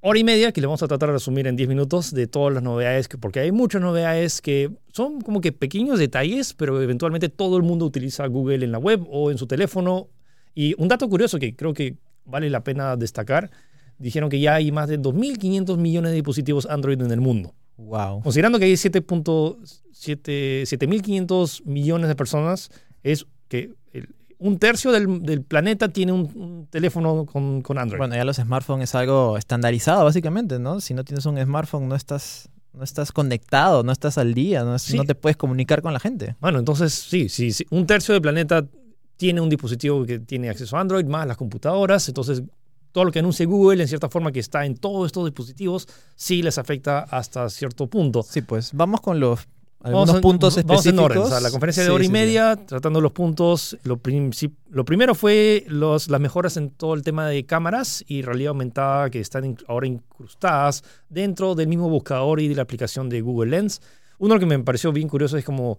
hora 0.00 0.18
y 0.18 0.24
media 0.24 0.52
que 0.52 0.62
le 0.62 0.66
vamos 0.66 0.82
a 0.82 0.88
tratar 0.88 1.10
de 1.10 1.14
resumir 1.14 1.46
en 1.46 1.56
10 1.56 1.68
minutos 1.68 2.14
de 2.14 2.26
todas 2.26 2.54
las 2.54 2.62
novedades, 2.62 3.08
que- 3.08 3.18
porque 3.18 3.40
hay 3.40 3.52
muchas 3.52 3.82
novedades 3.82 4.40
que 4.40 4.70
son 4.94 5.20
como 5.20 5.42
que 5.42 5.52
pequeños 5.52 5.98
detalles, 5.98 6.54
pero 6.54 6.80
eventualmente 6.80 7.28
todo 7.28 7.58
el 7.58 7.62
mundo 7.62 7.84
utiliza 7.84 8.26
Google 8.26 8.64
en 8.64 8.72
la 8.72 8.78
web 8.78 9.06
o 9.10 9.30
en 9.30 9.36
su 9.36 9.46
teléfono. 9.46 10.08
Y 10.54 10.74
un 10.78 10.88
dato 10.88 11.06
curioso 11.10 11.38
que 11.38 11.54
creo 11.54 11.74
que 11.74 11.96
vale 12.30 12.48
la 12.50 12.62
pena 12.64 12.96
destacar, 12.96 13.50
dijeron 13.98 14.30
que 14.30 14.40
ya 14.40 14.54
hay 14.54 14.72
más 14.72 14.88
de 14.88 14.98
2.500 15.00 15.76
millones 15.76 16.10
de 16.12 16.16
dispositivos 16.16 16.66
Android 16.66 17.00
en 17.02 17.10
el 17.10 17.20
mundo. 17.20 17.54
Wow. 17.76 18.22
Considerando 18.22 18.58
que 18.58 18.66
hay 18.66 18.72
7.7 18.74 20.62
7.500 20.66 21.64
millones 21.64 22.08
de 22.08 22.14
personas, 22.16 22.70
es 23.02 23.26
que 23.48 23.72
el- 23.92 24.08
un 24.38 24.58
tercio 24.58 24.90
del, 24.92 25.22
del 25.22 25.42
planeta 25.42 25.88
tiene 25.88 26.12
un, 26.12 26.22
un 26.34 26.66
teléfono 26.70 27.26
con, 27.26 27.60
con 27.62 27.78
Android. 27.78 27.98
Bueno, 27.98 28.14
ya 28.14 28.24
los 28.24 28.36
smartphones 28.36 28.88
es 28.90 28.94
algo 28.94 29.36
estandarizado, 29.36 30.04
básicamente, 30.04 30.58
¿no? 30.58 30.80
Si 30.80 30.94
no 30.94 31.04
tienes 31.04 31.26
un 31.26 31.38
smartphone, 31.38 31.88
no 31.88 31.94
estás, 31.94 32.48
no 32.72 32.82
estás 32.84 33.12
conectado, 33.12 33.82
no 33.82 33.92
estás 33.92 34.16
al 34.18 34.32
día, 34.32 34.64
no, 34.64 34.74
es- 34.76 34.82
Sí. 34.82 34.96
no 34.96 35.04
te 35.04 35.14
puedes 35.14 35.36
comunicar 35.36 35.82
con 35.82 35.92
la 35.92 36.00
gente. 36.00 36.36
Bueno, 36.40 36.58
entonces 36.58 36.92
sí, 36.94 37.28
sí, 37.28 37.52
sí, 37.52 37.66
un 37.70 37.86
tercio 37.86 38.12
del 38.14 38.22
planeta 38.22 38.64
tiene 39.20 39.42
un 39.42 39.50
dispositivo 39.50 40.06
que 40.06 40.18
tiene 40.18 40.48
acceso 40.48 40.78
a 40.78 40.80
Android, 40.80 41.04
más 41.04 41.26
las 41.26 41.36
computadoras, 41.36 42.08
entonces 42.08 42.42
todo 42.90 43.04
lo 43.04 43.12
que 43.12 43.18
anuncie 43.18 43.44
Google, 43.44 43.82
en 43.82 43.86
cierta 43.88 44.08
forma 44.08 44.32
que 44.32 44.40
está 44.40 44.64
en 44.64 44.76
todos 44.78 45.04
estos 45.06 45.26
dispositivos, 45.26 45.86
sí 46.16 46.40
les 46.40 46.56
afecta 46.56 47.00
hasta 47.00 47.50
cierto 47.50 47.86
punto. 47.86 48.22
Sí, 48.22 48.40
pues 48.40 48.70
vamos 48.72 49.02
con 49.02 49.20
los 49.20 49.40
Vamos 49.82 50.10
algunos 50.10 50.14
en- 50.16 50.20
puntos 50.22 50.54
vamos 50.56 50.86
en 50.86 50.94
específicos. 50.94 51.04
orden, 51.04 51.22
o 51.22 51.26
sea, 51.28 51.40
la 51.40 51.50
conferencia 51.50 51.82
de 51.82 51.88
Sí, 51.90 51.94
hora 51.94 52.02
y 52.02 52.06
sí, 52.06 52.08
sí. 52.08 52.12
media, 52.12 52.56
tratando 52.66 53.00
los 53.02 53.12
puntos. 53.12 53.76
Lo, 53.84 54.00
lo 54.70 54.84
primero 54.86 55.14
fue 55.14 55.64
los, 55.68 56.08
las 56.08 56.20
mejoras 56.20 56.56
en 56.56 56.70
todo 56.70 56.94
el 56.94 57.02
tema 57.02 57.28
de 57.28 57.44
cámaras 57.44 58.02
y 58.08 58.22
realidad 58.22 58.48
aumentada 58.50 59.10
que 59.10 59.20
están 59.20 59.44
in- 59.44 59.58
ahora 59.68 59.86
incrustadas 59.86 60.82
dentro 61.10 61.54
del 61.54 61.68
mismo 61.68 61.88
buscador 61.90 62.40
y 62.40 62.48
de 62.48 62.54
la 62.54 62.62
aplicación 62.62 63.08
de 63.10 63.20
Google 63.20 63.50
Lens. 63.50 63.80
Uno 64.18 64.38
que 64.38 64.46
me 64.46 64.58
pareció 64.60 64.92
bien 64.92 65.08
curioso 65.08 65.36
es 65.38 65.44
como 65.44 65.78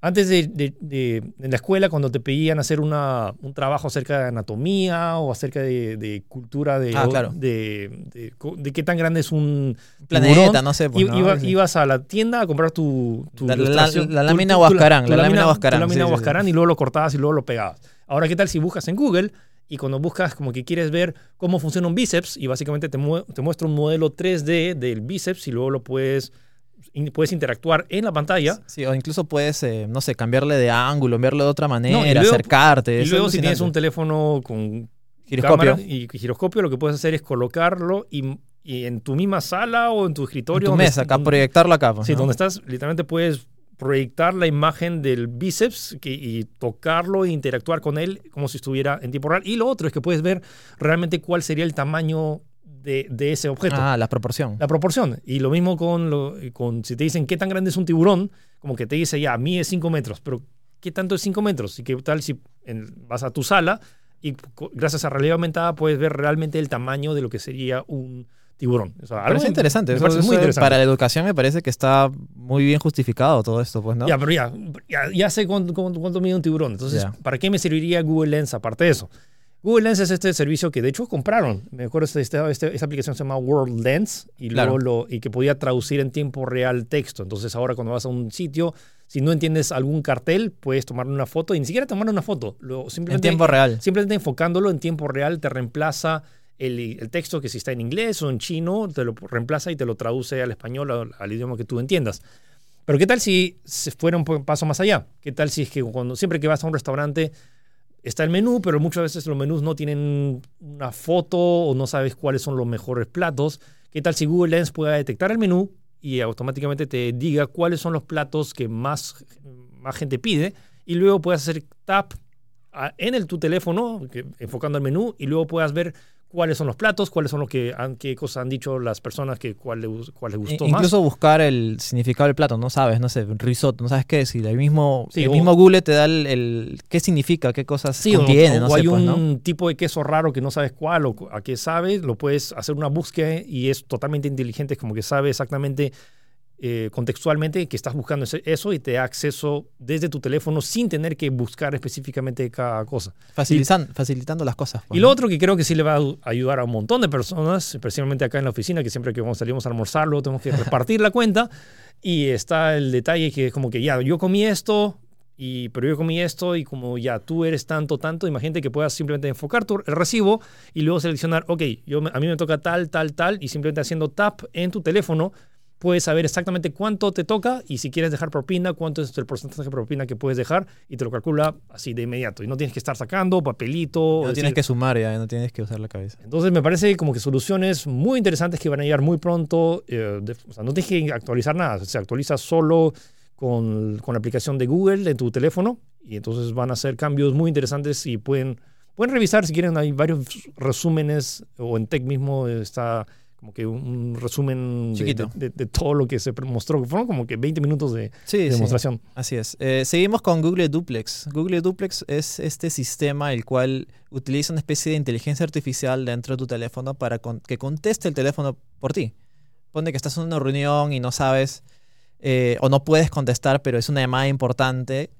antes 0.00 0.28
de, 0.28 0.46
de- 0.46 0.74
de- 0.80 1.16
en 1.40 1.50
la 1.50 1.56
escuela, 1.56 1.88
cuando 1.88 2.10
te 2.10 2.20
pedían 2.20 2.58
hacer 2.60 2.78
una, 2.80 3.34
un 3.42 3.52
trabajo 3.52 3.88
acerca 3.88 4.20
de 4.20 4.28
anatomía 4.28 5.18
o 5.18 5.32
acerca 5.32 5.60
de, 5.60 5.96
de 5.96 6.22
cultura 6.28 6.78
de, 6.78 6.96
Ah, 6.96 7.06
claro. 7.10 7.30
de, 7.34 8.32
qué 8.72 8.82
tan 8.82 8.96
grande 8.96 9.20
es 9.20 9.32
un 9.32 9.76
Planeta, 10.06 10.34
tiburón, 10.34 10.64
no 10.64 10.72
sé. 10.74 10.88
Pues, 10.90 11.04
iba- 11.04 11.38
Sí. 11.40 11.48
ibas 11.48 11.76
a 11.76 11.84
la 11.86 11.98
tienda 12.04 12.40
a 12.42 12.46
comprar 12.46 12.70
tu, 12.70 13.28
tu 13.34 13.46
La- 13.46 13.56
la- 13.56 13.88
la 14.08 14.22
lámina 14.22 14.56
Huascarán, 14.56 15.08
la 15.10 15.16
lámina 15.16 15.46
Huascarán, 15.46 15.80
tu 15.80 15.82
lámina 15.88 15.94
sí, 15.94 16.00
sí, 16.00 16.06
sí. 16.06 16.12
Huascarán 16.12 16.48
y 16.48 16.52
luego 16.52 16.66
lo 16.66 16.76
cortabas 16.76 17.14
y 17.14 17.18
luego 17.18 17.32
lo 17.32 17.44
pegabas. 17.44 17.80
Ahora, 18.06 18.28
¿qué 18.28 18.36
tal 18.36 18.48
si 18.48 18.58
buscas 18.58 18.86
en 18.88 18.96
Google 18.96 19.32
y 19.68 19.76
cuando 19.76 19.98
buscas 19.98 20.34
como 20.34 20.52
que 20.52 20.64
quieres 20.64 20.90
ver 20.90 21.14
cómo 21.36 21.58
funciona 21.58 21.88
un 21.88 21.94
bíceps 21.94 22.36
y 22.36 22.46
básicamente 22.46 22.88
te, 22.88 22.98
mue- 22.98 23.24
te 23.34 23.42
muestra 23.42 23.66
un 23.68 23.74
modelo 23.74 24.10
3D 24.14 24.74
del 24.74 25.00
bíceps 25.02 25.46
y 25.48 25.50
luego 25.50 25.70
lo 25.70 25.82
puedes, 25.82 26.32
puedes 27.12 27.32
interactuar 27.32 27.86
en 27.88 28.04
la 28.04 28.12
pantalla? 28.12 28.58
Sí, 28.66 28.84
o 28.84 28.94
incluso 28.94 29.24
puedes, 29.24 29.62
eh, 29.62 29.86
no 29.88 30.00
sé, 30.00 30.14
cambiarle 30.14 30.56
de 30.56 30.70
ángulo, 30.70 31.16
enviarlo 31.16 31.44
de 31.44 31.50
otra 31.50 31.68
manera, 31.68 31.98
luego- 32.02 32.20
acercarte. 32.34 33.02
Y 33.02 33.06
luego 33.06 33.30
si 33.30 33.40
tienes 33.40 33.60
un 33.60 33.72
teléfono 33.72 34.40
con 34.44 34.88
giroscopio. 35.26 35.72
cámara 35.72 35.80
y 35.86 36.08
giroscopio, 36.12 36.62
lo 36.62 36.70
que 36.70 36.78
puedes 36.78 36.94
hacer 36.96 37.14
es 37.14 37.22
colocarlo 37.22 38.06
y, 38.10 38.38
y 38.62 38.84
en 38.86 39.00
tu 39.00 39.14
misma 39.14 39.40
sala 39.40 39.90
o 39.90 40.06
en 40.06 40.14
tu 40.14 40.22
en 40.22 40.28
escritorio. 40.28 40.66
tu 40.66 40.70
donde- 40.72 40.84
mesa, 40.84 41.02
acá, 41.02 41.18
proyectarlo 41.18 41.74
acá. 41.74 41.94
pues, 41.94 42.06
Sí, 42.06 42.12
¿no? 42.14 42.20
donde 42.20 42.32
estás, 42.32 42.62
literalmente 42.66 43.04
puedes 43.04 43.46
proyectar 43.76 44.34
la 44.34 44.46
imagen 44.48 45.02
del 45.02 45.28
bíceps 45.28 45.96
que- 46.00 46.12
y 46.12 46.44
tocarlo 46.58 47.24
e 47.24 47.30
interactuar 47.30 47.80
con 47.80 47.96
él 47.96 48.20
como 48.32 48.48
si 48.48 48.56
estuviera 48.56 48.98
en 49.02 49.12
tiempo 49.12 49.28
real. 49.28 49.42
Y 49.44 49.54
lo 49.56 49.68
otro 49.68 49.86
es 49.86 49.92
que 49.92 50.00
puedes 50.00 50.20
ver 50.22 50.42
realmente 50.78 51.20
cuál 51.20 51.42
sería 51.44 51.64
el 51.64 51.74
tamaño 51.74 52.40
de, 52.88 53.06
de 53.10 53.32
ese 53.32 53.48
objeto. 53.50 53.76
Ah, 53.78 53.96
la 53.96 54.08
proporción. 54.08 54.56
La 54.58 54.66
proporción. 54.66 55.20
Y 55.26 55.40
lo 55.40 55.50
mismo 55.50 55.76
con, 55.76 56.08
lo- 56.10 56.36
con 56.52 56.84
si 56.84 56.96
te 56.96 57.04
dicen 57.04 57.26
qué 57.26 57.36
tan 57.36 57.48
grande 57.48 57.68
es 57.70 57.76
un 57.76 57.84
tiburón, 57.84 58.30
como 58.58 58.74
que 58.76 58.86
te 58.86 58.96
dice 58.96 59.20
ya, 59.20 59.36
mide 59.36 59.62
5 59.64 59.90
metros, 59.90 60.20
pero 60.20 60.40
¿qué 60.80 60.90
tanto 60.90 61.14
es 61.14 61.20
5 61.22 61.42
metros? 61.42 61.78
Y 61.78 61.82
qué 61.82 61.94
tal 61.96 62.22
si 62.22 62.40
en- 62.64 62.92
vas 63.06 63.22
a 63.22 63.30
tu 63.30 63.42
sala 63.42 63.80
y 64.22 64.34
gracias 64.72 65.04
a 65.04 65.10
realidad 65.10 65.34
aumentada 65.34 65.74
puedes 65.74 65.98
ver 65.98 66.12
realmente 66.14 66.58
el 66.58 66.68
tamaño 66.68 67.14
de 67.14 67.20
lo 67.22 67.28
que 67.28 67.38
sería 67.38 67.84
un 67.86 68.26
tiburón. 68.56 68.94
O 69.02 69.06
sea, 69.06 69.18
algo 69.18 69.28
Parece 69.34 69.48
interesante. 69.48 69.92
Eso- 69.92 70.02
parece 70.02 70.22
muy 70.26 70.34
interesante. 70.34 70.64
Para 70.64 70.78
la 70.78 70.82
educación 70.82 71.24
me 71.24 71.34
parece 71.34 71.62
que 71.62 71.70
está 71.70 72.10
muy 72.34 72.64
bien 72.64 72.80
justificado 72.80 73.42
todo 73.44 73.60
esto, 73.60 73.80
pues, 73.82 73.96
¿no? 73.96 74.08
Ya, 74.08 74.18
pero 74.18 74.32
ya, 74.32 74.52
ya, 74.88 75.02
ya 75.14 75.30
sé 75.30 75.46
cuánto, 75.46 75.72
cuánto- 75.74 76.00
cuánto 76.00 76.20
mide 76.20 76.34
un 76.34 76.42
tiburón. 76.42 76.72
Entonces. 76.72 77.06
¿para 77.22 77.38
qué 77.38 77.50
me 77.50 77.58
serviría 77.58 78.02
Google 78.02 78.30
Lens 78.30 78.54
aparte 78.54 78.84
de 78.84 78.90
eso? 78.90 79.08
Google 79.62 79.84
Lens 79.84 79.98
es 79.98 80.10
este 80.10 80.32
servicio 80.32 80.70
que 80.70 80.80
de 80.82 80.88
hecho 80.88 81.06
compraron. 81.06 81.62
Me 81.72 81.84
acuerdo, 81.84 82.04
este, 82.04 82.20
este- 82.20 82.50
este- 82.50 82.74
esta 82.74 82.86
aplicación 82.86 83.14
se 83.16 83.24
llama 83.24 83.36
World 83.36 83.80
Lens 83.80 84.28
y, 84.38 84.48
Claro. 84.50 84.78
luego 84.78 85.06
lo, 85.06 85.14
y 85.14 85.20
que 85.20 85.30
podía 85.30 85.58
traducir 85.58 85.98
en 86.00 86.10
tiempo 86.12 86.46
real 86.46 86.86
texto. 86.86 87.24
Entonces, 87.24 87.54
ahora 87.56 87.74
cuando 87.74 87.92
vas 87.92 88.04
a 88.04 88.08
un 88.08 88.30
sitio, 88.30 88.72
si 89.08 89.20
no 89.20 89.32
entiendes 89.32 89.72
algún 89.72 90.02
cartel, 90.02 90.52
puedes 90.52 90.86
tomar 90.86 91.06
una 91.08 91.26
foto 91.26 91.54
y 91.54 91.60
ni 91.60 91.66
siquiera 91.66 91.86
tomar 91.86 92.08
una 92.08 92.22
foto. 92.22 92.56
Lo, 92.60 92.84
En 92.84 92.90
simplemente, 92.90 93.28
tiempo 93.28 93.46
real. 93.48 93.80
Simplemente 93.80 94.14
enfocándolo 94.14 94.70
en 94.70 94.78
tiempo 94.78 95.08
real 95.08 95.40
te 95.40 95.48
reemplaza 95.48 96.22
el, 96.58 96.78
el 97.00 97.10
texto 97.10 97.40
que 97.40 97.48
si 97.48 97.58
está 97.58 97.72
en 97.72 97.80
inglés 97.80 98.22
o 98.22 98.30
en 98.30 98.38
chino, 98.38 98.88
te 98.88 99.04
lo 99.04 99.14
reemplaza 99.14 99.72
y 99.72 99.76
te 99.76 99.86
lo 99.86 99.96
traduce 99.96 100.40
al 100.42 100.50
español, 100.52 100.90
al, 100.90 101.10
al 101.18 101.32
idioma 101.32 101.56
que 101.56 101.64
tú 101.64 101.80
entiendas. 101.80 102.22
Pero 102.84 102.98
¿qué 102.98 103.06
tal 103.06 103.20
si 103.20 103.58
se 103.64 103.90
fuera 103.90 104.16
un 104.16 104.24
paso 104.44 104.66
más 104.66 104.78
allá? 104.80 105.06
¿Qué 105.20 105.32
tal 105.32 105.50
si 105.50 105.62
es 105.62 105.70
que 105.70 105.82
cuando 105.82 106.14
siempre 106.16 106.38
que 106.40 106.48
vas 106.48 106.62
a 106.64 106.66
un 106.66 106.72
restaurante 106.72 107.32
está 108.02 108.24
el 108.24 108.30
menú, 108.30 108.60
pero 108.60 108.80
muchas 108.80 109.02
veces 109.02 109.26
los 109.26 109.36
menús 109.36 109.62
no 109.62 109.74
tienen 109.74 110.42
una 110.60 110.92
foto 110.92 111.38
o 111.38 111.74
no 111.74 111.86
sabes 111.86 112.14
cuáles 112.14 112.42
son 112.42 112.56
los 112.56 112.66
mejores 112.66 113.06
platos? 113.06 113.60
¿Qué 113.90 114.02
tal 114.02 114.14
si 114.14 114.26
Google 114.26 114.56
Lens 114.56 114.70
pueda 114.70 114.94
detectar 114.94 115.30
el 115.30 115.38
menú 115.38 115.70
y 116.00 116.20
automáticamente 116.20 116.86
te 116.86 117.12
diga 117.12 117.46
cuáles 117.46 117.80
son 117.80 117.92
los 117.92 118.02
platos 118.02 118.54
que 118.54 118.68
más, 118.68 119.24
más 119.80 119.96
gente 119.96 120.18
pide 120.18 120.54
y 120.84 120.94
luego 120.94 121.20
puedes 121.20 121.42
hacer 121.42 121.64
tap 121.84 122.14
en 122.96 123.14
el, 123.14 123.26
tu 123.26 123.38
teléfono, 123.38 124.00
enfocando 124.38 124.78
el 124.78 124.84
menú, 124.84 125.14
y 125.18 125.26
luego 125.26 125.46
puedas 125.46 125.72
ver 125.72 125.94
cuáles 126.28 126.58
son 126.58 126.66
los 126.66 126.76
platos, 126.76 127.10
cuáles 127.10 127.30
son 127.30 127.40
los 127.40 127.48
que 127.48 127.74
han, 127.76 127.96
qué 127.96 128.14
cosas 128.14 128.42
han 128.42 128.48
dicho 128.48 128.78
las 128.78 129.00
personas, 129.00 129.38
que 129.38 129.54
cuál, 129.54 129.80
le, 129.80 129.88
cuál 130.12 130.32
les 130.32 130.38
gustó 130.40 130.66
más. 130.68 130.80
Incluso 130.80 131.00
buscar 131.00 131.40
el 131.40 131.78
significado 131.80 132.26
del 132.26 132.34
plato, 132.34 132.58
no 132.58 132.68
sabes, 132.70 133.00
no 133.00 133.08
sé, 133.08 133.26
risotto, 133.38 133.82
no 133.82 133.88
sabes 133.88 134.04
qué. 134.04 134.24
Y 134.34 134.38
el 134.46 134.56
mismo, 134.56 135.08
Sí, 135.10 135.22
el 135.22 135.28
o- 135.30 135.32
mismo 135.32 135.54
Google 135.54 135.82
te 135.82 135.92
da 135.92 136.04
el, 136.04 136.26
el- 136.26 136.78
qué 136.88 137.00
significa, 137.00 137.52
qué 137.52 137.64
cosas 137.64 137.96
Sí, 137.96 138.14
contiene, 138.14 138.58
o, 138.58 138.60
no 138.60 138.66
o 138.66 138.70
sé, 138.70 138.80
hay 138.80 138.86
pues, 138.86 139.00
un 139.02 139.32
¿no? 139.32 139.38
tipo 139.40 139.68
de 139.68 139.76
queso 139.76 140.02
raro 140.02 140.32
que 140.32 140.40
no 140.40 140.50
sabes 140.50 140.72
cuál 140.72 141.06
o 141.06 141.16
a 141.32 141.40
qué 141.40 141.56
sabe, 141.56 141.98
lo 141.98 142.16
puedes 142.16 142.52
hacer 142.52 142.74
una 142.74 142.88
búsqueda 142.88 143.40
y 143.46 143.70
es 143.70 143.84
totalmente 143.86 144.28
inteligente, 144.28 144.74
es 144.74 144.80
como 144.80 144.94
que 144.94 145.02
sabe 145.02 145.30
exactamente 145.30 145.92
eh, 146.60 146.90
contextualmente 146.92 147.66
que 147.68 147.76
estás 147.76 147.94
buscando 147.94 148.26
eso 148.44 148.72
y 148.72 148.78
te 148.80 148.92
da 148.92 149.04
acceso 149.04 149.66
desde 149.78 150.08
tu 150.08 150.18
teléfono 150.20 150.60
sin 150.60 150.88
tener 150.88 151.16
que 151.16 151.30
buscar 151.30 151.74
específicamente 151.74 152.50
cada 152.50 152.84
cosa. 152.84 153.14
Facilitan- 153.36 153.88
facilitando 153.94 154.44
las 154.44 154.56
cosas. 154.56 154.82
pues, 154.88 154.98
Y 154.98 155.00
lo 155.00 155.06
¿no? 155.08 155.12
otro 155.12 155.28
que 155.28 155.38
creo 155.38 155.56
que 155.56 155.62
sí 155.64 155.74
le 155.74 155.82
va 155.84 155.96
a 155.96 156.00
ayudar 156.22 156.58
a 156.58 156.64
un 156.64 156.70
montón 156.72 157.00
de 157.00 157.08
personas, 157.08 157.74
especialmente 157.74 158.24
acá 158.24 158.38
en 158.38 158.44
la 158.44 158.50
oficina, 158.50 158.82
que 158.82 158.90
siempre 158.90 159.12
que 159.12 159.20
vamos, 159.20 159.38
salimos 159.38 159.66
a 159.66 159.68
almorzar, 159.68 160.08
luego 160.08 160.22
tenemos 160.22 160.42
que 160.42 160.50
repartir 160.52 161.00
la 161.00 161.10
cuenta. 161.10 161.48
Y 162.02 162.26
está 162.26 162.76
el 162.76 162.92
detalle 162.92 163.30
que 163.32 163.46
es 163.48 163.52
como 163.52 163.70
que 163.70 163.80
ya, 163.82 164.00
yo 164.02 164.18
comí 164.18 164.44
esto, 164.44 164.98
y, 165.36 165.68
pero 165.68 165.86
yo 165.88 165.96
comí 165.96 166.20
esto, 166.20 166.56
y 166.56 166.64
como 166.64 166.98
ya 166.98 167.20
tú 167.20 167.44
eres 167.44 167.66
tanto, 167.66 167.98
tanto, 167.98 168.26
imagínate 168.26 168.60
que 168.60 168.70
puedas 168.72 168.92
simplemente 168.92 169.28
enfocar 169.28 169.64
tu, 169.64 169.78
el 169.86 169.94
recibo 169.94 170.40
y 170.74 170.80
luego 170.82 170.98
seleccionar, 170.98 171.44
ok, 171.46 171.62
yo, 171.86 171.98
a 172.12 172.18
mí 172.20 172.26
me 172.26 172.36
toca 172.36 172.58
tal, 172.58 172.90
tal, 172.90 173.12
tal, 173.14 173.38
y 173.40 173.46
simplemente 173.48 173.80
haciendo 173.80 174.08
tap 174.10 174.42
en 174.52 174.72
tu 174.72 174.80
teléfono. 174.82 175.32
Puedes 175.78 176.02
saber 176.04 176.24
exactamente 176.24 176.72
cuánto 176.72 177.12
te 177.12 177.22
toca 177.22 177.62
y 177.68 177.78
si 177.78 177.90
quieres 177.90 178.10
dejar 178.10 178.30
propina, 178.30 178.72
cuánto 178.72 179.00
es 179.02 179.16
el 179.16 179.26
porcentaje 179.26 179.62
de 179.62 179.70
propina 179.70 180.06
que 180.06 180.16
puedes 180.16 180.36
dejar 180.36 180.66
y 180.88 180.96
te 180.96 181.04
lo 181.04 181.10
calcula 181.12 181.54
así 181.68 181.94
de 181.94 182.02
inmediato. 182.02 182.42
Y 182.42 182.48
no 182.48 182.56
tienes 182.56 182.72
que 182.72 182.80
estar 182.80 182.96
sacando 182.96 183.42
papelito. 183.42 184.00
No 184.22 184.28
decir- 184.28 184.34
tienes 184.34 184.54
que 184.54 184.62
sumar 184.64 184.98
ya, 184.98 185.16
no 185.18 185.28
tienes 185.28 185.52
que 185.52 185.62
usar 185.62 185.78
la 185.78 185.86
cabeza. 185.88 186.18
entonces 186.24 186.50
me 186.50 186.62
parece 186.62 186.96
como 186.96 187.12
que 187.12 187.20
soluciones 187.20 187.86
muy 187.86 188.18
interesantes 188.18 188.58
que 188.58 188.68
van 188.68 188.80
a 188.80 188.82
llegar 188.82 189.02
muy 189.02 189.18
pronto. 189.18 189.84
eh, 189.86 190.18
de- 190.20 190.36
o 190.48 190.52
sea, 190.52 190.64
no 190.64 190.74
tienes 190.74 190.88
que 190.88 191.12
actualizar 191.12 191.54
nada, 191.54 191.84
se 191.84 191.96
actualiza 191.98 192.36
solo 192.38 192.92
con, 193.36 193.98
con 193.98 194.14
la 194.14 194.18
aplicación 194.18 194.58
de 194.58 194.66
Google 194.66 195.04
de 195.04 195.14
tu 195.14 195.30
teléfono 195.30 195.78
y 196.04 196.16
entonces 196.16 196.52
van 196.54 196.70
a 196.72 196.76
ser 196.76 196.96
cambios 196.96 197.34
muy 197.34 197.48
interesantes 197.48 198.04
y 198.06 198.16
pueden, 198.18 198.60
pueden 198.96 199.14
revisar 199.14 199.46
si 199.46 199.52
quieren. 199.52 199.76
Hay 199.76 199.92
varios 199.92 200.26
resúmenes 200.56 201.44
o 201.56 201.76
en 201.76 201.86
Tech 201.86 202.02
mismo 202.02 202.48
está 202.48 203.06
como 203.38 203.52
que 203.52 203.66
un, 203.66 203.86
un 203.86 204.16
resumen 204.20 204.92
de, 204.94 204.98
Chiquito. 204.98 205.30
de- 205.34 205.50
de 205.50 205.66
todo 205.66 205.94
lo 205.94 206.06
que 206.08 206.18
se 206.18 206.32
mostró. 206.44 206.84
Fueron 206.84 207.06
como 207.06 207.24
que 207.26 207.36
20 207.36 207.60
minutos 207.60 207.92
de, 207.92 208.10
Sí, 208.24 208.38
de 208.38 208.44
sí. 208.46 208.50
demostración. 208.50 209.00
Así 209.14 209.36
es. 209.36 209.56
Eh, 209.60 209.84
seguimos 209.84 210.22
con 210.22 210.42
Google 210.42 210.68
Duplex. 210.68 211.28
Google 211.32 211.60
Duplex 211.60 212.04
es 212.08 212.40
este 212.40 212.68
sistema 212.68 213.32
el 213.32 213.44
cual 213.44 213.86
utiliza 214.10 214.52
una 214.52 214.58
especie 214.60 214.90
de 214.90 214.96
inteligencia 214.98 215.44
artificial 215.44 216.04
dentro 216.04 216.34
de 216.34 216.38
tu 216.38 216.46
teléfono 216.48 216.94
para 216.94 217.20
con- 217.20 217.38
que 217.40 217.58
conteste 217.58 218.08
el 218.08 218.14
teléfono 218.14 218.56
por 218.80 218.92
ti. 218.92 219.14
Pone 219.70 219.92
que 219.92 219.96
estás 219.96 220.16
en 220.16 220.24
una 220.24 220.38
reunión 220.40 220.92
y 220.92 220.98
no 220.98 221.12
sabes 221.12 221.62
eh, 222.20 222.56
o 222.60 222.68
no 222.68 222.82
puedes 222.84 223.08
contestar, 223.10 223.62
pero 223.62 223.78
es 223.78 223.88
una 223.88 224.00
llamada 224.00 224.26
importante 224.26 225.10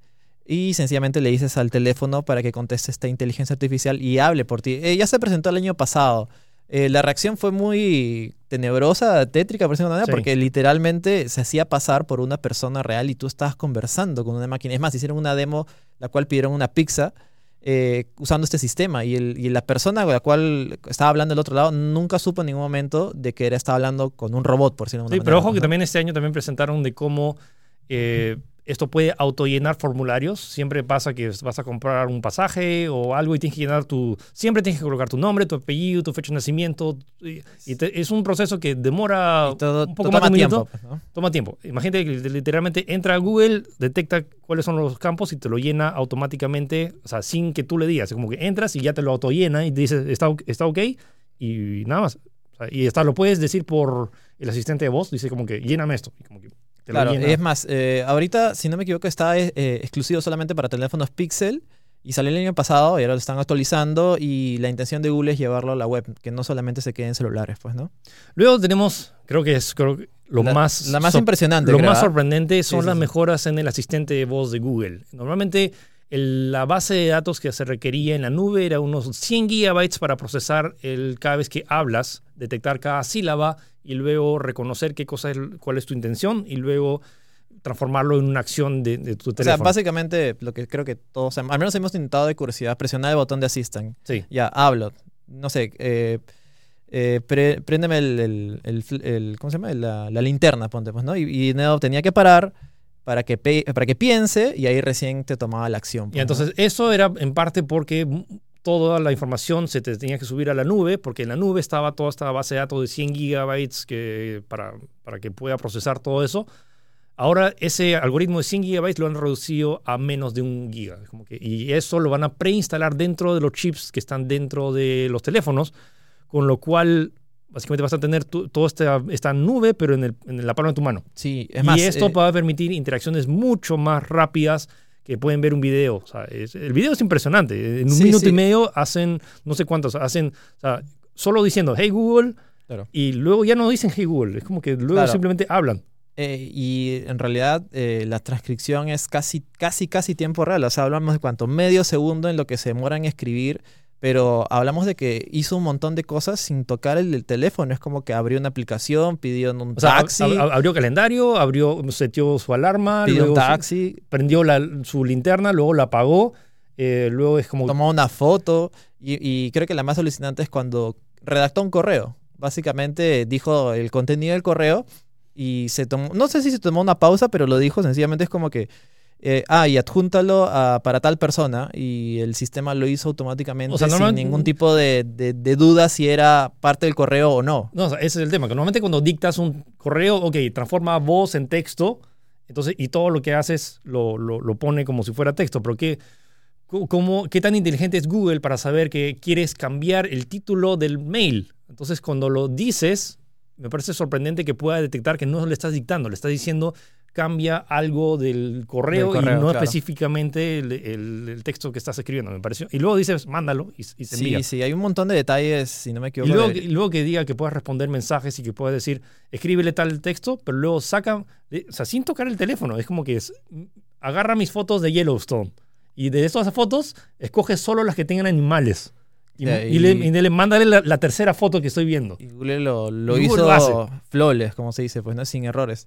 y 0.44 0.74
sencillamente 0.74 1.20
le 1.20 1.30
dices 1.30 1.56
al 1.56 1.70
teléfono 1.70 2.24
para 2.24 2.42
que 2.42 2.50
conteste 2.50 2.90
esta 2.90 3.06
inteligencia 3.06 3.52
artificial 3.54 4.02
y 4.02 4.18
hable 4.18 4.44
por 4.44 4.60
ti. 4.62 4.80
Eh, 4.82 4.96
ya 4.96 5.06
se 5.06 5.20
presentó 5.20 5.50
el 5.50 5.56
año 5.58 5.74
pasado. 5.74 6.28
Eh, 6.70 6.88
la 6.90 7.00
reacción 7.02 7.36
fue 7.38 7.50
muy 7.50 8.34
tenebrosa, 8.48 9.24
tétrica, 9.26 9.66
por 9.66 9.72
decirlo 9.74 9.88
de 9.88 9.94
manera, 9.94 10.06
Sí. 10.06 10.10
porque 10.12 10.36
literalmente 10.36 11.28
se 11.30 11.40
hacía 11.40 11.66
pasar 11.66 12.06
por 12.06 12.20
una 12.20 12.36
persona 12.36 12.82
real 12.82 13.08
y 13.10 13.14
tú 13.14 13.26
estabas 13.26 13.56
conversando 13.56 14.24
con 14.24 14.36
una 14.36 14.46
máquina. 14.46 14.74
Es 14.74 14.80
más, 14.80 14.94
hicieron 14.94 15.16
una 15.16 15.34
demo, 15.34 15.66
la 15.98 16.08
cual 16.08 16.26
pidieron 16.26 16.52
una 16.52 16.68
pizza 16.68 17.14
eh, 17.60 18.04
usando 18.18 18.44
este 18.44 18.56
sistema. 18.56 19.04
Y, 19.04 19.16
el- 19.16 19.36
y 19.36 19.48
la 19.48 19.62
persona 19.62 20.04
con 20.04 20.12
la 20.12 20.20
cual 20.20 20.78
estaba 20.88 21.10
hablando 21.10 21.32
del 21.34 21.40
otro 21.40 21.54
lado 21.56 21.72
nunca 21.72 22.18
supo 22.20 22.42
en 22.42 22.46
ningún 22.46 22.62
momento 22.62 23.10
de 23.14 23.34
que 23.34 23.46
era, 23.46 23.56
estaba 23.56 23.76
hablando 23.76 24.10
con 24.10 24.34
un 24.34 24.44
robot, 24.44 24.76
por 24.76 24.86
decirlo 24.86 25.04
de 25.04 25.08
Sí, 25.08 25.14
alguna 25.14 25.24
pero 25.24 25.36
manera, 25.38 25.48
ojo 25.48 25.54
que 25.54 25.60
también 25.60 25.82
este 25.82 25.98
año 25.98 26.12
también 26.14 26.32
presentaron 26.32 26.82
de 26.84 26.94
cómo 26.94 27.36
eh, 27.88 28.36
esto 28.68 28.86
puede 28.86 29.14
autollenar 29.18 29.76
formularios. 29.78 30.38
Siempre 30.40 30.84
pasa 30.84 31.14
que 31.14 31.30
vas 31.42 31.58
a 31.58 31.64
comprar 31.64 32.06
un 32.08 32.20
pasaje 32.20 32.88
o 32.88 33.14
algo 33.16 33.34
y 33.34 33.38
tienes 33.38 33.54
que 33.56 33.62
llenar 33.62 33.84
tu... 33.84 34.16
Siempre 34.32 34.62
tienes 34.62 34.78
que 34.78 34.84
colocar 34.84 35.08
tu 35.08 35.16
nombre, 35.16 35.46
tu 35.46 35.56
apellido, 35.56 36.02
tu 36.02 36.12
fecha 36.12 36.30
de 36.30 36.34
nacimiento. 36.34 36.96
Y, 37.20 37.40
y 37.66 37.76
te- 37.76 38.00
es 38.00 38.10
un 38.10 38.22
proceso 38.22 38.60
que 38.60 38.74
demora 38.74 39.52
todo, 39.58 39.86
un 39.86 39.94
poco 39.94 40.12
más 40.12 40.22
de 40.22 40.28
un 40.28 40.34
tiempo. 40.34 40.68
pues, 40.70 40.82
¿no? 40.84 41.00
Toma 41.12 41.30
tiempo. 41.30 41.58
Imagínate 41.64 42.04
que 42.04 42.28
literalmente 42.30 42.92
entra 42.92 43.14
a 43.14 43.18
Google, 43.18 43.64
detecta 43.78 44.22
cuáles 44.42 44.64
son 44.64 44.76
los 44.76 44.98
campos 44.98 45.32
y 45.32 45.36
te 45.36 45.48
lo 45.48 45.58
llena 45.58 45.88
automáticamente, 45.88 46.92
o 47.04 47.08
sea, 47.08 47.22
sin 47.22 47.52
que 47.52 47.62
tú 47.64 47.78
le 47.78 47.86
digas. 47.86 48.10
Es 48.10 48.14
como 48.14 48.28
que 48.28 48.46
entras 48.46 48.76
y 48.76 48.80
ya 48.80 48.92
te 48.92 49.02
lo 49.02 49.10
autollena 49.12 49.64
y 49.66 49.72
te 49.72 49.80
dice, 49.80 50.12
está, 50.12 50.28
está 50.46 50.66
ok, 50.66 50.78
y 51.38 51.84
nada 51.86 52.02
más. 52.02 52.18
O 52.52 52.56
sea, 52.58 52.68
y 52.70 52.86
está, 52.86 53.04
lo 53.04 53.14
puedes 53.14 53.40
decir 53.40 53.64
por 53.64 54.10
el 54.38 54.48
asistente 54.48 54.84
de 54.84 54.88
voz, 54.88 55.10
dice 55.10 55.28
como 55.28 55.46
que 55.46 55.60
lléname 55.60 55.94
esto. 55.94 56.12
Y 56.20 56.24
como 56.24 56.40
que 56.40 56.48
te 56.88 56.92
Claro, 56.92 57.12
llena. 57.12 57.26
es 57.26 57.38
más, 57.38 57.66
eh, 57.68 58.04
ahorita, 58.06 58.54
si 58.54 58.68
no 58.68 58.76
me 58.76 58.82
equivoco, 58.84 59.06
está 59.08 59.38
eh, 59.38 59.52
exclusivo 59.82 60.20
solamente 60.20 60.54
para 60.54 60.68
teléfonos 60.68 61.10
Pixel 61.10 61.62
y 62.02 62.12
salió 62.12 62.30
el 62.30 62.36
año 62.38 62.54
pasado 62.54 62.98
y 62.98 63.02
ahora 63.02 63.14
lo 63.14 63.18
están 63.18 63.38
actualizando 63.38 64.16
y 64.18 64.56
la 64.58 64.68
intención 64.68 65.02
de 65.02 65.10
Google 65.10 65.32
es 65.32 65.38
llevarlo 65.38 65.72
a 65.72 65.76
la 65.76 65.86
web, 65.86 66.04
que 66.22 66.30
no 66.30 66.44
solamente 66.44 66.80
se 66.80 66.92
quede 66.94 67.08
en 67.08 67.14
celulares, 67.14 67.58
pues, 67.60 67.74
¿no? 67.74 67.90
Luego 68.34 68.58
tenemos, 68.58 69.12
creo 69.26 69.42
que 69.44 69.54
es 69.56 69.74
creo 69.74 69.96
que 69.96 70.08
lo 70.28 70.42
La- 70.42 70.54
más... 70.54 70.86
La 70.88 71.00
más 71.00 71.14
impresionante, 71.14 71.72
Lo 71.72 71.78
creo, 71.78 71.90
más 71.90 71.98
¿ah? 71.98 72.02
sorprendente 72.02 72.62
son 72.62 72.80
Sí, 72.80 72.82
sí, 72.82 72.86
las 72.86 72.94
sí. 72.96 73.00
mejoras 73.00 73.46
en 73.46 73.58
el 73.58 73.68
asistente 73.68 74.14
de 74.14 74.24
voz 74.24 74.50
de 74.50 74.58
Google. 74.58 75.04
Normalmente 75.12 75.72
el- 76.10 76.52
la 76.52 76.64
base 76.64 76.94
de 76.94 77.08
datos 77.08 77.40
que 77.40 77.52
se 77.52 77.64
requería 77.66 78.14
en 78.14 78.22
la 78.22 78.30
nube 78.30 78.64
era 78.64 78.80
unos 78.80 79.14
100 79.16 79.48
gigabytes 79.48 79.98
para 79.98 80.16
procesar 80.16 80.74
el, 80.82 81.18
cada 81.20 81.36
vez 81.36 81.48
que 81.50 81.64
hablas, 81.68 82.22
detectar 82.36 82.80
cada 82.80 83.02
sílaba 83.04 83.56
y 83.88 83.94
luego 83.94 84.38
reconocer 84.38 84.94
qué 84.94 85.06
cosa 85.06 85.30
es, 85.30 85.38
cuál 85.60 85.78
es 85.78 85.86
tu 85.86 85.94
intención 85.94 86.44
y 86.46 86.56
luego 86.56 87.00
transformarlo 87.62 88.18
en 88.18 88.26
una 88.26 88.40
acción 88.40 88.82
de, 88.82 88.98
de 88.98 89.16
tu 89.16 89.30
O 89.30 89.32
sea, 89.32 89.44
teléfono. 89.44 89.64
básicamente 89.64 90.36
lo 90.40 90.52
que 90.52 90.66
creo 90.68 90.84
que 90.84 90.94
todos, 90.96 91.38
al 91.38 91.46
menos 91.46 91.74
hemos 91.74 91.94
intentado 91.94 92.26
de 92.26 92.34
curiosidad, 92.36 92.76
presionar 92.76 93.10
el 93.10 93.16
botón 93.16 93.40
de 93.40 93.46
Assistant. 93.46 93.96
sí. 94.04 94.24
Ya, 94.30 94.46
hablo. 94.48 94.92
No 95.26 95.50
sé, 95.50 95.72
eh, 95.78 96.18
eh, 96.90 97.20
pre- 97.26 97.60
préndeme 97.62 97.98
el, 97.98 98.18
el- 98.20 98.60
el 98.64 98.84
fl- 98.84 99.04
el- 99.04 99.36
¿cómo 99.38 99.50
se 99.50 99.56
llama? 99.58 99.72
La, 99.74 100.10
la 100.10 100.22
linterna, 100.22 100.68
ponte, 100.68 100.92
pues, 100.92 101.04
¿no? 101.04 101.16
Y, 101.16 101.22
y 101.50 101.54
tenía 101.80 102.00
que 102.02 102.12
parar 102.12 102.52
para 103.04 103.22
que, 103.22 103.36
para 103.74 103.86
que 103.86 103.94
piense 103.94 104.54
y 104.56 104.66
ahí 104.66 104.80
recién 104.80 105.24
te 105.24 105.36
tomaba 105.36 105.68
la 105.68 105.78
acción. 105.78 106.08
Y 106.08 106.10
pues, 106.12 106.16
¿no? 106.16 106.22
entonces 106.22 106.52
eso 106.56 106.92
era 106.92 107.12
en 107.18 107.34
parte 107.34 107.62
porque 107.62 108.06
toda 108.68 109.00
la 109.00 109.12
información 109.12 109.66
se 109.66 109.80
te 109.80 109.96
tenía 109.96 110.18
que 110.18 110.26
subir 110.26 110.50
a 110.50 110.54
la 110.54 110.62
nube, 110.62 110.98
porque 110.98 111.22
en 111.22 111.30
la 111.30 111.36
nube 111.36 111.58
estaba 111.58 111.92
toda 111.92 112.10
esta 112.10 112.30
base 112.32 112.54
de 112.54 112.58
datos 112.58 112.82
de 112.82 112.86
100 112.86 113.14
gigabytes 113.14 113.86
que, 113.86 114.42
para, 114.46 114.74
para 115.04 115.20
que 115.20 115.30
pueda 115.30 115.56
procesar 115.56 115.98
todo 116.00 116.22
eso. 116.22 116.46
Ahora 117.16 117.54
ese 117.60 117.96
algoritmo 117.96 118.36
de 118.38 118.44
100 118.44 118.62
gigabytes 118.64 118.98
lo 118.98 119.06
han 119.06 119.14
reducido 119.14 119.80
a 119.86 119.96
menos 119.96 120.34
de 120.34 120.42
un 120.42 120.70
giga. 120.70 120.98
Como 121.10 121.24
que, 121.24 121.38
y 121.40 121.72
eso 121.72 121.98
lo 121.98 122.10
van 122.10 122.24
a 122.24 122.34
preinstalar 122.34 122.94
dentro 122.94 123.34
de 123.34 123.40
los 123.40 123.52
chips 123.52 123.90
que 123.90 124.00
están 124.00 124.28
dentro 124.28 124.70
de 124.70 125.08
los 125.10 125.22
teléfonos, 125.22 125.72
con 126.26 126.46
lo 126.46 126.58
cual 126.58 127.12
básicamente 127.48 127.82
vas 127.82 127.94
a 127.94 127.98
tener 128.00 128.26
tu- 128.26 128.48
toda 128.50 128.66
esta, 128.66 129.02
esta 129.08 129.32
nube, 129.32 129.72
pero 129.72 129.94
en, 129.94 130.04
el- 130.04 130.14
en 130.26 130.46
la 130.46 130.54
palma 130.54 130.72
de 130.72 130.74
tu 130.74 130.82
mano. 130.82 131.02
Sí, 131.14 131.48
es 131.50 131.64
más, 131.64 131.78
y 131.78 131.84
esto 131.84 132.08
eh, 132.08 132.12
va 132.14 132.28
a 132.28 132.32
permitir 132.32 132.70
interacciones 132.72 133.26
mucho 133.28 133.78
más 133.78 134.06
rápidas 134.06 134.68
que 135.08 135.18
pueden 135.18 135.40
ver 135.40 135.54
un 135.54 135.60
video. 135.60 135.96
O 135.96 136.06
sea, 136.06 136.24
es- 136.26 136.54
el 136.54 136.72
video 136.74 136.92
es 136.92 137.00
impresionante. 137.00 137.80
En 137.80 137.88
un 137.88 137.94
Sí, 137.96 138.04
minuto 138.04 138.20
sí. 138.24 138.28
y 138.28 138.32
medio 138.32 138.70
hacen, 138.76 139.20
no 139.44 139.54
sé 139.54 139.64
cuántos, 139.64 139.94
hacen, 139.96 140.32
o 140.58 140.60
sea, 140.60 140.82
solo 141.14 141.42
diciendo, 141.42 141.74
hey 141.76 141.88
Google, 141.90 142.34
Claro. 142.66 142.86
y 142.92 143.12
luego 143.14 143.44
ya 143.46 143.54
no 143.54 143.68
dicen 143.70 143.90
hey 143.96 144.04
Google. 144.04 144.38
Es 144.38 144.44
como 144.44 144.60
que 144.60 144.76
luego 144.76 144.92
Claro. 144.94 145.10
simplemente 145.10 145.46
hablan. 145.48 145.82
Eh, 146.16 146.50
y 146.52 147.04
en 147.06 147.18
realidad 147.18 147.62
eh, 147.72 148.04
la 148.06 148.18
transcripción 148.18 148.88
es 148.88 149.08
casi, 149.08 149.44
casi, 149.56 149.88
casi 149.88 150.14
tiempo 150.14 150.44
real. 150.44 150.62
O 150.64 150.70
sea, 150.70 150.84
hablamos 150.84 151.14
de 151.14 151.20
cuánto, 151.20 151.46
medio 151.46 151.84
segundo 151.84 152.28
en 152.28 152.36
lo 152.36 152.46
que 152.46 152.56
se 152.58 152.68
demora 152.74 152.96
en 152.96 153.04
escribir, 153.06 153.62
pero 154.00 154.46
hablamos 154.50 154.86
de 154.86 154.94
que 154.94 155.26
hizo 155.32 155.56
un 155.56 155.64
montón 155.64 155.94
de 155.94 156.04
cosas 156.04 156.38
sin 156.40 156.64
tocar 156.64 156.98
el, 156.98 157.12
el 157.14 157.24
teléfono. 157.24 157.72
Es 157.74 157.80
como 157.80 158.02
que 158.04 158.12
abrió 158.14 158.38
una 158.38 158.48
aplicación, 158.48 159.16
pidió 159.16 159.50
un 159.52 159.74
O 159.76 159.80
sea, 159.80 159.96
ab- 159.96 160.00
taxi, 160.02 160.22
ab- 160.24 160.50
abrió 160.52 160.72
calendario, 160.72 161.36
abrió, 161.36 161.80
setió 161.90 162.38
su 162.38 162.54
alarma, 162.54 163.04
pidió 163.06 163.22
un 163.24 163.28
su- 163.30 163.34
taxi, 163.34 163.96
prendió 164.08 164.44
la- 164.44 164.60
su 164.84 165.04
linterna, 165.04 165.52
luego 165.52 165.74
la 165.74 165.84
apagó, 165.84 166.32
eh, 166.76 167.08
luego 167.10 167.38
es 167.40 167.48
como... 167.48 167.66
tomó 167.66 167.90
una 167.90 168.08
foto 168.08 168.70
y, 169.00 169.18
y 169.20 169.50
creo 169.50 169.66
que 169.66 169.74
la 169.74 169.82
más 169.82 169.98
alucinante 169.98 170.42
es 170.44 170.48
cuando 170.48 170.96
redactó 171.22 171.62
un 171.62 171.70
correo. 171.70 172.16
Básicamente 172.36 173.26
dijo 173.26 173.74
el 173.74 173.90
contenido 173.90 174.32
del 174.32 174.42
correo 174.44 174.86
y 175.34 175.66
se 175.70 175.86
tomó, 175.86 176.10
no 176.14 176.28
sé 176.28 176.40
si 176.42 176.50
se 176.52 176.58
tomó 176.60 176.80
una 176.80 176.98
pausa, 177.00 177.28
pero 177.28 177.46
lo 177.48 177.58
dijo 177.58 177.82
sencillamente 177.82 178.22
es 178.24 178.30
como 178.30 178.48
que, 178.50 178.68
eh, 179.20 179.42
ah, 179.48 179.66
y 179.66 179.76
adjúntalo 179.76 180.44
a- 180.44 180.80
para 180.82 181.00
tal 181.00 181.18
persona 181.18 181.70
y 181.74 182.18
el 182.20 182.34
sistema 182.36 182.74
lo 182.74 182.86
hizo 182.86 183.08
automáticamente 183.08 183.74
O 183.74 183.78
sea, 183.78 183.88
sin 183.88 184.14
ningún 184.14 184.44
tipo 184.44 184.74
de, 184.74 185.04
de- 185.04 185.32
de 185.32 185.56
duda 185.56 185.88
si 185.88 186.08
era 186.08 186.52
parte 186.60 186.86
del 186.86 186.94
correo 186.94 187.32
o 187.32 187.42
no. 187.42 187.70
No, 187.72 187.86
o 187.86 187.88
sea, 187.90 187.98
ese 187.98 188.20
es 188.20 188.24
el 188.24 188.30
tema, 188.30 188.46
que 188.46 188.54
normalmente 188.54 188.80
cuando 188.80 189.00
dictas 189.00 189.38
un 189.38 189.64
correo, 189.76 190.16
ok, 190.16 190.36
transforma 190.54 190.96
voz 190.98 191.34
en 191.34 191.48
texto, 191.48 192.00
entonces, 192.46 192.74
y 192.78 192.88
todo 192.88 193.10
lo 193.10 193.20
que 193.20 193.34
haces 193.34 193.80
lo, 193.82 194.16
lo, 194.18 194.40
lo 194.40 194.54
pone 194.54 194.84
como 194.84 195.02
si 195.02 195.12
fuera 195.12 195.34
texto, 195.34 195.62
pero 195.62 195.76
¿qué, 195.76 195.98
cómo- 196.66 197.28
¿qué 197.28 197.40
tan 197.40 197.54
inteligente 197.54 197.96
es 197.96 198.06
Google 198.06 198.40
para 198.40 198.56
saber 198.56 198.90
que 198.90 199.18
quieres 199.20 199.54
cambiar 199.54 200.06
el 200.06 200.26
título 200.26 200.76
del 200.76 200.98
mail? 200.98 201.52
Entonces, 201.68 202.00
cuando 202.00 202.28
lo 202.30 202.48
dices, 202.48 203.18
me 203.56 203.68
parece 203.70 203.94
sorprendente 203.94 204.44
que 204.44 204.54
pueda 204.54 204.80
detectar 204.80 205.18
que 205.18 205.26
no 205.26 205.44
le 205.46 205.52
estás 205.52 205.72
dictando, 205.72 206.08
le 206.08 206.14
estás 206.14 206.30
diciendo 206.30 206.74
cambia 207.18 207.56
algo 207.56 208.16
del 208.16 208.62
correo, 208.68 209.10
y 209.10 209.18
no 209.18 209.22
claro. 209.22 209.50
específicamente 209.50 210.60
el, 210.60 210.70
el- 210.70 211.28
el 211.28 211.42
texto 211.42 211.72
que 211.72 211.78
estás 211.80 211.98
escribiendo, 211.98 212.30
me 212.30 212.38
pareció. 212.38 212.68
Y 212.70 212.78
luego 212.78 212.94
dices, 212.96 213.26
mándalo 213.26 213.72
y, 213.76 213.82
y 213.96 214.04
se 214.04 214.14
envía. 214.14 214.38
Sí, 214.38 214.44
sí, 214.44 214.62
hay 214.62 214.72
un 214.72 214.78
montón 214.78 215.08
de 215.08 215.16
detalles, 215.16 215.68
si 215.68 215.92
no 215.92 216.00
me 216.00 216.06
Y 216.06 216.10
equivoco. 216.10 216.32
luego, 216.32 216.48
de- 216.48 216.54
que, 216.54 216.60
y 216.60 216.68
luego 216.68 216.90
que 216.90 217.02
diga 217.02 217.24
que 217.24 217.34
puedas 217.34 217.52
responder 217.52 217.88
mensajes 217.88 218.38
y 218.38 218.44
que 218.44 218.52
puedas 218.52 218.72
decir, 218.72 219.02
escríbele 219.32 219.72
tal 219.72 220.00
texto, 220.00 220.38
pero 220.44 220.56
luego 220.58 220.80
saca, 220.80 221.16
o 221.16 221.26
sea, 221.70 221.84
sin 221.84 222.04
tocar 222.04 222.28
el 222.28 222.36
teléfono. 222.36 222.78
Es 222.78 222.86
como 222.86 223.02
que 223.02 223.16
es, 223.16 223.32
agarra 224.00 224.36
mis 224.36 224.52
fotos 224.52 224.80
de 224.80 224.92
Yellowstone 224.92 225.50
y 225.96 226.10
de 226.10 226.24
esas 226.24 226.52
fotos 226.54 226.94
escoge 227.18 227.56
solo 227.56 227.82
las 227.82 227.96
que 227.96 228.04
tengan 228.04 228.26
animales. 228.28 228.94
Y, 229.40 229.44
le, 229.46 229.68
y- 229.68 230.10
le- 230.10 230.30
mándale 230.30 230.64
la, 230.64 230.80
la 230.84 230.98
tercera 230.98 231.32
foto 231.32 231.60
que 231.60 231.68
estoy 231.68 231.84
viendo. 231.84 232.16
Y 232.18 232.26
Google 232.28 232.58
lo, 232.60 232.90
lo 232.90 233.16
Y 233.18 233.26
Google 233.26 233.26
hizo 233.26 233.36
lo 233.36 233.50
hace. 233.52 233.72
flawless, 234.10 234.54
como 234.56 234.72
se 234.72 234.82
dice, 234.82 235.00
pues, 235.02 235.14
¿no? 235.16 235.24
Sin 235.24 235.44
errores. 235.44 235.86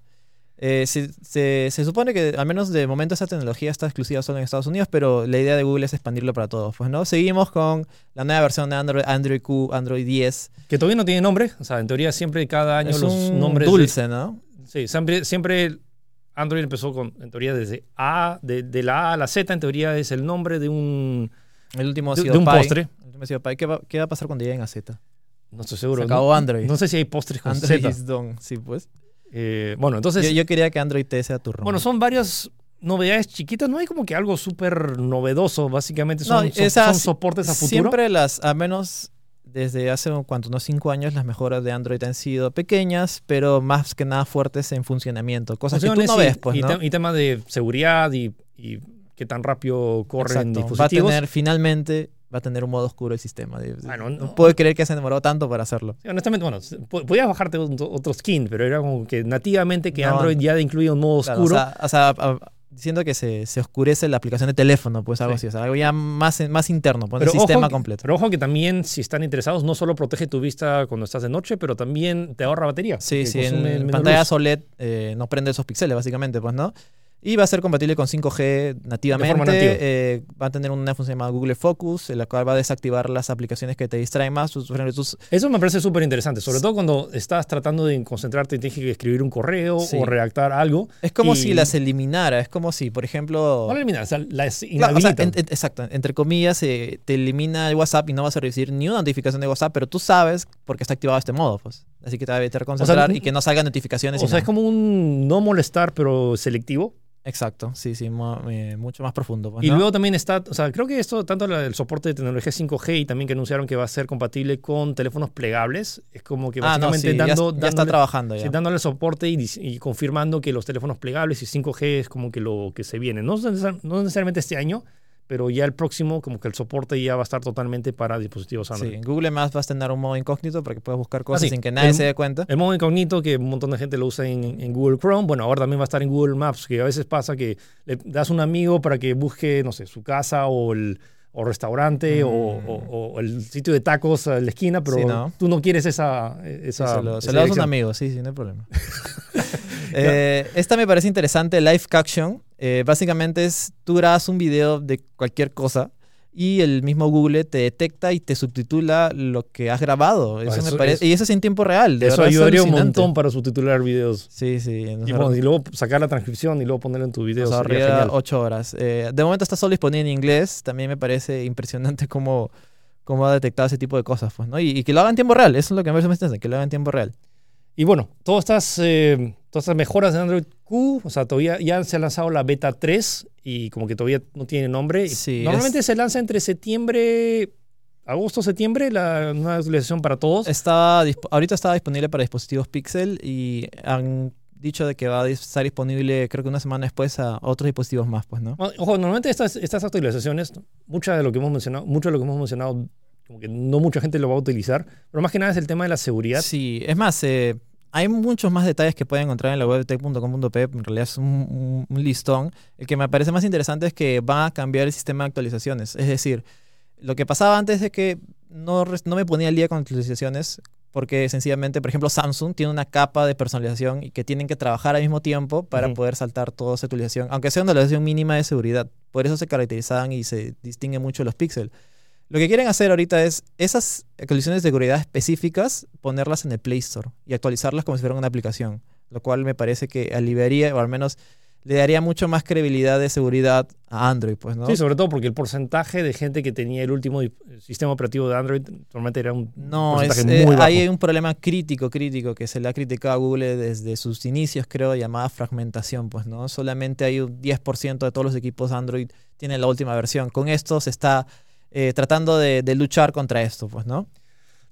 Eh, 0.64 0.86
se, 0.86 1.12
se- 1.24 1.70
se 1.72 1.84
supone 1.86 2.14
que, 2.14 2.36
al 2.38 2.46
menos 2.46 2.70
de 2.72 2.86
momento, 2.86 3.16
esa 3.16 3.26
tecnología 3.26 3.72
está 3.72 3.88
exclusiva 3.88 4.22
solo 4.22 4.38
en 4.38 4.44
Estados 4.44 4.68
Unidos, 4.68 4.88
pero 4.92 5.26
la 5.26 5.40
idea 5.40 5.56
de 5.58 5.64
Google 5.64 5.86
es 5.88 5.94
expandirlo 5.94 6.34
para 6.34 6.48
todos, 6.48 6.76
pues, 6.78 6.88
¿no? 6.92 7.04
Seguimos 7.04 7.50
con 7.50 7.88
la 8.14 8.24
nueva 8.24 8.42
versión 8.42 8.70
de 8.70 8.76
Android, 8.76 9.04
Android 9.08 9.42
Q, 9.42 9.72
Android 9.74 10.06
10. 10.06 10.52
Que 10.68 10.78
todavía 10.78 10.96
no 10.98 11.04
tiene 11.06 11.20
nombre. 11.22 11.50
O 11.60 11.64
sea, 11.64 11.80
en 11.80 11.88
teoría 11.88 12.12
siempre 12.12 12.48
cada 12.48 12.78
año 12.78 12.92
es 12.92 13.00
los 13.02 13.12
un 13.12 13.40
nombres... 13.40 13.66
de- 13.68 13.72
dulce, 13.78 14.08
¿no? 14.08 14.40
sí, 14.66 14.88
siempre, 14.88 15.26
siempre 15.26 15.80
Android 16.36 16.62
empezó 16.64 16.94
con, 16.94 17.14
en 17.20 17.32
teoría, 17.32 17.54
desde 17.56 17.84
A, 17.98 18.38
de, 18.44 18.62
de 18.64 18.84
la 18.84 19.10
A 19.10 19.14
a 19.14 19.18
la 19.18 19.26
Z, 19.28 19.52
en 19.52 19.60
teoría 19.60 19.98
es 19.98 20.12
el 20.12 20.24
nombre 20.26 20.60
de 20.60 20.70
un, 20.70 21.32
El 21.74 21.88
último 21.88 22.12
ha 22.12 22.16
de, 22.16 22.22
sido 22.22 22.34
de 22.34 22.38
un 22.38 22.46
Pie. 22.46 22.54
postre. 22.54 22.82
El 23.00 23.06
último 23.08 23.24
ha 23.24 23.26
sido. 23.26 23.42
¿Qué 23.42 23.66
va, 23.66 23.82
qué 23.88 23.98
va 23.98 24.04
a 24.04 24.08
pasar 24.08 24.28
cuando 24.28 24.46
lleguen 24.46 24.62
a 24.62 24.68
Z? 24.68 25.02
No 25.50 25.62
estoy 25.62 25.78
Se 25.78 25.82
seguro. 25.82 26.04
acabó 26.04 26.30
no, 26.30 26.36
Android. 26.36 26.66
no 26.68 26.78
sé 26.78 26.88
si 26.88 26.98
hay 26.98 27.04
postres 27.06 27.42
con 27.42 27.52
Android 27.54 27.80
Z. 27.82 27.90
is 27.90 28.06
done. 28.06 28.36
Sí, 28.40 28.58
pues. 28.58 28.88
Eh, 29.32 29.76
bueno, 29.80 29.98
entonces, 29.98 30.26
Yo, 30.26 30.32
yo 30.32 30.46
quería 30.46 30.70
que 30.70 30.80
Android 30.80 31.06
T 31.06 31.22
sea 31.24 31.40
turno. 31.40 31.64
bueno, 31.64 31.80
son 31.80 32.00
varias 32.00 32.50
novedades 32.82 33.28
chiquitas. 33.28 33.70
No 33.70 33.78
hay 33.78 33.86
como 33.86 34.06
que 34.06 34.16
algo 34.16 34.36
súper 34.38 34.98
novedoso. 35.00 35.70
Básicamente 35.70 36.24
son, 36.24 36.52
son- 36.52 36.64
esas 36.64 36.86
son 36.98 37.00
soportes 37.00 37.48
a 37.50 37.54
futuro. 37.54 37.70
Siempre 37.70 38.10
las, 38.10 38.44
a 38.44 38.54
menos 38.54 39.12
desde 39.44 39.92
hace 39.92 40.10
cuánto, 40.26 40.48
unos 40.50 40.64
cinco 40.64 40.92
años, 40.92 41.14
las 41.14 41.26
mejoras 41.26 41.64
de 41.64 41.72
Android 41.72 42.02
han 42.04 42.14
sido 42.14 42.52
pequeñas, 42.52 43.22
pero 43.26 43.62
más 43.62 43.96
que 43.96 44.06
nada 44.06 44.26
fuertes 44.26 44.72
en 44.72 44.84
funcionamiento. 44.84 45.58
Cosas 45.58 45.82
que 45.82 45.90
tú 45.90 46.04
no 46.04 46.16
y- 46.16 46.18
ves, 46.26 46.38
pues, 46.38 46.56
y, 46.58 46.62
¿no? 46.62 46.78
te- 46.80 46.86
y 46.86 46.90
temas 46.90 47.14
de 47.14 47.42
seguridad 47.48 48.12
y, 48.14 48.34
y 48.58 48.80
qué 49.16 49.26
tan 49.26 49.44
rápido 49.44 50.06
corren 50.08 50.50
Exacto. 50.50 50.60
Va 50.60 50.66
a 50.66 50.70
dispositivos. 50.88 51.10
tener, 51.12 51.28
finalmente, 51.28 52.10
va 52.34 52.38
a 52.38 52.42
tener 52.42 52.64
un 52.64 52.70
modo 52.70 52.86
oscuro 52.86 53.14
el 53.14 53.20
sistema. 53.20 53.60
Bueno, 53.84 54.10
no, 54.10 54.18
no. 54.28 54.36
puedo 54.36 54.56
creer 54.56 54.76
que 54.76 54.86
se 54.86 54.96
demoró 54.96 55.22
tanto 55.22 55.50
para 55.50 55.64
hacerlo. 55.64 55.96
Sí, 56.02 56.08
honestamente, 56.10 56.44
bueno, 56.44 56.60
podías 57.06 57.28
bajarte 57.28 57.58
otro 57.58 58.14
skin, 58.14 58.48
pero 58.50 58.66
era 58.66 58.78
como 58.80 59.06
que 59.06 59.24
nativamente 59.24 59.92
que 59.94 60.04
No, 60.06 60.14
Android 60.16 60.38
ya 60.38 60.60
incluía 60.60 60.94
un 60.94 61.00
modo 61.00 61.22
Claro, 61.24 61.42
oscuro. 61.42 61.56
o 61.82 61.88
sea, 61.90 62.12
o 62.12 62.78
sea, 62.78 63.04
que 63.04 63.14
se, 63.14 63.46
se 63.46 63.60
oscurece 63.60 64.08
la 64.08 64.16
aplicación 64.18 64.48
de 64.48 64.54
teléfono, 64.54 65.04
pues 65.04 65.20
algo 65.20 65.34
Sí. 65.34 65.48
así. 65.48 65.48
O 65.48 65.52
sea, 65.52 65.64
algo 65.64 65.76
ya 65.76 65.92
más, 65.92 66.40
más 66.50 66.70
interno, 66.70 67.08
pues, 67.08 67.24
el 67.24 67.30
sistema 67.30 67.68
que- 67.68 67.74
completo. 67.74 68.02
Pero 68.04 68.16
ojo 68.16 68.30
que 68.30 68.38
también, 68.38 68.86
si 68.86 69.02
están 69.02 69.24
interesados, 69.24 69.64
no 69.66 69.76
solo 69.76 69.94
protege 69.94 70.26
tu 70.28 70.40
vista 70.40 70.86
cuando 70.88 71.04
estás 71.04 71.22
de 71.24 71.30
noche, 71.30 71.58
pero 71.58 71.76
también 71.76 72.34
te 72.36 72.46
ahorra 72.46 72.66
batería. 72.68 73.00
Sí, 73.02 73.26
sí, 73.26 73.42
en 73.42 73.88
pantallas 73.90 74.28
luz. 74.28 74.32
OLED 74.32 74.60
eh, 74.80 75.16
no 75.18 75.28
prende 75.28 75.52
esos 75.52 75.66
píxeles, 75.66 75.96
básicamente, 75.96 76.40
pues, 76.40 76.54
¿no? 76.54 76.74
Y 77.24 77.36
va 77.36 77.44
a 77.44 77.48
ser 77.48 77.62
compatible 77.62 77.96
con 77.96 78.08
5G 78.08 78.78
nativamente. 78.84 79.38
nativa. 79.38 79.54
eh, 79.80 80.24
va 80.42 80.48
a 80.48 80.50
tener 80.50 80.72
una 80.72 80.96
función 80.96 81.14
llamada 81.18 81.30
Google 81.30 81.54
Focus, 81.54 82.10
en 82.10 82.18
la 82.18 82.26
cual 82.26 82.48
va 82.48 82.54
a 82.54 82.56
desactivar 82.56 83.12
las 83.12 83.30
aplicaciones 83.30 83.78
que 83.78 83.88
te 83.88 83.98
distraen 83.98 84.34
más. 84.34 84.50
Tus- 84.52 84.72
Eso 85.30 85.50
me 85.50 85.60
parece 85.60 85.82
súper 85.82 86.02
interesante, 86.02 86.42
sobre 86.42 86.60
todo 86.60 86.74
cuando 86.74 87.10
estás 87.14 87.46
tratando 87.46 87.86
de 87.86 88.04
concentrarte 88.04 88.56
y 88.56 88.60
tienes 88.60 88.78
que 88.80 88.90
escribir 88.90 89.22
un 89.22 89.30
correo 89.30 89.80
Sí. 89.82 89.98
o 90.00 90.06
redactar 90.06 90.52
algo. 90.52 90.90
es 91.04 91.12
como 91.12 91.34
Y- 91.34 91.36
si 91.38 91.54
las 91.54 91.76
eliminara, 91.76 92.40
es 92.40 92.50
como 92.50 92.72
si, 92.72 92.90
por 92.90 93.06
ejemplo... 93.06 93.68
No 93.72 94.02
o 94.02 94.06
sea, 94.06 94.18
las 94.30 94.60
Claro, 94.60 94.72
o 94.72 94.76
inhabilita. 94.76 95.16
sea, 95.16 95.24
en- 95.26 95.32
en- 95.36 95.46
exacto, 95.50 95.88
entre 95.92 96.14
comillas, 96.16 96.62
eh, 96.64 97.00
te 97.06 97.14
elimina 97.16 97.70
el 97.70 97.76
WhatsApp 97.76 98.10
y 98.10 98.14
no 98.14 98.24
vas 98.24 98.36
a 98.36 98.40
recibir 98.40 98.72
ni 98.72 98.88
una 98.90 98.98
notificación 98.98 99.42
de 99.42 99.48
WhatsApp, 99.48 99.72
pero 99.74 99.86
tú 99.88 100.00
sabes 100.00 100.48
porque 100.66 100.84
está 100.84 100.94
activado 100.96 101.20
este 101.20 101.34
modo, 101.34 101.60
pues. 101.60 101.86
Así 102.04 102.18
que 102.18 102.26
te 102.26 102.32
va 102.32 102.38
a 102.40 102.42
evitar 102.42 102.66
concentrar 102.66 103.16
y 103.16 103.22
que 103.22 103.32
no 103.32 103.42
salgan 103.42 103.66
notificaciones. 103.66 104.24
o 104.24 104.28
sea, 104.28 104.40
es 104.40 104.44
como 104.44 104.62
un 104.62 105.28
no 105.28 105.40
molestar, 105.42 105.94
pero 105.94 106.36
selectivo. 106.36 106.96
Exacto, 107.24 107.72
sí, 107.76 107.94
sí, 107.94 108.10
eh, 108.50 108.76
mucho 108.78 109.04
más 109.04 109.14
profundo. 109.14 109.52
pues, 109.52 109.64
Y 109.64 109.70
¿no? 109.70 109.76
luego 109.76 109.92
también 109.92 110.16
está, 110.16 110.44
o 110.50 110.54
sea, 110.56 110.72
creo 110.72 110.88
que 110.88 110.98
esto, 111.00 111.24
tanto 111.24 111.46
el 111.46 111.76
soporte 111.76 112.10
de 112.10 112.16
tecnología 112.16 112.52
5G 112.52 113.00
y 113.02 113.06
también 113.06 113.28
que 113.28 113.34
anunciaron 113.34 113.68
que 113.68 113.76
va 113.76 113.84
a 113.84 113.88
ser 113.88 114.08
compatible 114.08 114.60
con 114.60 114.96
teléfonos 114.96 115.30
plegables, 115.30 116.02
es 116.12 116.24
como 116.24 116.50
que 116.50 116.60
ah, 116.62 116.80
no, 116.80 116.88
básicamente 116.88 117.12
sí, 117.12 117.18
ya, 117.18 117.28
dando, 117.28 117.52
ya 117.52 117.68
está 117.68 117.82
dándole- 117.84 117.88
trabajando 117.92 118.36
ya. 118.36 118.42
sí, 118.44 118.50
dándole 118.50 118.80
soporte 118.80 119.30
y, 119.30 119.78
confirmando 119.78 120.42
que 120.42 120.52
los 120.52 120.66
teléfonos 120.66 120.98
plegables 120.98 121.44
y 121.44 121.46
5G 121.46 122.00
es 122.00 122.10
como 122.10 122.32
que 122.32 122.40
lo 122.40 122.72
que 122.76 122.84
se 122.84 122.98
viene. 122.98 123.22
No, 123.22 123.36
no 123.84 124.00
necesariamente 124.02 124.40
este 124.40 124.58
año, 124.58 124.84
pero 125.32 125.50
ya 125.50 125.64
el 125.64 125.72
próximo, 125.74 126.20
como 126.22 126.42
que 126.42 126.50
el 126.50 126.54
soporte 126.56 127.02
ya 127.02 127.16
va 127.16 127.22
a 127.22 127.24
estar 127.24 127.40
totalmente 127.40 127.94
para 127.94 128.20
dispositivos 128.20 128.70
Android. 128.70 128.90
Sí, 128.90 128.96
en 128.98 129.02
Google 129.02 129.32
Maps 129.32 129.54
vas 129.54 129.66
a 129.66 129.68
tener 129.74 129.90
un 129.90 130.02
modo 130.02 130.18
incógnito 130.18 130.62
para 130.62 130.76
que 130.76 130.82
puedas 130.82 130.98
buscar 130.98 131.24
cosas 131.24 131.44
sí, 131.44 131.48
sin 131.50 131.62
que 131.62 131.72
nadie 131.72 131.88
el- 131.88 131.96
se 131.96 132.04
dé 132.04 132.14
cuenta. 132.14 132.44
El 132.50 132.58
modo 132.58 132.74
incógnito, 132.76 133.22
que 133.22 133.38
un 133.38 133.50
montón 133.50 133.72
de 133.72 133.78
gente 133.78 133.98
lo 133.98 134.08
usa 134.08 134.28
en, 134.28 134.60
en 134.60 134.74
Google 134.74 134.98
Chrome, 134.98 135.26
bueno, 135.28 135.46
ahora 135.46 135.62
también 135.62 135.80
va 135.80 135.84
a 135.84 135.86
estar 135.86 136.04
en 136.04 136.10
Google 136.10 136.36
Maps, 136.36 136.68
que 136.68 136.82
a 136.82 136.84
veces 136.84 137.06
pasa 137.06 137.38
que 137.38 137.58
le 137.86 137.98
das 138.04 138.30
un 138.30 138.42
amigo 138.42 138.82
para 138.82 138.98
que 139.00 139.14
busque, 139.14 139.62
no 139.64 139.72
sé, 139.72 139.86
su 139.86 140.04
casa 140.04 140.48
o 140.48 140.74
el 140.74 141.00
o 141.34 141.44
restaurante 141.46 142.24
Mm. 142.24 142.28
o, 142.28 142.32
o- 142.32 143.14
o 143.14 143.20
el 143.20 143.42
sitio 143.44 143.72
de 143.74 143.80
tacos 143.80 144.28
a 144.28 144.40
la 144.42 144.50
esquina, 144.50 144.84
pero 144.84 144.98
Sí, 144.98 145.06
¿no? 145.06 145.32
tú 145.38 145.48
no 145.48 145.62
quieres 145.62 145.86
esa... 145.86 146.38
Sí, 146.44 146.50
esa 146.64 146.96
se 146.98 147.02
lo, 147.04 147.22
se 147.22 147.28
esa 147.30 147.34
lo 147.36 147.42
das 147.42 147.52
a 147.52 147.54
un 147.54 147.60
amigo, 147.62 147.94
sí, 147.94 148.12
sí, 148.12 148.22
no 148.22 148.30
hay 148.30 148.36
problema. 148.36 148.68
Eh, 149.94 150.50
esta 150.56 150.78
me 150.78 150.88
parece 150.88 151.08
interesante, 151.10 151.60
Live 151.60 151.84
Caption. 151.90 152.42
Eh, 152.58 152.84
básicamente 152.86 153.44
es, 153.44 153.74
tú 153.84 153.96
grabas 153.96 154.30
un 154.30 154.38
video 154.38 154.80
de 154.80 155.02
cualquier 155.18 155.52
cosa 155.54 155.92
y 156.34 156.62
el 156.62 156.82
mismo 156.84 157.08
Google 157.10 157.44
te 157.44 157.58
detecta 157.58 158.14
y 158.14 158.20
te 158.22 158.36
subtitula 158.36 159.12
lo 159.14 159.44
que 159.52 159.70
has 159.70 159.82
grabado. 159.82 160.42
Eso 160.42 160.62
me 160.64 160.72
parece- 160.78 161.06
y 161.06 161.12
eso 161.12 161.24
es 161.26 161.30
en 161.30 161.42
tiempo 161.42 161.64
real. 161.66 162.00
de 162.00 162.08
Eso 162.08 162.18
verdad, 162.18 162.28
es 162.30 162.36
ayudaría 162.36 162.64
un 162.64 162.72
montón 162.72 163.14
para 163.14 163.30
subtitular 163.30 163.82
videos. 163.84 164.28
Sí, 164.32 164.60
sí. 164.62 164.72
Y, 164.72 164.86
ahor- 164.88 165.18
bueno, 165.18 165.36
y 165.36 165.42
luego 165.42 165.64
sacar 165.74 166.00
la 166.00 166.08
transcripción 166.08 166.62
y 166.62 166.66
luego 166.66 166.80
ponerlo 166.80 167.06
en 167.06 167.12
tu 167.12 167.24
video. 167.26 167.46
nos 167.46 167.54
ahorraría 167.54 168.08
ocho 168.10 168.40
horas. 168.40 168.76
Eh, 168.80 169.12
de 169.14 169.24
momento 169.24 169.44
está 169.44 169.56
solo 169.58 169.72
disponible 169.72 170.02
en 170.10 170.18
inglés. 170.18 170.64
También 170.64 170.90
me 170.90 170.96
parece 170.98 171.44
impresionante 171.44 172.08
cómo, 172.08 172.50
cómo 173.04 173.26
ha 173.28 173.34
detectado 173.34 173.68
ese 173.68 173.78
tipo 173.78 173.98
de 173.98 174.04
cosas. 174.04 174.34
Pues, 174.34 174.48
¿no? 174.48 174.58
y, 174.60 174.70
y 174.70 174.84
que 174.86 174.94
lo 174.94 175.02
haga 175.02 175.10
en 175.10 175.16
tiempo 175.16 175.34
real. 175.34 175.56
Eso 175.58 175.74
es 175.74 175.78
lo 175.78 175.84
que 175.84 175.90
me 175.90 175.96
parece 175.96 176.08
más 176.08 176.16
interesante, 176.16 176.40
que 176.40 176.48
lo 176.48 176.56
haga 176.56 176.64
en 176.64 176.70
tiempo 176.70 176.92
real. 176.92 177.12
Y 177.76 177.84
bueno, 177.84 178.10
todas 178.24 178.44
estas 178.44 178.80
eh, 178.82 179.36
todas 179.52 179.66
estas 179.66 179.76
mejoras 179.76 180.14
de 180.14 180.20
Android 180.20 180.44
Q, 180.64 181.02
o 181.04 181.10
sea, 181.10 181.26
todavía 181.26 181.60
ya 181.60 181.84
se 181.84 181.98
ha 181.98 182.00
lanzado 182.00 182.30
la 182.32 182.42
beta 182.44 182.72
3 182.72 183.28
y 183.44 183.70
como 183.70 183.86
que 183.86 183.96
todavía 183.96 184.22
no 184.34 184.46
tiene 184.48 184.68
nombre. 184.68 185.08
Sí, 185.10 185.44
Normalmente 185.44 185.80
es- 185.80 185.86
se 185.86 185.96
lanza 185.96 186.18
entre 186.20 186.40
septiembre, 186.40 187.50
agosto, 188.06 188.42
septiembre, 188.42 188.92
la 188.92 189.34
nueva 189.34 189.58
actualización 189.58 190.02
para 190.02 190.18
todos. 190.18 190.48
Está, 190.48 191.04
ahorita 191.30 191.56
está 191.56 191.74
disponible 191.74 192.10
para 192.10 192.22
dispositivos 192.24 192.68
Pixel 192.68 193.20
y 193.24 193.68
han 193.84 194.34
dicho 194.54 194.86
de 194.86 194.96
que 194.96 195.08
va 195.08 195.24
a 195.24 195.30
estar 195.30 195.64
disponible 195.64 196.30
creo 196.30 196.44
que 196.44 196.50
una 196.50 196.60
semana 196.60 196.86
después 196.86 197.20
a 197.20 197.40
otros 197.42 197.66
dispositivos 197.66 198.08
más, 198.08 198.26
pues, 198.28 198.42
¿no? 198.42 198.56
Ojo, 198.78 198.98
normalmente 198.98 199.30
estas, 199.30 199.56
estas 199.56 199.84
actualizaciones, 199.84 200.54
mucha 200.88 201.18
de 201.18 201.24
lo 201.24 201.32
que 201.32 201.40
hemos 201.40 201.52
mencionado, 201.52 201.86
mucho 201.86 202.10
de 202.10 202.14
lo 202.14 202.20
que 202.20 202.26
hemos 202.26 202.38
mencionado, 202.38 202.88
como 203.28 203.40
que 203.40 203.48
no 203.48 203.80
mucha 203.80 204.02
gente 204.02 204.20
lo 204.20 204.30
va 204.30 204.36
a 204.36 204.38
utilizar, 204.38 204.86
pero 205.10 205.22
más 205.22 205.32
que 205.32 205.40
nada 205.40 205.52
es 205.52 205.58
el 205.58 205.66
tema 205.68 205.86
de 205.86 205.90
la 205.90 205.98
seguridad. 205.98 206.42
Sí, 206.42 206.84
es 206.86 206.96
más, 206.96 207.24
eh, 207.24 207.56
hay 207.92 208.08
muchos 208.08 208.52
más 208.52 208.66
detalles 208.66 208.96
que 208.96 209.06
pueden 209.06 209.26
encontrar 209.26 209.54
en 209.54 209.60
la 209.60 209.68
web 209.68 209.86
tech.com.p, 209.86 210.62
en 210.62 210.84
realidad 210.84 211.04
es 211.04 211.18
un, 211.18 211.26
un- 211.26 211.86
un 211.90 212.04
listón. 212.04 212.52
El 212.78 212.88
que 212.88 212.98
me 212.98 213.08
parece 213.10 213.32
más 213.32 213.44
interesante 213.44 213.88
es 213.88 213.94
que 213.94 214.22
va 214.22 214.46
a 214.46 214.52
cambiar 214.52 214.88
el 214.88 214.94
sistema 214.94 215.24
de 215.24 215.28
actualizaciones, 215.30 215.96
es 215.96 216.08
decir, 216.08 216.44
lo 217.00 217.16
que 217.16 217.26
pasaba 217.26 217.58
antes 217.58 217.82
de 217.82 217.92
que 217.92 218.18
no, 218.50 218.86
no 219.06 219.16
me 219.16 219.26
ponía 219.26 219.48
al 219.48 219.56
día 219.56 219.68
con 219.68 219.80
actualizaciones, 219.80 220.62
porque 220.92 221.30
sencillamente, 221.30 221.82
por 221.82 221.90
ejemplo, 221.90 222.10
Samsung 222.10 222.54
tiene 222.54 222.70
una 222.72 222.84
capa 222.86 223.26
de 223.26 223.34
personalización 223.34 224.04
y 224.04 224.12
que 224.12 224.24
tienen 224.26 224.48
que 224.48 224.58
trabajar 224.58 224.96
al 224.96 225.02
mismo 225.02 225.22
tiempo 225.22 225.64
para 225.64 225.94
poder 225.94 226.16
saltar 226.18 226.52
toda 226.52 226.76
esa 226.76 226.88
actualización, 226.88 227.28
aunque 227.32 227.50
sea 227.50 227.64
una 227.64 227.72
actualización 227.72 228.04
mínima 228.04 228.36
de 228.36 228.44
seguridad. 228.44 228.90
Por 229.12 229.26
eso 229.26 229.38
se 229.38 229.48
caracterizaban 229.48 230.12
y 230.12 230.24
se 230.26 230.54
distinguen 230.64 231.02
mucho 231.02 231.24
los 231.24 231.34
píxeles. 231.34 231.72
Lo 232.32 232.40
que 232.40 232.48
quieren 232.48 232.68
hacer 232.68 232.92
ahorita 232.92 233.24
es 233.24 233.44
esas 233.58 234.06
actualizaciones 234.18 234.64
de 234.64 234.70
seguridad 234.70 234.98
específicas, 235.00 235.86
ponerlas 236.00 236.46
en 236.46 236.52
el 236.54 236.60
Play 236.60 236.80
Store 236.80 237.10
y 237.26 237.34
actualizarlas 237.34 237.84
como 237.86 237.98
si 237.98 238.02
fueran 238.02 238.18
una 238.18 238.28
aplicación, 238.28 238.82
lo 239.10 239.22
cual 239.22 239.44
me 239.44 239.54
parece 239.54 239.88
que 239.88 240.12
aliviaría 240.16 240.74
o 240.74 240.80
al 240.80 240.88
menos 240.88 241.18
le 241.64 241.76
daría 241.76 242.02
mucho 242.02 242.28
más 242.28 242.44
credibilidad 242.44 243.00
de 243.00 243.08
seguridad 243.10 243.68
a 243.88 244.10
Android, 244.10 244.36
pues, 244.36 244.56
¿no? 244.58 244.66
Sí, 244.66 244.76
sobre 244.76 244.96
todo 244.96 245.10
porque 245.10 245.28
el 245.28 245.34
porcentaje 245.34 246.02
de 246.02 246.12
gente 246.14 246.42
que 246.42 246.52
tenía 246.52 246.82
el 246.82 246.90
último 246.90 247.22
di- 247.22 247.32
sistema 247.60 247.92
operativo 247.92 248.28
de 248.30 248.36
Android 248.36 248.62
normalmente 248.94 249.20
era 249.20 249.32
un 249.34 249.52
No, 249.56 250.02
es, 250.02 250.08
porcentaje 250.08 250.42
eh, 250.42 250.46
muy 250.48 250.56
bajo. 250.56 250.66
hay 250.68 250.88
un 250.88 250.98
problema 250.98 251.36
crítico, 251.36 251.92
crítico, 251.92 252.34
que 252.34 252.48
se 252.48 252.60
le 252.60 252.68
ha 252.68 252.74
criticado 252.74 253.14
a 253.14 253.18
Google 253.18 253.58
desde 253.58 253.96
sus 253.96 254.26
inicios, 254.26 254.66
creo, 254.68 254.96
llamada 254.96 255.30
fragmentación, 255.30 256.10
pues, 256.10 256.26
¿no? 256.26 256.48
Solamente 256.50 257.04
hay 257.06 257.20
un 257.20 257.40
10% 257.42 258.06
de 258.06 258.12
todos 258.12 258.26
los 258.26 258.36
equipos 258.36 258.72
Android 258.72 259.10
tienen 259.38 259.62
la 259.62 259.68
última 259.68 259.94
versión. 259.96 260.30
Con 260.32 260.48
esto 260.48 260.80
se 260.82 260.90
está 260.90 261.28
eh, 261.72 261.94
tratando 261.94 262.38
de, 262.38 262.62
de 262.64 262.76
luchar 262.76 263.12
contra 263.12 263.42
esto, 263.42 263.68
pues, 263.68 263.86
¿no? 263.86 264.08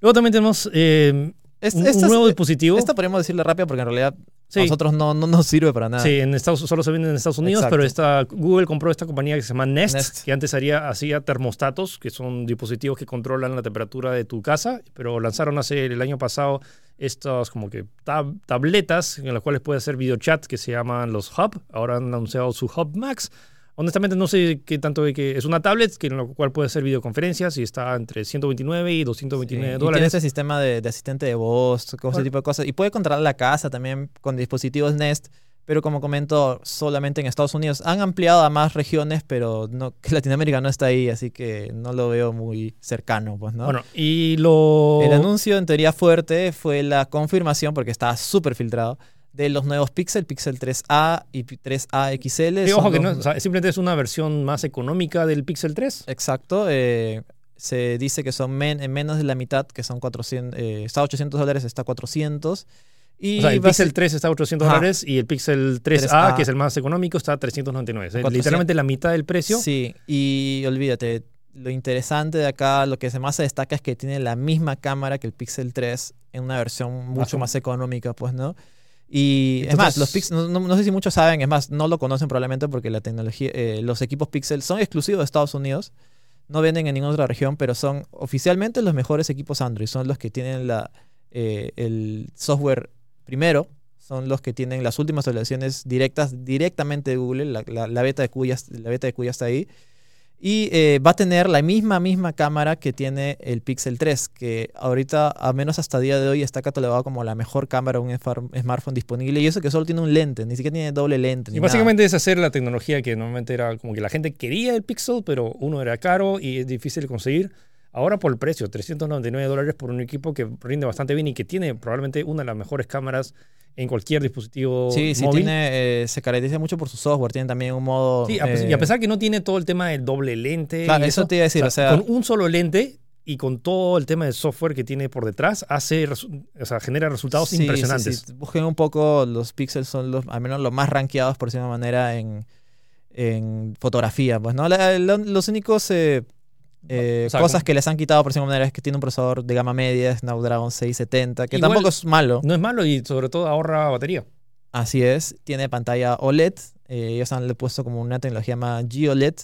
Luego 0.01 0.13
también 0.13 0.31
tenemos 0.31 0.69
eh, 0.73 1.33
Es- 1.61 1.73
un, 1.73 1.85
esta 1.87 1.97
un 1.99 2.03
es- 2.05 2.09
nuevo 2.09 2.25
dispositivo. 2.27 2.77
Esta 2.77 2.93
podríamos 2.93 3.19
decirle 3.21 3.43
rápido 3.43 3.67
porque 3.67 3.81
en 3.81 3.87
realidad 3.87 4.15
Sí. 4.47 4.61
a 4.61 4.63
nosotros 4.63 4.93
no, 4.93 5.13
no 5.13 5.27
nos 5.27 5.45
sirve 5.45 5.71
para 5.73 5.89
nada. 5.89 6.01
Sí, 6.01 6.19
en 6.21 6.33
Estados, 6.33 6.61
solo 6.61 6.81
se 6.81 6.89
vende 6.89 7.07
en 7.07 7.15
Estados 7.15 7.37
Unidos, 7.37 7.59
Exacto. 7.61 7.75
pero 7.75 7.85
esta, 7.85 8.23
Google 8.23 8.65
compró 8.65 8.89
esta 8.89 9.05
compañía 9.05 9.35
que 9.35 9.43
se 9.43 9.49
llama 9.49 9.67
Nest, 9.67 9.93
Nest. 9.93 10.23
que 10.25 10.31
antes 10.31 10.55
haría, 10.55 10.89
hacía 10.89 11.21
termostatos, 11.21 11.99
que 11.99 12.09
son 12.09 12.47
dispositivos 12.47 12.97
que 12.97 13.05
controlan 13.05 13.55
la 13.55 13.61
temperatura 13.61 14.11
de 14.11 14.25
tu 14.25 14.41
casa, 14.41 14.81
pero 14.95 15.19
lanzaron 15.19 15.59
hace 15.59 15.85
el 15.85 16.01
año 16.01 16.17
pasado 16.17 16.61
estas 16.97 17.51
como 17.51 17.69
que 17.69 17.85
tab- 18.03 18.39
tabletas 18.47 19.19
en 19.19 19.31
las 19.35 19.43
cuales 19.43 19.61
puedes 19.61 19.83
hacer 19.83 19.97
videochat 19.97 20.47
que 20.47 20.57
se 20.57 20.71
llaman 20.71 21.13
los 21.13 21.31
Hub. 21.37 21.61
Ahora 21.71 21.97
han 21.97 22.05
anunciado 22.11 22.51
su 22.51 22.65
Hub 22.65 22.97
Max. 22.97 23.31
Honestamente 23.79 24.17
no 24.17 24.27
sé 24.27 24.61
qué 24.65 24.77
tanto 24.77 25.05
de 25.05 25.13
que 25.13 25.37
es 25.37 25.45
una 25.45 25.61
tablet 25.61 25.95
que 25.95 26.07
en 26.07 26.17
la 26.17 26.25
cual 26.25 26.51
puedes 26.51 26.69
hacer 26.73 26.83
videoconferencias 26.83 27.55
y 27.55 27.63
está 27.63 27.95
entre 27.95 28.25
129 28.25 28.91
y 28.93 29.05
229 29.05 29.39
Sí, 29.39 29.45
y 29.45 29.47
tiene 29.47 29.77
dólares. 29.77 30.07
este 30.07 30.19
sistema 30.19 30.59
de, 30.59 30.81
de 30.81 30.89
asistente 30.89 31.25
de 31.25 31.35
voz, 31.35 31.85
ese 31.85 32.23
tipo 32.23 32.37
de 32.37 32.43
cosas. 32.43 32.67
Y 32.67 32.73
puede 32.73 32.91
controlar 32.91 33.21
la 33.21 33.35
casa 33.35 33.69
también 33.69 34.09
con 34.19 34.35
dispositivos 34.35 34.95
Nest, 34.95 35.27
pero 35.63 35.81
como 35.81 36.01
comento, 36.01 36.59
solamente 36.63 37.21
en 37.21 37.27
Estados 37.27 37.53
Unidos. 37.53 37.81
Han 37.85 38.01
ampliado 38.01 38.43
a 38.43 38.49
más 38.49 38.73
regiones, 38.73 39.23
pero 39.25 39.69
no, 39.71 39.93
que 40.01 40.13
Latinoamérica 40.13 40.59
no 40.59 40.67
está 40.67 40.87
ahí, 40.87 41.09
así 41.09 41.31
que 41.31 41.71
no 41.73 41.93
lo 41.93 42.09
veo 42.09 42.33
muy 42.33 42.75
cercano, 42.81 43.37
pues, 43.39 43.53
¿no? 43.53 43.63
Bueno, 43.63 43.83
y 43.93 44.35
lo... 44.39 44.99
El 45.03 45.13
anuncio 45.13 45.57
en 45.57 45.65
teoría 45.65 45.93
fuerte 45.93 46.51
fue 46.51 46.83
la 46.83 47.05
confirmación, 47.05 47.73
porque 47.73 47.91
estaba 47.91 48.17
súper 48.17 48.55
filtrado, 48.55 48.99
de 49.33 49.49
los 49.49 49.65
nuevos 49.65 49.91
Pixel, 49.91 50.25
Pixel 50.25 50.59
3A 50.59 51.25
y 51.31 51.43
3A 51.43 52.13
XL. 52.13 52.65
Sí, 52.65 52.71
ojo 52.71 52.91
que 52.91 52.99
los- 52.99 53.13
no, 53.15 53.19
o 53.19 53.23
sea, 53.23 53.39
simplemente 53.39 53.69
es 53.69 53.77
una 53.77 53.95
versión 53.95 54.43
más 54.43 54.63
económica 54.63 55.25
del 55.25 55.43
Pixel 55.43 55.73
3. 55.75 56.03
Exacto. 56.07 56.65
eh, 56.69 57.21
se 57.55 57.97
dice 57.97 58.23
que 58.23 58.31
son 58.31 58.51
men- 58.51 58.81
en 58.81 58.91
menos 58.93 59.17
de 59.17 59.23
la 59.25 59.35
mitad, 59.35 59.67
que 59.67 59.83
son 59.83 59.99
400, 59.99 60.57
eh, 60.57 60.85
está 60.85 61.01
a 61.01 61.03
800 61.03 61.37
dólares, 61.39 61.65
está 61.65 61.81
a 61.81 61.85
400. 61.85 62.67
Y 63.21 63.39
O 63.39 63.41
sea, 63.41 63.51
el 63.51 63.59
Pixel 63.59 63.91
3 63.91 64.13
está 64.13 64.29
a 64.29 64.31
800 64.31 64.65
Ajá. 64.65 64.77
dólares 64.77 65.03
y 65.05 65.17
el 65.17 65.25
Pixel 65.25 65.81
3A, 65.83 66.07
3A, 66.07 66.35
que 66.37 66.43
es 66.43 66.47
el 66.47 66.55
más 66.55 66.77
económico, 66.77 67.17
está 67.17 67.33
a 67.33 67.37
399. 67.37 68.07
Es 68.07 68.11
400. 68.13 68.33
literalmente 68.33 68.73
la 68.73 68.83
mitad 68.83 69.11
del 69.11 69.25
precio. 69.25 69.57
Sí, 69.59 69.93
y 70.07 70.63
olvídate, 70.67 71.23
lo 71.53 71.69
interesante 71.69 72.37
de 72.37 72.47
acá, 72.47 72.85
lo 72.85 72.97
que 72.97 73.09
más 73.19 73.35
se 73.35 73.43
destaca 73.43 73.75
es 73.75 73.81
que 73.81 73.93
tiene 73.97 74.19
la 74.19 74.37
misma 74.37 74.77
cámara 74.77 75.17
que 75.17 75.27
el 75.27 75.33
Pixel 75.33 75.73
3 75.73 76.13
en 76.31 76.43
una 76.45 76.57
versión 76.59 77.09
mucho 77.09 77.37
más 77.37 77.55
económica, 77.55 78.13
pues, 78.13 78.33
¿no? 78.33 78.55
Y 79.11 79.63
es 79.67 79.75
más, 79.77 79.97
los 79.97 80.11
Pix- 80.15 80.31
no, 80.31 80.47
no- 80.47 80.59
no 80.59 80.77
sé 80.77 80.83
si 80.83 80.91
muchos 80.91 81.13
saben, 81.15 81.41
es 81.41 81.47
más, 81.47 81.71
no 81.71 81.87
lo 81.87 81.97
conocen 81.97 82.27
probablemente 82.27 82.67
porque 82.67 82.89
la 82.91 83.01
tecnología, 83.01 83.49
eh, 83.53 83.81
los 83.81 84.01
equipos 84.03 84.27
Pixel 84.27 84.61
son 84.61 84.79
exclusivos 84.79 85.19
de 85.19 85.25
Estados 85.25 85.55
Unidos, 85.55 85.93
no 86.47 86.61
venden 86.61 86.85
en 86.87 86.93
ninguna 86.93 87.13
otra 87.13 87.25
región, 87.27 87.57
pero 87.57 87.73
son 87.75 88.05
oficialmente 88.11 88.81
los 88.83 88.93
mejores 88.93 89.29
equipos 89.29 89.61
Android, 89.61 89.87
son 89.87 90.07
los 90.07 90.17
que 90.19 90.29
tienen 90.29 90.67
la, 90.67 90.91
eh, 91.31 91.71
el 91.75 92.29
software 92.35 92.91
primero, 93.23 93.67
son 93.97 94.29
los 94.29 94.41
que 94.41 94.53
tienen 94.53 94.83
las 94.83 94.97
últimas 94.99 95.27
actualizaciones 95.27 95.83
directas 95.87 96.43
directamente 96.45 97.11
de 97.11 97.17
Google, 97.17 97.45
la, 97.45 97.63
la- 97.67 97.87
la 97.87 98.01
beta 98.03 98.21
de 98.21 98.29
Q 98.29 98.45
ya, 98.45 98.57
la 98.71 98.89
beta 98.89 99.07
de 99.07 99.13
Q 99.13 99.23
ya 99.25 99.31
está 99.31 99.45
ahí. 99.45 99.67
Y 100.41 100.69
eh, 100.71 100.99
va 101.05 101.11
a 101.11 101.15
tener 101.15 101.49
la 101.49 101.61
misma, 101.61 101.99
misma 101.99 102.31
cámara 102.31 102.77
que 102.77 102.93
tiene 102.93 103.37
el 103.41 103.61
Pixel 103.61 103.97
3, 103.97 104.29
que 104.29 104.71
ahorita, 104.73 105.33
a 105.35 105.51
menos 105.51 105.79
hasta 105.79 105.97
el 105.97 106.03
día 106.03 106.17
de 106.17 106.29
hoy, 106.29 106.43
está 106.43 106.61
catalogado 106.61 107.03
como 107.03 107.25
la 107.25 107.35
mejor 107.35 107.67
cámara 107.67 107.99
de 107.99 108.05
un 108.05 108.17
smartphone 108.57 108.93
disponible. 108.93 109.41
Y 109.41 109.47
eso 109.47 109.59
que 109.59 109.69
solo 109.69 109.85
tiene 109.85 109.99
un 109.99 110.13
lente, 110.13 110.45
ni 110.45 110.55
siquiera 110.55 110.73
tiene 110.73 110.91
doble 110.93 111.17
lente. 111.17 111.51
Y 111.51 111.55
ni 111.55 111.59
básicamente 111.59 112.05
es 112.05 112.13
hacer 112.13 112.37
la 112.37 112.51
tecnología 112.51 113.01
que 113.01 113.17
normalmente 113.17 113.53
era 113.53 113.77
como 113.77 113.93
que 113.93 113.99
la 113.99 114.07
gente 114.07 114.33
quería 114.33 114.75
el 114.75 114.83
Pixel, 114.83 115.23
pero 115.25 115.51
uno 115.59 115.81
era 115.81 115.97
caro 115.97 116.39
y 116.39 116.59
es 116.59 116.67
difícil 116.67 117.01
de 117.01 117.07
conseguir. 117.09 117.51
Ahora 117.91 118.17
por 118.17 118.31
el 118.31 118.37
precio, 118.37 118.69
399 118.69 119.45
dólares 119.47 119.73
por 119.73 119.89
un 119.89 119.99
equipo 119.99 120.33
que 120.33 120.47
rinde 120.61 120.85
bastante 120.85 121.15
bien 121.15 121.27
y 121.27 121.33
que 121.33 121.43
tiene 121.43 121.75
probablemente 121.75 122.23
una 122.23 122.43
de 122.43 122.45
las 122.45 122.55
mejores 122.55 122.87
cámaras 122.87 123.33
en 123.75 123.87
cualquier 123.87 124.21
dispositivo. 124.21 124.91
Sí, 124.91 125.15
sí, 125.15 125.23
móvil. 125.23 125.43
tiene, 125.43 126.01
eh, 126.03 126.07
se 126.07 126.21
caracteriza 126.21 126.59
mucho 126.59 126.77
por 126.77 126.89
su 126.89 126.97
software. 126.97 127.31
Tiene 127.31 127.47
también 127.47 127.73
un 127.73 127.83
modo. 127.83 128.25
Sí, 128.25 128.39
a 128.39 128.45
eh, 128.45 128.67
y 128.69 128.73
a 128.73 128.77
pesar 128.77 128.99
que 128.99 129.07
no 129.07 129.17
tiene 129.17 129.39
todo 129.41 129.57
el 129.57 129.65
tema 129.65 129.87
del 129.89 130.03
doble 130.05 130.35
lente. 130.35 130.83
Claro, 130.85 131.05
eso 131.05 131.25
te 131.27 131.35
iba 131.35 131.43
a 131.43 131.45
decir, 131.45 131.63
o 131.63 131.71
sea- 131.71 131.91
con 131.97 132.05
un 132.13 132.23
solo 132.23 132.47
lente 132.47 132.97
y 133.25 133.37
con 133.37 133.59
todo 133.59 133.97
el 133.97 134.05
tema 134.05 134.25
de 134.25 134.33
software 134.33 134.73
que 134.73 134.83
tiene 134.83 135.07
por 135.07 135.23
detrás, 135.23 135.63
hace, 135.69 136.07
o 136.07 136.65
sea, 136.65 136.79
genera 136.79 137.09
resultados 137.09 137.49
sí, 137.49 137.57
impresionantes. 137.61 138.23
sí. 138.27 138.33
Busquen 138.33 138.63
un 138.65 138.73
poco, 138.75 139.25
los 139.27 139.53
pixels 139.53 139.87
son 139.87 140.09
los, 140.11 140.25
al 140.27 140.41
menos 140.41 140.59
los 140.59 140.71
más 140.73 140.89
rankeados, 140.89 141.37
por 141.37 141.47
decirlo 141.49 141.65
de 141.65 141.69
una 141.69 141.77
manera, 141.77 142.15
en, 142.17 142.45
en 143.13 143.75
fotografía. 143.79 144.39
Pues, 144.39 144.55
¿no? 144.55 144.67
La- 144.67 144.97
los 144.99 145.47
únicos. 145.47 145.89
eh, 145.91 146.23
eh, 146.87 147.25
O 147.27 147.29
sea, 147.29 147.39
cosas 147.41 147.61
como- 147.61 147.65
que 147.65 147.73
les 147.73 147.87
han 147.87 147.97
quitado 147.97 148.23
por 148.23 148.31
manera 148.39 148.65
es 148.65 148.71
que 148.71 148.81
tiene 148.81 148.97
un 148.97 149.01
procesador 149.01 149.43
de 149.43 149.53
gama 149.53 149.73
media, 149.73 150.17
Snapdragon 150.17 150.71
670, 150.71 151.47
que 151.47 151.57
Igual- 151.57 151.71
tampoco 151.71 151.89
es 151.89 152.05
malo. 152.05 152.41
No 152.43 152.53
es 152.53 152.59
malo 152.59 152.85
y 152.85 153.03
sobre 153.05 153.29
todo 153.29 153.47
ahorra 153.47 153.89
batería. 153.89 154.25
Así 154.71 155.03
es, 155.03 155.35
tiene 155.43 155.67
pantalla 155.69 156.15
OLED. 156.15 156.53
eh, 156.87 157.09
ellos 157.13 157.31
han 157.33 157.47
le 157.47 157.53
puesto 157.53 157.83
como 157.83 158.01
una 158.01 158.17
tecnología 158.19 158.55
más 158.55 158.83
GOLED. 158.87 159.35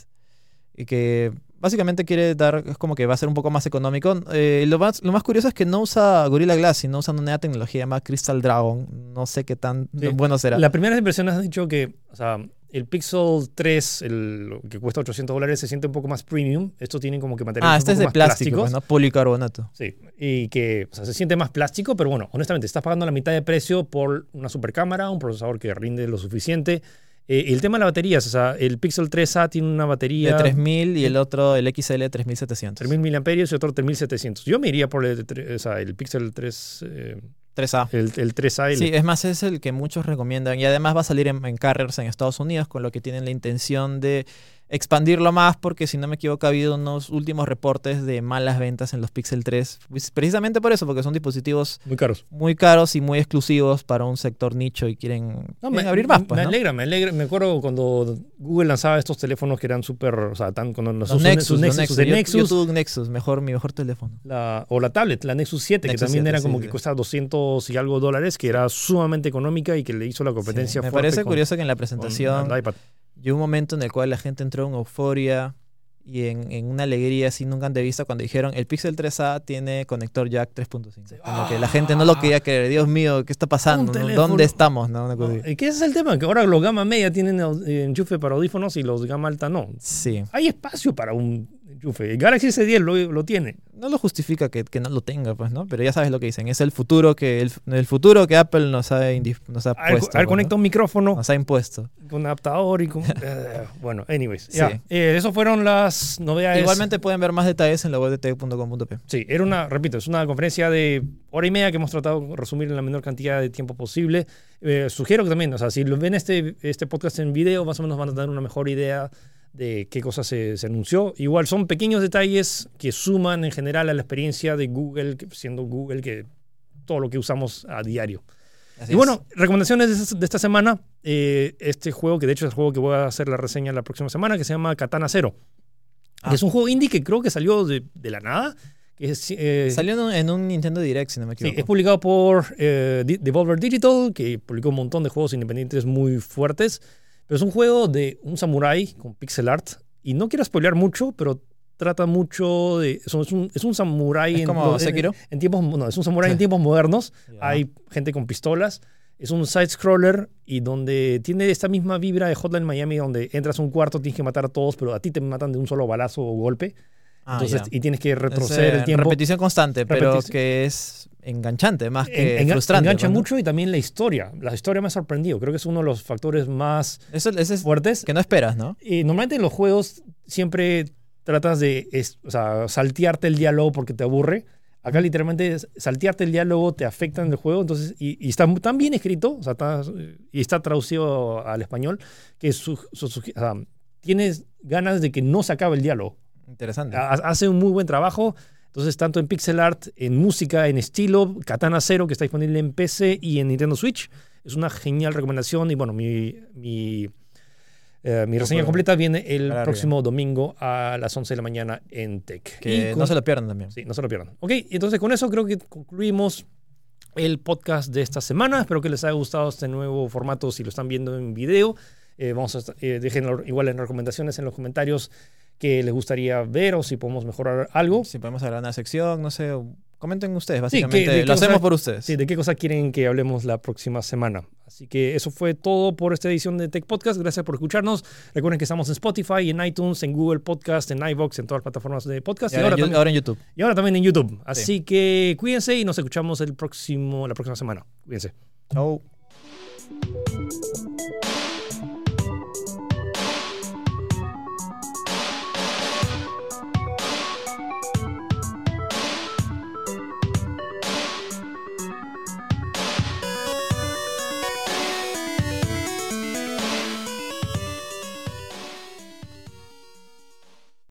Y 0.78 0.86
que 0.86 1.32
básicamente 1.60 2.04
quiere 2.04 2.34
dar, 2.36 2.64
es 2.66 2.78
como 2.78 2.96
que 2.96 3.06
va 3.06 3.14
a 3.14 3.18
ser 3.18 3.28
un 3.30 3.34
poco 3.36 3.50
más 3.52 3.66
económico. 3.66 4.20
Eh, 4.34 4.66
lo, 4.68 4.78
más, 4.80 5.02
lo 5.04 5.12
más 5.12 5.24
curioso 5.24 5.48
es 5.48 5.54
que 5.54 5.66
no 5.66 5.80
usa 5.82 6.26
Gorilla 6.28 6.56
Glass, 6.56 6.78
sino 6.78 6.98
usa 7.00 7.14
una 7.14 7.22
nueva 7.22 7.38
tecnología 7.40 7.82
llamada 7.82 8.02
Crystal 8.02 8.42
Dragon. 8.42 8.88
No 9.14 9.26
sé 9.26 9.46
qué 9.46 9.56
tan 9.56 9.90
Sí. 10.00 10.08
bueno 10.10 10.38
será. 10.38 10.58
Las 10.60 10.72
primeras 10.72 10.98
impresiones 10.98 11.36
han 11.36 11.42
dicho 11.44 11.68
que 11.68 11.96
o 12.12 12.16
sea, 12.16 12.38
el 12.76 12.88
Pixel 12.88 13.50
3, 13.56 14.02
el 14.02 14.60
que 14.70 14.80
cuesta 14.80 15.00
800 15.00 15.34
dólares, 15.34 15.62
se 15.62 15.68
siente 15.68 15.88
un 15.88 15.94
poco 15.94 16.10
más 16.10 16.24
premium. 16.24 16.72
Estos 16.78 17.00
tienen 17.00 17.22
como 17.22 17.38
que 17.38 17.46
materiales 17.46 17.72
ah, 17.72 17.76
un 17.76 17.80
este 17.80 17.92
es 17.94 17.96
poco 17.96 18.00
de 18.02 18.06
más 18.08 18.14
plástico, 18.14 18.58
plásticos. 18.58 18.72
¿no? 18.74 18.82
Policarbonato. 18.82 19.70
Sí, 19.72 19.96
y 20.18 20.50
que 20.50 20.90
o 20.92 20.94
sea, 20.94 21.06
se 21.06 21.14
siente 21.14 21.38
más 21.38 21.52
plástico, 21.52 21.96
pero 21.96 22.10
bueno, 22.10 22.28
honestamente, 22.34 22.68
estás 22.68 22.84
pagando 22.84 23.06
la 23.06 23.14
mitad 23.14 23.32
de 23.32 23.42
precio 23.42 23.86
por 23.86 24.28
una 24.34 24.50
super 24.50 24.74
cámara, 24.74 25.10
un 25.10 25.20
procesador 25.20 25.58
que 25.58 25.74
rinde 25.74 26.06
lo 26.10 26.18
suficiente. 26.18 26.82
Eh, 27.30 27.46
y 27.48 27.54
el 27.54 27.62
tema 27.62 27.78
de 27.78 27.80
las 27.80 27.88
baterías, 27.88 28.28
o 28.28 28.30
sea, 28.30 28.58
el 28.60 28.78
Pixel 28.78 29.10
3A 29.10 29.50
tiene 29.50 29.70
una 29.70 29.86
De 29.86 29.90
batería 29.90 30.36
3000 30.36 30.98
y 30.98 31.06
el 31.06 31.16
otro, 31.16 31.56
el 31.56 31.74
XL, 31.74 32.10
3700. 32.10 32.86
3000 32.86 33.22
mAh 33.22 33.34
y 33.34 33.56
otro 33.56 33.74
3700. 33.74 34.44
Yo 34.44 34.60
me 34.60 34.68
iría 34.68 34.90
por 34.90 35.06
el, 35.06 35.26
o 35.56 35.60
sea, 35.60 35.80
el 35.80 35.96
Pixel 35.96 36.34
3, 36.34 36.86
eh, 36.88 37.22
3A. 37.56 37.88
el, 37.94 38.12
el 38.18 38.36
3A. 38.36 38.70
y 38.70 38.74
el- 38.74 38.80
Sí, 38.80 38.92
es 38.94 39.04
más, 39.04 39.26
es 39.26 39.42
el 39.44 39.60
que 39.62 39.72
muchos 39.72 40.06
recomiendan. 40.06 40.60
Y 40.60 40.66
además 40.66 40.96
va 40.96 41.02
a 41.02 41.04
salir 41.06 41.28
en, 41.28 41.44
en 41.46 41.58
carriers 41.58 41.98
en 42.00 42.08
Estados 42.08 42.40
Unidos, 42.40 42.68
con 42.68 42.84
lo 42.84 42.92
que 42.92 43.02
tienen 43.02 43.24
la 43.26 43.32
intención 43.32 44.00
de 44.02 44.26
expandirlo 44.70 45.32
más 45.32 45.58
porque 45.58 45.88
si 45.88 45.98
no 45.98 46.08
me 46.08 46.16
equivoco 46.16 46.46
ha 46.46 46.50
habido 46.50 46.76
unos 46.76 47.10
últimos 47.10 47.48
reportes 47.48 48.06
de 48.06 48.22
malas 48.22 48.60
ventas 48.60 48.94
en 48.94 49.02
los 49.02 49.12
Pixel 49.12 49.44
3. 49.44 49.80
Pues, 49.90 50.12
precisamente 50.12 50.60
por 50.62 50.74
eso, 50.74 50.86
porque 50.86 51.04
son 51.04 51.14
dispositivos 51.14 51.80
Muy 51.86 51.96
caros. 51.98 52.26
muy 52.30 52.56
caros 52.56 52.96
y 52.96 53.02
muy 53.02 53.20
exclusivos 53.20 53.84
para 53.84 54.06
un 54.06 54.18
sector 54.18 54.56
nicho 54.56 54.88
y 54.88 54.96
quieren, 54.96 55.46
No, 55.62 55.70
quieren 55.70 55.88
abrir 55.88 56.08
más. 56.08 56.24
Pues, 56.24 56.38
me 56.38 56.44
¿no? 56.44 56.50
alegra, 56.50 56.74
me 56.74 56.84
alegra. 56.84 57.12
Me 57.12 57.26
acuerdo 57.26 57.62
cuando 57.62 58.18
Google 58.38 58.68
lanzaba 58.68 58.98
estos 58.98 59.18
teléfonos 59.18 59.60
que 59.60 59.68
eran 59.68 59.84
súper, 59.84 60.16
o 60.16 60.36
sea, 60.36 60.52
tan, 60.52 60.74
cuando 60.74 60.94
Los 60.94 61.10
sus- 61.10 61.22
Nexus, 61.22 61.48
sus 61.48 61.62
los 61.62 61.78
Nexus, 61.78 61.78
Nexus. 61.98 61.98
Yo- 62.08 62.16
Nexus, 62.16 62.42
Yo, 62.42 62.48
tuve 62.48 62.70
un 62.70 62.74
Nexus, 62.76 63.10
mejor, 63.10 63.42
mi 63.42 63.52
mejor 63.54 63.72
teléfono. 63.74 64.12
la- 64.24 64.66
o 64.70 64.80
la 64.80 64.90
tablet, 64.90 65.24
la 65.24 65.36
Nexus 65.36 65.64
7, 65.64 65.88
Nexus 65.88 66.02
que 66.02 66.06
también 66.08 66.24
7, 66.24 66.30
era 66.30 66.40
sí, 66.40 66.44
como 66.44 66.58
sí. 66.60 66.64
que 66.66 66.70
cuesta 66.70 66.94
200 66.94 67.70
y 67.70 67.78
algo 67.78 68.00
dólares, 68.00 68.38
que 68.38 68.48
era 68.48 68.68
sumamente 68.70 69.30
económica 69.30 69.78
y 69.78 69.84
que 69.84 69.94
le 69.94 70.06
hizo 70.08 70.24
la 70.24 70.34
competencia 70.34 70.82
Sí, 70.82 70.86
me 70.86 70.92
fuerte 70.92 71.08
parece 71.08 71.24
con- 71.24 71.32
curioso 71.32 71.56
que 71.56 71.62
en 71.62 71.68
la 71.68 71.76
presentación. 71.76 72.48
Y 73.26 73.32
un 73.32 73.40
momento 73.40 73.76
en 73.76 73.82
el 73.82 73.92
cual 73.92 74.12
la 74.12 74.18
gente 74.18 74.44
entró 74.44 74.68
en 74.68 74.76
euforia 74.76 75.56
y 76.06 76.28
en, 76.28 76.52
en 76.52 76.68
una 76.68 76.84
alegría 76.84 77.30
así 77.30 77.44
nunca 77.44 77.66
antes 77.66 77.82
vista 77.82 78.06
cuando 78.06 78.22
dijeron 78.22 78.52
el 78.54 78.68
Pixel 78.68 78.96
3A 78.96 79.44
tiene 79.44 79.88
conector 79.88 80.30
jack 80.30 80.52
3.5. 80.54 81.22
Como 81.26 81.48
que 81.50 81.58
la 81.58 81.68
gente 81.68 81.96
no 81.96 82.06
lo 82.06 82.20
quería 82.20 82.40
creer. 82.40 82.70
Dios 82.70 82.88
mío, 82.88 83.26
¿qué 83.26 83.34
está 83.34 83.48
pasando? 83.48 83.92
No? 83.92 84.14
¿Dónde 84.14 84.44
estamos? 84.44 84.92
No, 84.92 85.06
Una 85.06 85.18
cosa 85.18 85.34
No, 85.34 85.40
así. 85.40 85.52
¿y 85.54 85.56
¿Qué 85.56 85.70
es 85.70 85.82
el 85.82 85.96
tema? 85.96 86.20
Que 86.20 86.26
ahora 86.26 86.44
los 86.44 86.62
gama 86.62 86.86
media 86.86 87.12
tienen 87.12 87.40
enchufe 87.66 88.20
para 88.20 88.36
audífonos 88.36 88.78
y 88.78 88.84
los 88.84 89.08
gama 89.08 89.28
alta 89.28 89.50
no. 89.50 89.70
Sí. 89.80 90.24
Hay 90.32 90.46
espacio 90.46 90.94
para 90.94 91.14
un 91.14 91.50
enchufe. 91.76 92.12
El 92.12 92.18
Galaxy 92.18 92.48
S10 92.48 92.80
lo, 92.80 92.96
lo 93.12 93.24
tiene. 93.26 93.56
No 93.74 93.90
lo 93.90 93.98
justifica 93.98 94.50
que, 94.50 94.64
que 94.64 94.80
no 94.80 94.90
lo 94.90 95.02
tenga, 95.02 95.36
pues, 95.36 95.52
¿no? 95.52 95.66
Pero 95.68 95.84
ya 95.84 95.92
sabes 95.94 96.10
lo 96.12 96.20
que 96.20 96.28
dicen. 96.28 96.48
Es 96.48 96.62
el 96.62 96.72
futuro 96.72 97.16
que 97.16 97.42
el, 97.42 97.52
el 97.68 97.86
futuro 97.86 98.26
que 98.28 98.38
Apple 98.38 98.72
nos 98.72 98.92
ha, 98.92 99.02
nos 99.48 99.68
ha 99.68 99.72
A 99.72 99.84
ver, 99.92 99.92
puesto. 100.00 100.18
a 100.18 100.20
ver, 100.20 100.26
pues, 100.26 100.28
conecta 100.28 100.50
¿no? 100.52 100.56
un 100.58 100.62
micrófono 100.62 101.16
Nos 101.16 101.30
ha 101.30 101.36
impuesto. 101.36 101.90
con 102.10 102.26
adaptador 102.26 102.82
y 102.82 102.88
con... 102.88 103.04
eh, 103.24 103.64
bueno, 103.82 104.06
anyways. 104.08 104.44
Sí. 104.44 104.58
Ya. 104.58 104.82
Eh, 104.90 105.16
eso 105.18 105.34
fueron 105.34 105.64
las 105.64 106.20
novedades. 106.20 106.62
Igualmente 106.62 107.00
pueden 107.00 107.20
ver 107.20 107.32
más 107.32 107.46
detalles 107.46 107.84
en 107.86 107.92
la 107.92 108.00
web 108.00 108.12
de 108.12 108.18
tech.com.p. 108.18 108.98
Sí, 109.08 109.26
era 109.28 109.44
una, 109.44 109.68
repito, 109.68 109.98
es 109.98 110.08
una 110.08 110.26
conferencia 110.26 110.70
de 110.70 111.04
hora 111.32 111.48
y 111.48 111.52
media 111.52 111.70
que 111.72 111.78
hemos 111.78 111.92
tratado 111.92 112.22
de 112.22 112.36
resumir 112.36 112.70
en 112.70 112.76
la 112.78 112.82
menor 112.82 113.02
cantidad 113.02 113.42
de 113.42 113.50
tiempo 113.50 113.76
posible. 113.76 114.26
Eh, 114.62 114.88
sugiero 114.90 115.24
que 115.26 115.30
también, 115.30 115.54
o 115.54 115.58
sea, 115.58 115.70
si 115.70 115.84
lo 115.84 115.98
ven 115.98 116.14
este, 116.16 116.56
este 116.62 116.88
podcast 116.88 117.20
en 117.20 117.34
video, 117.34 117.66
más 117.66 117.80
o 117.80 117.84
menos 117.84 117.98
van 117.98 118.10
a 118.10 118.14
tener 118.14 118.30
una 118.30 118.42
mejor 118.42 118.70
idea 118.70 119.12
de 119.56 119.88
qué 119.90 120.02
cosas 120.02 120.28
se, 120.28 120.58
se 120.58 120.68
anunció. 120.68 121.14
Igual 121.18 121.48
son 121.48 121.68
pequeños 121.68 122.02
detalles 122.02 122.70
que 122.78 122.92
suman 122.92 123.46
en 123.46 123.52
general 123.52 123.90
a 123.90 123.94
la 123.94 124.02
experiencia 124.02 124.56
de 124.58 124.68
Google, 124.68 125.18
siendo 125.32 125.64
Google 125.64 126.02
que 126.02 126.26
todo 126.86 127.00
lo 127.00 127.10
que 127.10 127.18
usamos 127.18 127.66
a 127.70 127.82
diario. 127.84 128.24
Así 128.80 128.92
y 128.92 128.94
es. 128.94 128.98
bueno, 128.98 129.26
recomendaciones 129.36 130.20
de 130.20 130.26
esta, 130.26 130.38
semana. 130.40 130.82
eh, 131.04 131.56
este 131.60 131.92
juego, 131.92 132.20
que 132.20 132.26
de 132.28 132.34
hecho 132.34 132.46
es 132.46 132.52
el 132.52 132.56
juego 132.56 132.74
que 132.74 132.80
voy 132.80 132.94
a 132.96 133.06
hacer 133.06 133.30
la 133.30 133.38
reseña 133.38 133.72
la 133.72 133.84
próxima 133.84 134.10
semana, 134.10 134.38
que 134.38 134.44
se 134.44 134.54
llama 134.54 134.76
Katana 134.76 135.08
Zero. 135.08 135.36
Ah. 136.22 136.30
Que 136.30 136.36
es 136.36 136.44
un 136.44 136.50
juego 136.50 136.68
indie 136.68 136.90
que 136.90 137.02
creo 137.04 137.22
que 137.22 137.30
salió 137.30 137.64
de, 137.66 137.84
de 137.94 138.12
la 138.12 138.20
nada. 138.20 138.56
Es, 138.98 139.30
eh, 139.32 139.70
Salió 139.72 139.94
en 139.94 140.00
un, 140.00 140.14
en 140.14 140.30
un 140.30 140.48
Nintendo 140.48 140.80
Direct, 140.82 141.12
si 141.12 141.20
no 141.20 141.26
me 141.28 141.34
Sí, 141.34 141.44
equivoco. 141.44 141.60
es 141.60 141.66
publicado 141.66 142.00
por 142.00 142.46
eh, 142.58 143.04
Devolver 143.06 143.60
Digital, 143.60 144.12
que 144.14 144.40
publicó 144.40 144.70
un 144.70 144.76
montón 144.76 145.04
de 145.04 145.10
juegos 145.10 145.34
independientes 145.34 145.86
muy 145.86 146.20
fuertes. 146.20 146.82
Pero 147.28 147.36
es 147.38 147.42
un 147.42 147.52
juego 147.52 147.88
de 147.88 148.20
un 148.24 148.38
samurái 148.38 148.94
con 148.94 149.16
pixel 149.16 149.50
art. 149.50 149.70
Y 150.04 150.14
no 150.14 150.30
quiero 150.30 150.46
spoilear 150.46 150.76
mucho, 150.76 151.12
pero 151.14 151.42
trata 151.78 152.06
mucho 152.06 152.80
de. 152.80 153.02
Es 153.06 153.14
un, 153.14 153.50
es 153.54 153.64
un, 153.64 153.74
samurái 153.76 154.36
¿Es 154.36 154.42
en, 154.42 154.50
en- 154.50 155.12
en 155.32 155.40
tiempos. 155.40 155.64
No, 155.64 155.88
es 155.88 155.98
un 155.98 156.04
samurái 156.04 156.32
en 156.32 156.38
tiempos 156.38 156.60
modernos. 156.60 157.14
Hay 157.42 157.72
gente 157.90 158.12
con 158.12 158.28
pistolas. 158.28 158.82
Es 159.18 159.32
un 159.32 159.48
side-scroller 159.48 160.30
y 160.46 160.60
donde 160.60 161.22
tiene 161.24 161.50
esta 161.50 161.70
misma 161.70 161.98
vibra 161.98 162.28
de 162.28 162.36
Hotline 162.36 162.66
Miami, 162.66 162.98
donde 162.98 163.30
entras 163.32 163.58
a 163.60 163.62
un 163.62 163.72
cuarto, 163.72 164.02
tienes 164.02 164.18
que 164.18 164.24
matar 164.24 164.44
a 164.44 164.50
todos, 164.50 164.76
pero 164.76 164.94
a 164.94 165.00
ti 165.00 165.10
te 165.10 165.22
matan 165.22 165.54
de 165.54 165.58
un 165.58 165.68
solo 165.68 165.88
balazo 165.88 166.22
o 166.22 166.34
golpe. 166.36 166.76
Ah, 167.24 167.40
Entonces, 167.42 167.62
y 167.72 167.80
tienes 167.80 168.02
que 168.02 168.12
Es, 168.12 168.18
retroceder 168.18 168.76
eh, 168.76 168.78
el 168.80 168.84
tiempo. 168.84 169.06
Repetición 169.06 169.38
constante, 169.40 169.86
pero 169.86 170.20
que 170.30 170.66
es 170.66 171.05
enganchante 171.26 171.90
más 171.90 172.08
que 172.08 172.40
enga- 172.42 172.54
frustrante. 172.54 172.88
Engancha 172.90 173.08
¿no? 173.08 173.14
mucho 173.16 173.38
y 173.38 173.44
también 173.44 173.72
la 173.72 173.78
historia. 173.78 174.32
La 174.40 174.54
historia 174.54 174.82
me 174.82 174.88
ha 174.88 174.92
sorprendido. 174.92 175.40
Creo 175.40 175.52
que 175.52 175.58
es 175.58 175.66
uno 175.66 175.80
de 175.80 175.86
los 175.86 176.04
factores 176.04 176.48
más 176.48 177.02
Eso, 177.12 177.30
es 177.32 177.62
fuertes. 177.62 178.04
que 178.06 178.14
no 178.14 178.20
esperas, 178.20 178.56
¿no? 178.58 178.78
Y 178.82 179.04
normalmente 179.04 179.36
en 179.36 179.42
los 179.42 179.52
juegos 179.52 180.04
siempre 180.28 180.86
tratas 181.24 181.60
de 181.60 181.88
es- 181.92 182.20
o 182.24 182.32
sea, 182.32 182.68
saltearte 182.68 183.28
el 183.28 183.36
diálogo 183.36 183.72
porque 183.72 183.94
te 183.94 184.04
aburre. 184.04 184.46
Acá 184.84 185.02
literalmente 185.02 185.58
saltearte 185.78 186.24
el 186.26 186.32
diálogo 186.32 186.74
te 186.76 186.86
afecta 186.86 187.24
en 187.24 187.30
el 187.32 187.36
juego. 187.38 187.62
Entonces, 187.62 187.96
y, 187.98 188.24
y 188.24 188.30
está 188.30 188.46
tan 188.62 188.78
bien 188.78 188.94
escrito 188.94 189.38
o 189.38 189.42
sea, 189.44 189.54
está- 189.54 189.82
y 190.32 190.42
está 190.42 190.62
traducido 190.62 191.46
al 191.48 191.62
español 191.64 192.00
que 192.38 192.54
su- 192.54 192.80
su- 192.94 193.08
su- 193.08 193.22
o 193.22 193.40
sea, 193.40 193.54
tienes 194.02 194.46
ganas 194.62 195.02
de 195.02 195.12
que 195.12 195.24
no 195.24 195.42
se 195.42 195.54
acabe 195.54 195.78
el 195.78 195.82
diálogo. 195.82 196.18
Interesante. 196.48 196.96
Ha- 196.96 197.14
Hace 197.14 197.50
un 197.50 197.58
muy 197.58 197.72
buen 197.72 197.88
trabajo. 197.88 198.36
Entonces, 198.76 198.98
tanto 198.98 199.22
en 199.22 199.28
pixel 199.30 199.62
art, 199.62 199.88
en 199.96 200.18
música, 200.18 200.68
en 200.68 200.78
estilo, 200.78 201.34
Katana 201.46 201.80
Zero, 201.80 202.08
que 202.08 202.14
está 202.14 202.26
disponible 202.26 202.60
en 202.60 202.74
PC 202.74 203.18
y 203.22 203.40
en 203.40 203.48
Nintendo 203.48 203.78
Switch. 203.78 204.10
Es 204.44 204.54
una 204.56 204.70
genial 204.70 205.14
recomendación. 205.14 205.72
Y 205.72 205.76
bueno, 205.76 205.94
mi, 205.94 206.36
mi, 206.56 207.10
eh, 208.04 208.26
mi 208.28 208.38
reseña 208.38 208.66
completa 208.66 208.96
viene 208.98 209.24
el 209.34 209.48
Para 209.48 209.64
próximo 209.64 210.02
domingo 210.02 210.56
a 210.60 210.98
las 211.00 211.16
11 211.16 211.32
de 211.32 211.36
la 211.38 211.42
mañana 211.42 211.82
en 211.90 212.20
Tech. 212.20 212.60
que 212.60 212.90
con- 212.92 213.00
no 213.00 213.08
se 213.08 213.16
lo 213.16 213.24
pierdan 213.24 213.48
también. 213.48 213.72
Sí, 213.72 213.86
no 213.86 213.94
se 213.94 214.02
lo 214.02 214.10
pierdan. 214.10 214.32
Ok, 214.42 214.52
entonces 214.70 215.00
con 215.00 215.14
eso 215.14 215.30
creo 215.30 215.46
que 215.46 215.58
concluimos 215.58 216.46
el 217.16 217.40
podcast 217.40 217.94
de 217.94 218.02
esta 218.02 218.20
semana. 218.20 218.60
Espero 218.60 218.82
que 218.82 218.90
les 218.90 219.06
haya 219.06 219.14
gustado 219.14 219.48
este 219.48 219.70
nuevo 219.70 220.10
formato 220.10 220.52
si 220.52 220.64
lo 220.64 220.70
están 220.70 220.90
viendo 220.90 221.18
en 221.18 221.34
video. 221.34 221.78
Eh, 222.18 222.34
vamos 222.34 222.58
a, 222.58 222.74
eh, 222.82 223.00
dejen 223.02 223.26
igual 223.46 223.70
en 223.70 223.78
recomendaciones 223.78 224.38
en 224.38 224.44
los 224.44 224.54
comentarios 224.54 225.12
que 225.60 225.82
les 225.84 225.94
gustaría 225.94 226.42
ver 226.44 226.76
o 226.76 226.84
si 226.84 226.98
podemos 226.98 227.26
mejorar 227.26 227.70
algo. 227.72 228.04
Si 228.04 228.20
podemos 228.20 228.44
hablar 228.44 228.62
de 228.62 228.66
una 228.68 228.74
sección, 228.74 229.22
no 229.22 229.32
sé, 229.32 229.52
comenten 229.98 230.36
ustedes, 230.36 230.60
Sí, 230.72 230.78
que- 230.78 230.84
básicamente. 230.86 231.26
lo 231.26 231.34
hacemos 231.34 231.54
cosa- 231.54 231.62
por 231.62 231.74
ustedes. 231.74 232.06
Sí, 232.06 232.16
de 232.16 232.28
qué 232.28 232.36
cosa 232.36 232.54
quieren 232.56 232.92
que 232.92 233.08
hablemos 233.08 233.46
la 233.46 233.60
próxima 233.60 234.02
semana. 234.02 234.44
Así 234.68 234.88
que 234.88 235.16
eso 235.16 235.32
fue 235.32 235.54
todo 235.54 235.96
por 235.96 236.12
esta 236.14 236.28
edición 236.30 236.58
de 236.58 236.68
Tech 236.68 236.86
Podcast. 236.86 237.20
Gracias 237.20 237.44
por 237.46 237.56
escucharnos. 237.56 238.04
Recuerden 238.34 238.58
que 238.58 238.66
estamos 238.66 238.88
en 238.90 238.94
Spotify, 238.94 239.50
en 239.50 239.64
iTunes, 239.66 240.04
en 240.04 240.12
Google 240.14 240.40
Podcast, 240.40 240.92
en 240.92 240.98
iVoox, 241.08 241.40
en 241.40 241.48
todas 241.48 241.60
las 241.60 241.64
plataformas 241.64 242.04
de 242.04 242.22
podcast. 242.22 242.54
Y 242.54 242.58
ahora, 242.58 242.70
en 242.70 242.74
Yu- 242.74 242.80
también- 242.82 242.98
ahora 242.98 243.10
en 243.12 243.16
YouTube. 243.16 243.38
y 243.56 243.62
ahora 243.62 243.76
también 243.76 243.96
en 243.96 244.04
YouTube. 244.04 244.40
Así 244.46 244.82
que 244.82 245.36
cuídense 245.40 245.76
y 245.76 245.86
nos 245.86 245.98
escuchamos 245.98 246.42
el 246.42 246.54
próximo, 246.56 247.28
la 247.28 247.34
próxima 247.34 247.56
semana. 247.56 247.86
Cuídense. 248.06 248.34
Chau. 248.74 249.02